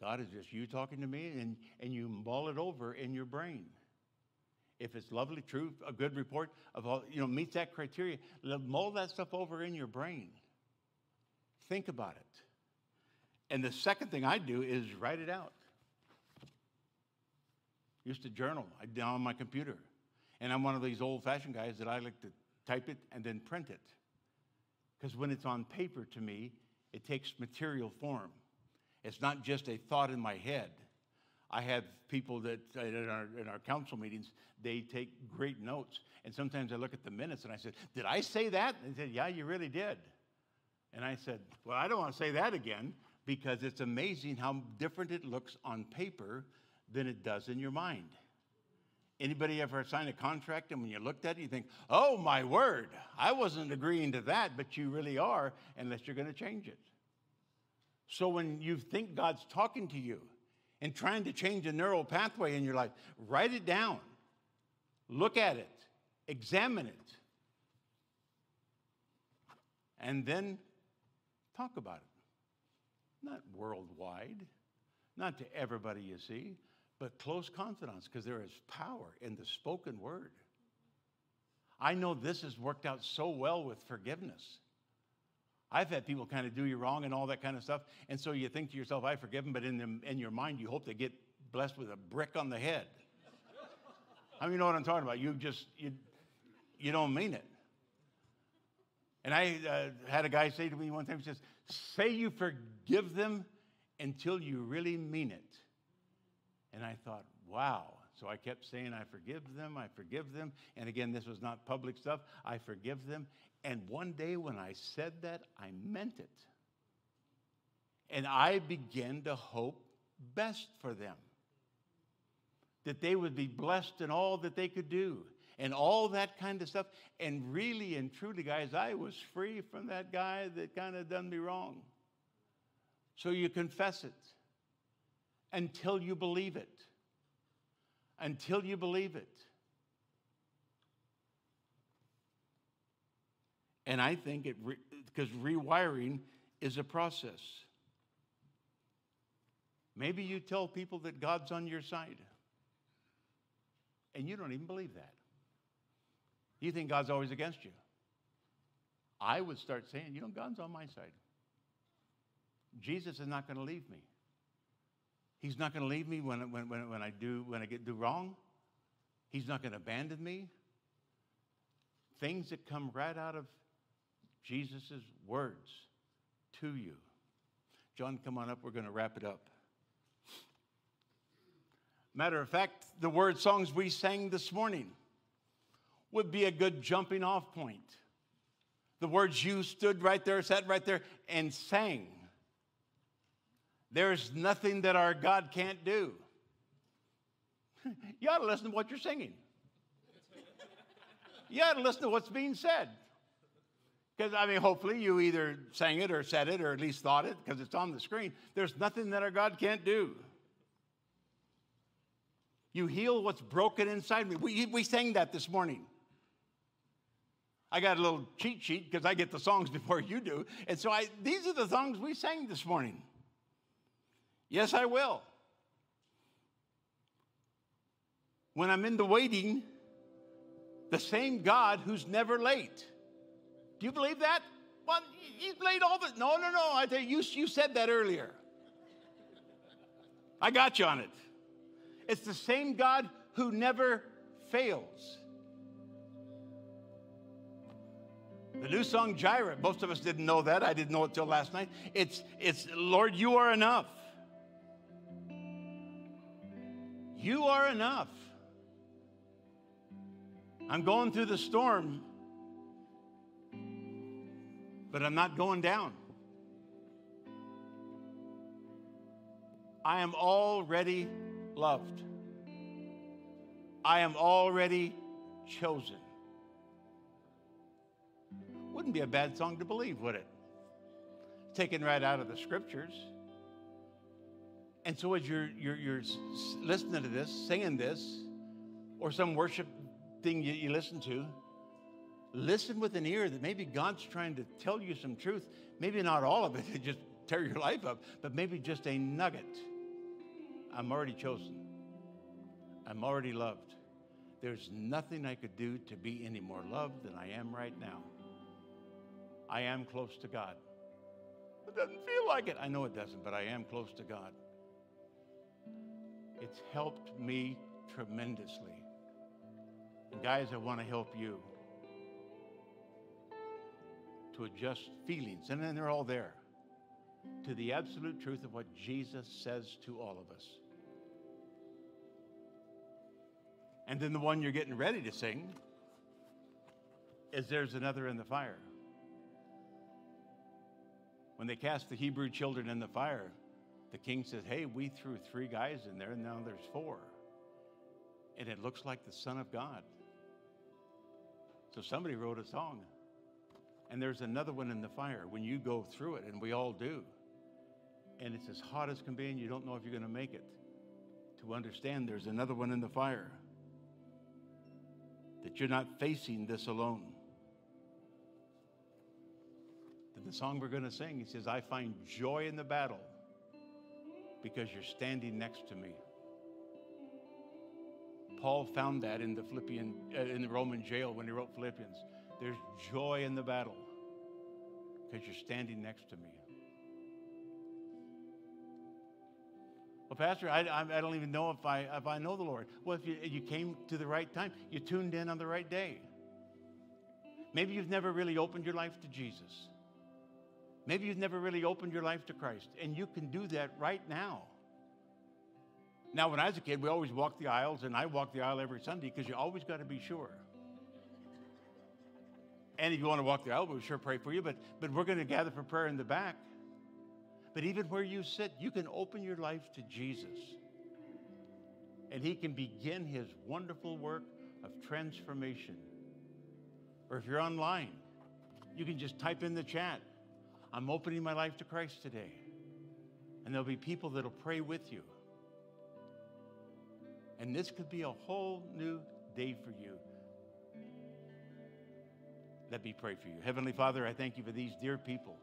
God 0.00 0.20
is 0.20 0.26
just 0.28 0.52
you 0.52 0.66
talking 0.66 1.00
to 1.00 1.06
me, 1.06 1.32
and, 1.40 1.56
and 1.80 1.94
you 1.94 2.08
mull 2.08 2.48
it 2.48 2.58
over 2.58 2.92
in 2.92 3.14
your 3.14 3.24
brain. 3.24 3.64
If 4.78 4.94
it's 4.94 5.10
lovely, 5.10 5.42
true, 5.42 5.72
a 5.88 5.92
good 5.92 6.14
report 6.14 6.50
of 6.74 6.86
all, 6.86 7.02
you 7.10 7.20
know, 7.20 7.26
meets 7.26 7.54
that 7.54 7.72
criteria, 7.72 8.18
mull 8.66 8.90
that 8.92 9.08
stuff 9.10 9.28
over 9.32 9.62
in 9.62 9.74
your 9.74 9.86
brain. 9.86 10.28
Think 11.68 11.88
about 11.88 12.16
it. 12.16 12.42
And 13.50 13.64
the 13.64 13.72
second 13.72 14.10
thing 14.10 14.24
I 14.24 14.38
do 14.38 14.62
is 14.62 14.84
write 14.94 15.18
it 15.18 15.30
out. 15.30 15.52
Used 18.04 18.22
to 18.22 18.28
journal. 18.28 18.66
I 18.80 18.86
down 18.86 19.14
on 19.14 19.20
my 19.20 19.32
computer. 19.32 19.76
And 20.40 20.52
I'm 20.52 20.62
one 20.62 20.74
of 20.74 20.82
these 20.82 21.00
old 21.00 21.24
fashioned 21.24 21.54
guys 21.54 21.74
that 21.78 21.88
I 21.88 21.98
like 21.98 22.20
to 22.20 22.28
type 22.66 22.88
it 22.88 22.98
and 23.12 23.24
then 23.24 23.40
print 23.40 23.66
it. 23.70 23.80
Because 25.06 25.20
when 25.20 25.30
it's 25.30 25.44
on 25.44 25.62
paper 25.62 26.04
to 26.14 26.20
me, 26.20 26.50
it 26.92 27.06
takes 27.06 27.32
material 27.38 27.92
form. 28.00 28.32
It's 29.04 29.20
not 29.20 29.44
just 29.44 29.68
a 29.68 29.76
thought 29.76 30.10
in 30.10 30.18
my 30.18 30.34
head. 30.34 30.68
I 31.48 31.60
have 31.62 31.84
people 32.08 32.40
that 32.40 32.58
in 32.74 33.08
our, 33.08 33.28
in 33.40 33.46
our 33.46 33.60
council 33.60 33.96
meetings, 33.96 34.32
they 34.64 34.80
take 34.80 35.10
great 35.30 35.62
notes. 35.62 36.00
And 36.24 36.34
sometimes 36.34 36.72
I 36.72 36.76
look 36.76 36.92
at 36.92 37.04
the 37.04 37.12
minutes 37.12 37.44
and 37.44 37.52
I 37.52 37.56
said, 37.56 37.74
Did 37.94 38.04
I 38.04 38.20
say 38.20 38.48
that? 38.48 38.74
And 38.84 38.96
they 38.96 39.02
said, 39.04 39.10
Yeah, 39.12 39.28
you 39.28 39.44
really 39.44 39.68
did. 39.68 39.96
And 40.92 41.04
I 41.04 41.14
said, 41.14 41.38
Well, 41.64 41.76
I 41.76 41.86
don't 41.86 42.00
want 42.00 42.10
to 42.10 42.18
say 42.18 42.32
that 42.32 42.52
again 42.52 42.92
because 43.26 43.62
it's 43.62 43.80
amazing 43.80 44.34
how 44.34 44.60
different 44.76 45.12
it 45.12 45.24
looks 45.24 45.56
on 45.64 45.84
paper 45.84 46.44
than 46.92 47.06
it 47.06 47.22
does 47.22 47.48
in 47.48 47.60
your 47.60 47.70
mind. 47.70 48.08
Anybody 49.18 49.62
ever 49.62 49.82
signed 49.84 50.08
a 50.10 50.12
contract 50.12 50.72
and 50.72 50.82
when 50.82 50.90
you 50.90 50.98
looked 50.98 51.24
at 51.24 51.38
it, 51.38 51.42
you 51.42 51.48
think, 51.48 51.66
oh 51.88 52.18
my 52.18 52.44
word, 52.44 52.88
I 53.18 53.32
wasn't 53.32 53.72
agreeing 53.72 54.12
to 54.12 54.20
that, 54.22 54.56
but 54.56 54.76
you 54.76 54.90
really 54.90 55.16
are, 55.16 55.54
unless 55.78 56.00
you're 56.04 56.16
going 56.16 56.28
to 56.28 56.34
change 56.34 56.68
it. 56.68 56.78
So 58.08 58.28
when 58.28 58.60
you 58.60 58.76
think 58.76 59.14
God's 59.14 59.44
talking 59.48 59.88
to 59.88 59.98
you 59.98 60.20
and 60.82 60.94
trying 60.94 61.24
to 61.24 61.32
change 61.32 61.66
a 61.66 61.72
neural 61.72 62.04
pathway 62.04 62.56
in 62.56 62.64
your 62.64 62.74
life, 62.74 62.90
write 63.26 63.54
it 63.54 63.64
down, 63.64 63.98
look 65.08 65.38
at 65.38 65.56
it, 65.56 65.70
examine 66.28 66.86
it, 66.86 67.16
and 69.98 70.26
then 70.26 70.58
talk 71.56 71.70
about 71.78 71.96
it. 71.96 73.26
Not 73.26 73.40
worldwide, 73.54 74.44
not 75.16 75.38
to 75.38 75.44
everybody 75.56 76.02
you 76.02 76.18
see, 76.18 76.58
but 76.98 77.18
close 77.18 77.50
confidants 77.54 78.08
because 78.08 78.24
there 78.24 78.40
is 78.40 78.52
power 78.68 79.16
in 79.20 79.36
the 79.36 79.44
spoken 79.44 80.00
word. 80.00 80.30
I 81.80 81.94
know 81.94 82.14
this 82.14 82.42
has 82.42 82.58
worked 82.58 82.86
out 82.86 83.00
so 83.02 83.28
well 83.28 83.62
with 83.64 83.78
forgiveness. 83.86 84.42
I've 85.70 85.90
had 85.90 86.06
people 86.06 86.26
kind 86.26 86.46
of 86.46 86.54
do 86.54 86.64
you 86.64 86.76
wrong 86.76 87.04
and 87.04 87.12
all 87.12 87.26
that 87.26 87.42
kind 87.42 87.56
of 87.56 87.62
stuff. 87.62 87.82
And 88.08 88.18
so 88.18 88.32
you 88.32 88.48
think 88.48 88.70
to 88.70 88.76
yourself, 88.76 89.04
I 89.04 89.16
forgive 89.16 89.44
them, 89.44 89.52
but 89.52 89.64
in, 89.64 89.76
them, 89.76 90.00
in 90.04 90.18
your 90.18 90.30
mind, 90.30 90.60
you 90.60 90.68
hope 90.68 90.86
they 90.86 90.94
get 90.94 91.12
blessed 91.52 91.76
with 91.76 91.90
a 91.90 91.96
brick 91.96 92.30
on 92.36 92.50
the 92.50 92.58
head. 92.58 92.86
I 94.40 94.44
mean, 94.44 94.52
you 94.52 94.58
know 94.58 94.66
what 94.66 94.74
I'm 94.74 94.84
talking 94.84 95.02
about. 95.02 95.18
You 95.18 95.34
just, 95.34 95.66
you, 95.78 95.92
you 96.78 96.92
don't 96.92 97.12
mean 97.12 97.34
it. 97.34 97.44
And 99.24 99.34
I 99.34 99.58
uh, 99.68 100.10
had 100.10 100.24
a 100.24 100.28
guy 100.28 100.50
say 100.50 100.68
to 100.68 100.76
me 100.76 100.90
one 100.90 101.04
time, 101.04 101.18
he 101.18 101.24
says, 101.24 101.38
say 101.68 102.10
you 102.10 102.30
forgive 102.30 103.14
them 103.14 103.44
until 103.98 104.40
you 104.40 104.62
really 104.62 104.96
mean 104.96 105.32
it. 105.32 105.42
And 106.76 106.84
I 106.84 106.94
thought, 107.06 107.24
wow. 107.48 107.94
So 108.20 108.28
I 108.28 108.36
kept 108.36 108.66
saying, 108.70 108.92
I 108.92 109.04
forgive 109.10 109.42
them, 109.56 109.78
I 109.78 109.86
forgive 109.96 110.32
them. 110.34 110.52
And 110.76 110.88
again, 110.88 111.10
this 111.10 111.26
was 111.26 111.40
not 111.40 111.64
public 111.66 111.96
stuff. 111.96 112.20
I 112.44 112.58
forgive 112.58 113.06
them. 113.06 113.26
And 113.64 113.80
one 113.88 114.12
day 114.12 114.36
when 114.36 114.58
I 114.58 114.74
said 114.74 115.14
that, 115.22 115.42
I 115.58 115.70
meant 115.84 116.14
it. 116.18 116.28
And 118.10 118.26
I 118.26 118.58
began 118.60 119.22
to 119.22 119.34
hope 119.34 119.82
best 120.34 120.68
for 120.80 120.92
them. 120.94 121.16
That 122.84 123.00
they 123.00 123.16
would 123.16 123.34
be 123.34 123.48
blessed 123.48 124.00
in 124.00 124.10
all 124.10 124.36
that 124.38 124.54
they 124.54 124.68
could 124.68 124.88
do 124.88 125.24
and 125.58 125.72
all 125.72 126.10
that 126.10 126.38
kind 126.38 126.60
of 126.60 126.68
stuff. 126.68 126.86
And 127.18 127.52
really 127.52 127.96
and 127.96 128.12
truly, 128.12 128.42
guys, 128.42 128.74
I 128.74 128.94
was 128.94 129.14
free 129.32 129.62
from 129.62 129.86
that 129.88 130.12
guy 130.12 130.50
that 130.56 130.74
kind 130.76 130.94
of 130.94 131.08
done 131.08 131.30
me 131.30 131.38
wrong. 131.38 131.80
So 133.16 133.30
you 133.30 133.48
confess 133.48 134.04
it 134.04 134.12
until 135.52 136.00
you 136.00 136.14
believe 136.14 136.56
it. 136.56 136.84
Until 138.18 138.64
you 138.64 138.76
believe 138.76 139.16
it. 139.16 139.28
And 143.86 144.00
I 144.00 144.16
think 144.16 144.46
it, 144.46 144.56
because 145.06 145.32
re, 145.34 145.54
rewiring 145.54 146.20
is 146.60 146.76
a 146.78 146.84
process. 146.84 147.40
Maybe 149.96 150.22
you 150.22 150.40
tell 150.40 150.66
people 150.68 150.98
that 151.00 151.20
God's 151.20 151.52
on 151.52 151.66
your 151.66 151.80
side, 151.80 152.18
and 154.14 154.28
you 154.28 154.36
don't 154.36 154.52
even 154.52 154.66
believe 154.66 154.94
that. 154.94 155.14
You 156.60 156.72
think 156.72 156.88
God's 156.88 157.10
always 157.10 157.30
against 157.30 157.64
you. 157.64 157.70
I 159.20 159.40
would 159.40 159.58
start 159.58 159.88
saying, 159.90 160.14
you 160.14 160.20
know, 160.20 160.28
God's 160.28 160.58
on 160.58 160.70
my 160.70 160.86
side. 160.86 161.12
Jesus 162.80 163.20
is 163.20 163.26
not 163.26 163.46
going 163.46 163.56
to 163.56 163.62
leave 163.62 163.88
me. 163.90 163.98
He's 165.40 165.58
not 165.58 165.72
going 165.72 165.82
to 165.82 165.88
leave 165.88 166.08
me 166.08 166.20
when, 166.20 166.50
when, 166.50 166.68
when, 166.68 166.90
when 166.90 167.02
I 167.02 167.10
do 167.10 167.44
when 167.46 167.62
I 167.62 167.66
get 167.66 167.84
do 167.84 167.94
wrong. 167.94 168.34
He's 169.30 169.46
not 169.46 169.62
going 169.62 169.72
to 169.72 169.78
abandon 169.78 170.22
me. 170.22 170.48
Things 172.20 172.50
that 172.50 172.66
come 172.66 172.90
right 172.94 173.16
out 173.16 173.34
of 173.34 173.44
Jesus' 174.42 174.92
words 175.26 175.70
to 176.60 176.74
you. 176.74 176.94
John, 177.96 178.18
come 178.24 178.38
on 178.38 178.50
up. 178.50 178.58
We're 178.62 178.70
going 178.70 178.86
to 178.86 178.90
wrap 178.90 179.16
it 179.16 179.24
up. 179.24 179.40
Matter 182.14 182.40
of 182.40 182.48
fact, 182.48 182.86
the 183.00 183.10
word 183.10 183.38
songs 183.38 183.74
we 183.74 183.90
sang 183.90 184.30
this 184.30 184.50
morning 184.50 184.88
would 186.12 186.30
be 186.30 186.46
a 186.46 186.50
good 186.50 186.80
jumping 186.80 187.22
off 187.22 187.52
point. 187.54 187.78
The 189.00 189.08
words 189.08 189.44
you 189.44 189.62
stood 189.62 190.02
right 190.02 190.24
there, 190.24 190.40
sat 190.40 190.66
right 190.66 190.84
there, 190.84 191.02
and 191.28 191.52
sang 191.52 192.06
there's 193.92 194.32
nothing 194.34 194.82
that 194.82 194.96
our 194.96 195.14
God 195.14 195.50
can't 195.52 195.84
do. 195.84 196.12
you 198.20 198.28
ought 198.28 198.38
to 198.38 198.46
listen 198.46 198.70
to 198.70 198.70
what 198.70 198.90
you're 198.90 198.98
singing. 198.98 199.32
You 201.48 201.62
ought 201.62 201.74
to 201.74 201.82
listen 201.82 202.02
to 202.02 202.08
what's 202.08 202.28
being 202.28 202.54
said. 202.54 202.88
Because, 204.16 204.32
I 204.34 204.46
mean, 204.46 204.60
hopefully 204.60 205.00
you 205.00 205.20
either 205.20 205.58
sang 205.72 206.00
it 206.00 206.10
or 206.10 206.22
said 206.22 206.48
it 206.48 206.60
or 206.60 206.72
at 206.72 206.80
least 206.80 207.02
thought 207.02 207.26
it 207.26 207.36
because 207.44 207.60
it's 207.60 207.74
on 207.74 207.92
the 207.92 208.00
screen. 208.00 208.32
There's 208.54 208.76
nothing 208.78 209.10
that 209.10 209.22
our 209.22 209.30
God 209.30 209.58
can't 209.60 209.84
do. 209.84 210.16
You 212.72 212.86
heal 212.86 213.22
what's 213.22 213.40
broken 213.40 213.88
inside 213.88 214.28
me. 214.28 214.36
We, 214.36 214.66
we 214.66 214.84
sang 214.84 215.14
that 215.14 215.32
this 215.32 215.48
morning. 215.48 215.86
I 217.70 217.80
got 217.80 217.98
a 217.98 218.00
little 218.00 218.26
cheat 218.38 218.62
sheet 218.62 218.90
because 218.90 219.04
I 219.04 219.14
get 219.14 219.30
the 219.30 219.38
songs 219.38 219.70
before 219.78 220.00
you 220.00 220.20
do. 220.20 220.46
And 220.66 220.78
so 220.78 220.90
I, 220.90 221.08
these 221.22 221.46
are 221.46 221.52
the 221.52 221.68
songs 221.68 221.98
we 221.98 222.14
sang 222.14 222.46
this 222.46 222.64
morning. 222.64 223.02
Yes, 224.48 224.74
I 224.74 224.84
will. 224.84 225.22
When 228.54 228.70
I'm 228.70 228.84
in 228.84 228.96
the 228.96 229.04
waiting, 229.04 229.62
the 230.90 230.98
same 230.98 231.42
God 231.42 231.80
who's 231.84 232.06
never 232.06 232.38
late. 232.38 232.86
Do 233.78 233.86
you 233.86 233.92
believe 233.92 234.20
that? 234.20 234.40
Well, 234.86 235.00
he's 235.20 235.54
late 235.60 235.82
all 235.82 235.98
the 235.98 236.08
no, 236.16 236.36
no, 236.36 236.50
no. 236.50 236.70
I 236.72 236.86
tell 236.86 237.00
you, 237.00 237.18
you, 237.18 237.22
you 237.32 237.46
said 237.46 237.74
that 237.74 237.90
earlier. 237.90 238.30
I 240.40 240.50
got 240.50 240.78
you 240.78 240.84
on 240.84 241.00
it. 241.00 241.10
It's 242.08 242.20
the 242.20 242.34
same 242.34 242.74
God 242.74 243.08
who 243.34 243.52
never 243.52 244.02
fails. 244.50 245.18
The 248.62 248.68
new 248.68 248.84
song 248.84 249.16
Jireh, 249.16 249.56
most 249.62 249.82
of 249.82 249.90
us 249.90 250.00
didn't 250.00 250.24
know 250.24 250.40
that. 250.42 250.62
I 250.62 250.72
didn't 250.72 250.92
know 250.92 251.04
it 251.04 251.12
till 251.12 251.26
last 251.26 251.52
night. 251.52 251.68
It's, 251.94 252.22
it's 252.40 252.66
Lord, 252.74 253.14
you 253.14 253.36
are 253.36 253.52
enough. 253.52 253.86
You 257.26 257.46
are 257.46 257.66
enough. 257.66 258.06
I'm 260.70 260.84
going 260.84 261.10
through 261.10 261.24
the 261.24 261.36
storm, 261.36 262.00
but 264.92 265.02
I'm 265.02 265.16
not 265.16 265.36
going 265.36 265.60
down. 265.60 265.92
I 269.84 270.02
am 270.02 270.14
already 270.14 271.08
loved. 271.56 272.00
I 273.84 273.98
am 274.02 274.14
already 274.14 274.94
chosen. 275.48 275.96
Wouldn't 278.72 278.94
be 278.94 279.00
a 279.00 279.06
bad 279.08 279.36
song 279.36 279.56
to 279.58 279.64
believe, 279.64 279.98
would 279.98 280.14
it? 280.14 280.26
Taken 281.54 281.82
right 281.82 282.04
out 282.04 282.20
of 282.20 282.28
the 282.28 282.36
scriptures. 282.36 282.94
And 284.86 284.96
so, 284.96 285.14
as 285.14 285.28
you're, 285.28 285.50
you're, 285.58 285.74
you're 285.74 286.02
listening 286.62 287.02
to 287.02 287.08
this, 287.08 287.28
singing 287.48 287.76
this, 287.76 288.20
or 289.00 289.10
some 289.10 289.34
worship 289.34 289.66
thing 290.22 290.40
you, 290.40 290.52
you 290.52 290.70
listen 290.70 291.00
to, 291.00 291.26
listen 292.32 292.78
with 292.78 292.94
an 292.94 293.04
ear 293.04 293.28
that 293.28 293.42
maybe 293.42 293.64
God's 293.64 294.04
trying 294.04 294.36
to 294.36 294.44
tell 294.60 294.80
you 294.80 294.94
some 294.94 295.16
truth. 295.16 295.44
Maybe 295.80 296.00
not 296.02 296.22
all 296.22 296.44
of 296.44 296.54
it, 296.54 296.64
just 296.84 297.00
tear 297.26 297.44
your 297.44 297.56
life 297.56 297.84
up, 297.84 298.04
but 298.22 298.32
maybe 298.32 298.60
just 298.60 298.86
a 298.86 298.96
nugget. 298.96 299.58
I'm 300.72 300.92
already 300.92 301.14
chosen. 301.14 301.56
I'm 302.86 303.02
already 303.02 303.32
loved. 303.32 303.74
There's 304.40 304.70
nothing 304.72 305.26
I 305.26 305.34
could 305.34 305.56
do 305.56 305.78
to 305.88 305.96
be 305.96 306.22
any 306.24 306.40
more 306.40 306.62
loved 306.64 307.02
than 307.02 307.16
I 307.18 307.30
am 307.30 307.52
right 307.52 307.74
now. 307.80 308.04
I 309.50 309.62
am 309.62 309.84
close 309.84 310.16
to 310.20 310.28
God. 310.28 310.54
It 311.66 311.74
doesn't 311.74 312.06
feel 312.06 312.28
like 312.28 312.46
it. 312.46 312.56
I 312.60 312.68
know 312.68 312.84
it 312.84 312.94
doesn't, 312.94 313.24
but 313.24 313.34
I 313.34 313.46
am 313.46 313.64
close 313.64 313.92
to 313.96 314.04
God. 314.04 314.30
It's 316.40 316.60
helped 316.72 317.18
me 317.18 317.56
tremendously. 317.94 318.82
And 320.12 320.22
guys, 320.22 320.48
I 320.52 320.56
want 320.56 320.80
to 320.80 320.86
help 320.86 321.08
you 321.18 321.38
to 324.36 324.44
adjust 324.44 324.90
feelings, 325.06 325.50
and 325.50 325.62
then 325.62 325.74
they're 325.74 325.88
all 325.88 326.04
there, 326.04 326.34
to 327.44 327.54
the 327.54 327.72
absolute 327.72 328.20
truth 328.22 328.44
of 328.44 328.52
what 328.52 328.66
Jesus 328.74 329.26
says 329.42 329.78
to 329.86 329.98
all 329.98 330.18
of 330.18 330.34
us. 330.34 330.44
And 333.88 334.00
then 334.00 334.12
the 334.12 334.18
one 334.18 334.42
you're 334.42 334.52
getting 334.52 334.76
ready 334.76 335.00
to 335.02 335.12
sing 335.12 335.54
is 337.32 337.46
There's 337.46 337.74
Another 337.74 338.08
in 338.08 338.16
the 338.16 338.24
Fire. 338.24 338.58
When 341.36 341.46
they 341.46 341.56
cast 341.56 341.88
the 341.88 341.96
Hebrew 341.96 342.28
children 342.28 342.68
in 342.68 342.78
the 342.78 342.88
fire, 342.88 343.30
the 343.96 344.02
king 344.02 344.24
says, 344.24 344.42
Hey, 344.46 344.66
we 344.66 344.90
threw 344.90 345.16
three 345.32 345.46
guys 345.46 345.80
in 345.90 345.98
there, 345.98 346.10
and 346.10 346.22
now 346.22 346.36
there's 346.44 346.68
four. 346.70 346.98
And 348.36 348.46
it 348.46 348.62
looks 348.62 348.82
like 348.84 349.06
the 349.06 349.12
Son 349.12 349.38
of 349.38 349.50
God. 349.50 349.82
So 351.74 351.80
somebody 351.80 352.14
wrote 352.14 352.38
a 352.38 352.44
song. 352.44 352.80
And 353.90 354.02
there's 354.02 354.20
another 354.20 354.52
one 354.52 354.70
in 354.70 354.82
the 354.82 354.90
fire 354.90 355.24
when 355.30 355.42
you 355.42 355.56
go 355.56 355.86
through 355.96 356.16
it, 356.16 356.24
and 356.30 356.42
we 356.42 356.52
all 356.52 356.72
do. 356.72 357.04
And 358.20 358.34
it's 358.34 358.50
as 358.50 358.60
hot 358.60 358.90
as 358.90 359.00
can 359.00 359.14
be, 359.14 359.30
and 359.30 359.40
you 359.40 359.48
don't 359.48 359.64
know 359.64 359.76
if 359.76 359.82
you're 359.82 359.92
going 359.92 360.02
to 360.02 360.08
make 360.08 360.34
it. 360.34 360.44
To 361.42 361.54
understand 361.54 362.06
there's 362.06 362.26
another 362.26 362.52
one 362.52 362.72
in 362.72 362.80
the 362.80 362.90
fire, 362.90 363.30
that 365.42 365.58
you're 365.58 365.70
not 365.70 365.86
facing 365.98 366.46
this 366.46 366.66
alone. 366.66 367.00
Then 370.14 370.26
the 370.26 370.32
song 370.34 370.58
we're 370.60 370.68
going 370.68 370.82
to 370.82 370.90
sing, 370.90 371.18
he 371.18 371.24
says, 371.24 371.46
I 371.48 371.62
find 371.62 371.94
joy 372.06 372.46
in 372.46 372.56
the 372.56 372.64
battle 372.64 373.00
because 374.54 374.72
you're 374.72 374.84
standing 374.84 375.36
next 375.36 375.66
to 375.68 375.74
me. 375.74 375.90
Paul 378.40 378.64
found 378.76 379.02
that 379.02 379.20
in 379.20 379.34
the 379.34 379.42
Philippian, 379.42 379.94
uh, 380.16 380.22
in 380.22 380.42
the 380.42 380.48
Roman 380.48 380.84
jail 380.84 381.12
when 381.12 381.26
he 381.26 381.32
wrote 381.32 381.48
Philippians. 381.56 381.96
There's 382.40 382.56
joy 382.92 383.24
in 383.24 383.34
the 383.34 383.42
battle 383.42 383.74
because 385.10 385.26
you're 385.26 385.42
standing 385.44 385.82
next 385.82 386.08
to 386.10 386.16
me. 386.16 386.28
Well, 390.08 390.16
Pastor, 390.16 390.48
I, 390.48 390.60
I, 390.60 391.00
don't 391.00 391.16
even 391.16 391.32
know 391.32 391.50
if 391.50 391.66
I, 391.66 391.88
if 391.92 392.06
I 392.06 392.18
know 392.18 392.36
the 392.36 392.44
Lord. 392.44 392.68
Well, 392.84 392.96
if 392.96 393.04
you, 393.04 393.16
you 393.22 393.40
came 393.40 393.76
to 393.88 393.98
the 393.98 394.06
right 394.06 394.32
time, 394.32 394.52
you 394.70 394.78
tuned 394.78 395.14
in 395.14 395.28
on 395.28 395.38
the 395.38 395.46
right 395.46 395.68
day. 395.68 395.98
Maybe 397.52 397.72
you've 397.72 397.90
never 397.90 398.12
really 398.12 398.38
opened 398.38 398.64
your 398.64 398.74
life 398.74 398.92
to 399.02 399.08
Jesus. 399.08 399.68
Maybe 400.86 401.06
you've 401.06 401.18
never 401.18 401.40
really 401.40 401.64
opened 401.64 401.92
your 401.92 402.04
life 402.04 402.24
to 402.26 402.32
Christ, 402.32 402.68
and 402.80 402.96
you 402.96 403.06
can 403.06 403.26
do 403.26 403.48
that 403.48 403.70
right 403.78 404.00
now. 404.08 404.42
Now, 406.14 406.30
when 406.30 406.38
I 406.38 406.46
was 406.46 406.56
a 406.56 406.60
kid, 406.60 406.80
we 406.80 406.88
always 406.88 407.12
walked 407.12 407.40
the 407.40 407.48
aisles, 407.48 407.82
and 407.82 407.96
I 407.96 408.06
walk 408.06 408.32
the 408.32 408.40
aisle 408.40 408.60
every 408.60 408.80
Sunday 408.82 409.12
because 409.14 409.28
you 409.28 409.34
always 409.34 409.64
got 409.64 409.80
to 409.80 409.84
be 409.84 410.00
sure. 410.06 410.30
And 412.78 412.94
if 412.94 413.00
you 413.00 413.06
want 413.06 413.18
to 413.18 413.24
walk 413.24 413.44
the 413.44 413.52
aisle, 413.52 413.66
we'll 413.66 413.80
sure 413.80 413.98
pray 413.98 414.18
for 414.18 414.32
you, 414.32 414.42
but, 414.42 414.54
but 414.80 414.92
we're 414.92 415.04
going 415.04 415.18
to 415.18 415.24
gather 415.24 415.50
for 415.50 415.62
prayer 415.62 415.88
in 415.88 415.96
the 415.96 416.04
back. 416.04 416.36
But 417.52 417.64
even 417.64 417.88
where 417.88 418.02
you 418.02 418.22
sit, 418.22 418.52
you 418.60 418.70
can 418.70 418.86
open 418.94 419.22
your 419.22 419.36
life 419.36 419.62
to 419.74 419.82
Jesus. 419.82 420.38
And 422.12 422.22
He 422.22 422.34
can 422.34 422.52
begin 422.52 423.06
His 423.06 423.26
wonderful 423.46 423.98
work 423.98 424.24
of 424.62 424.70
transformation. 424.86 425.76
Or 427.10 427.16
if 427.16 427.26
you're 427.26 427.40
online, 427.40 427.90
you 428.76 428.84
can 428.84 428.98
just 428.98 429.18
type 429.18 429.42
in 429.42 429.54
the 429.54 429.62
chat 429.62 430.00
I'm 430.72 430.90
opening 430.90 431.22
my 431.22 431.32
life 431.32 431.56
to 431.58 431.64
Christ 431.64 432.02
today. 432.02 432.32
And 433.44 433.54
there'll 433.54 433.66
be 433.66 433.76
people 433.76 434.10
that'll 434.10 434.30
pray 434.30 434.60
with 434.60 434.92
you. 434.92 435.02
And 437.38 437.54
this 437.54 437.70
could 437.70 437.88
be 437.88 438.02
a 438.02 438.10
whole 438.10 438.62
new 438.76 439.00
day 439.36 439.56
for 439.64 439.70
you. 439.70 439.92
Let 442.70 442.82
me 442.82 442.94
pray 442.98 443.14
for 443.14 443.28
you. 443.28 443.36
Heavenly 443.44 443.72
Father, 443.72 444.06
I 444.06 444.12
thank 444.12 444.36
you 444.36 444.42
for 444.42 444.52
these 444.52 444.72
dear 444.82 444.98
people. 444.98 445.36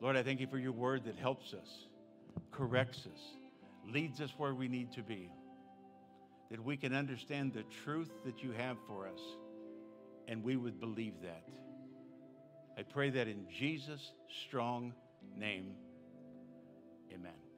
Lord, 0.00 0.16
I 0.16 0.24
thank 0.24 0.40
you 0.40 0.48
for 0.48 0.58
your 0.58 0.72
word 0.72 1.04
that 1.04 1.14
helps 1.16 1.54
us, 1.54 1.86
corrects 2.50 3.06
us, 3.06 3.20
leads 3.86 4.20
us 4.20 4.30
where 4.36 4.54
we 4.54 4.66
need 4.66 4.90
to 4.94 5.02
be, 5.02 5.30
that 6.50 6.62
we 6.62 6.76
can 6.76 6.92
understand 6.92 7.52
the 7.52 7.62
truth 7.84 8.10
that 8.24 8.42
you 8.42 8.50
have 8.50 8.76
for 8.88 9.06
us, 9.06 9.20
and 10.26 10.42
we 10.42 10.56
would 10.56 10.80
believe 10.80 11.14
that. 11.22 11.46
I 12.76 12.82
pray 12.82 13.10
that 13.10 13.28
in 13.28 13.46
Jesus' 13.58 14.12
strong 14.46 14.94
name. 15.36 15.74
Amen. 17.12 17.42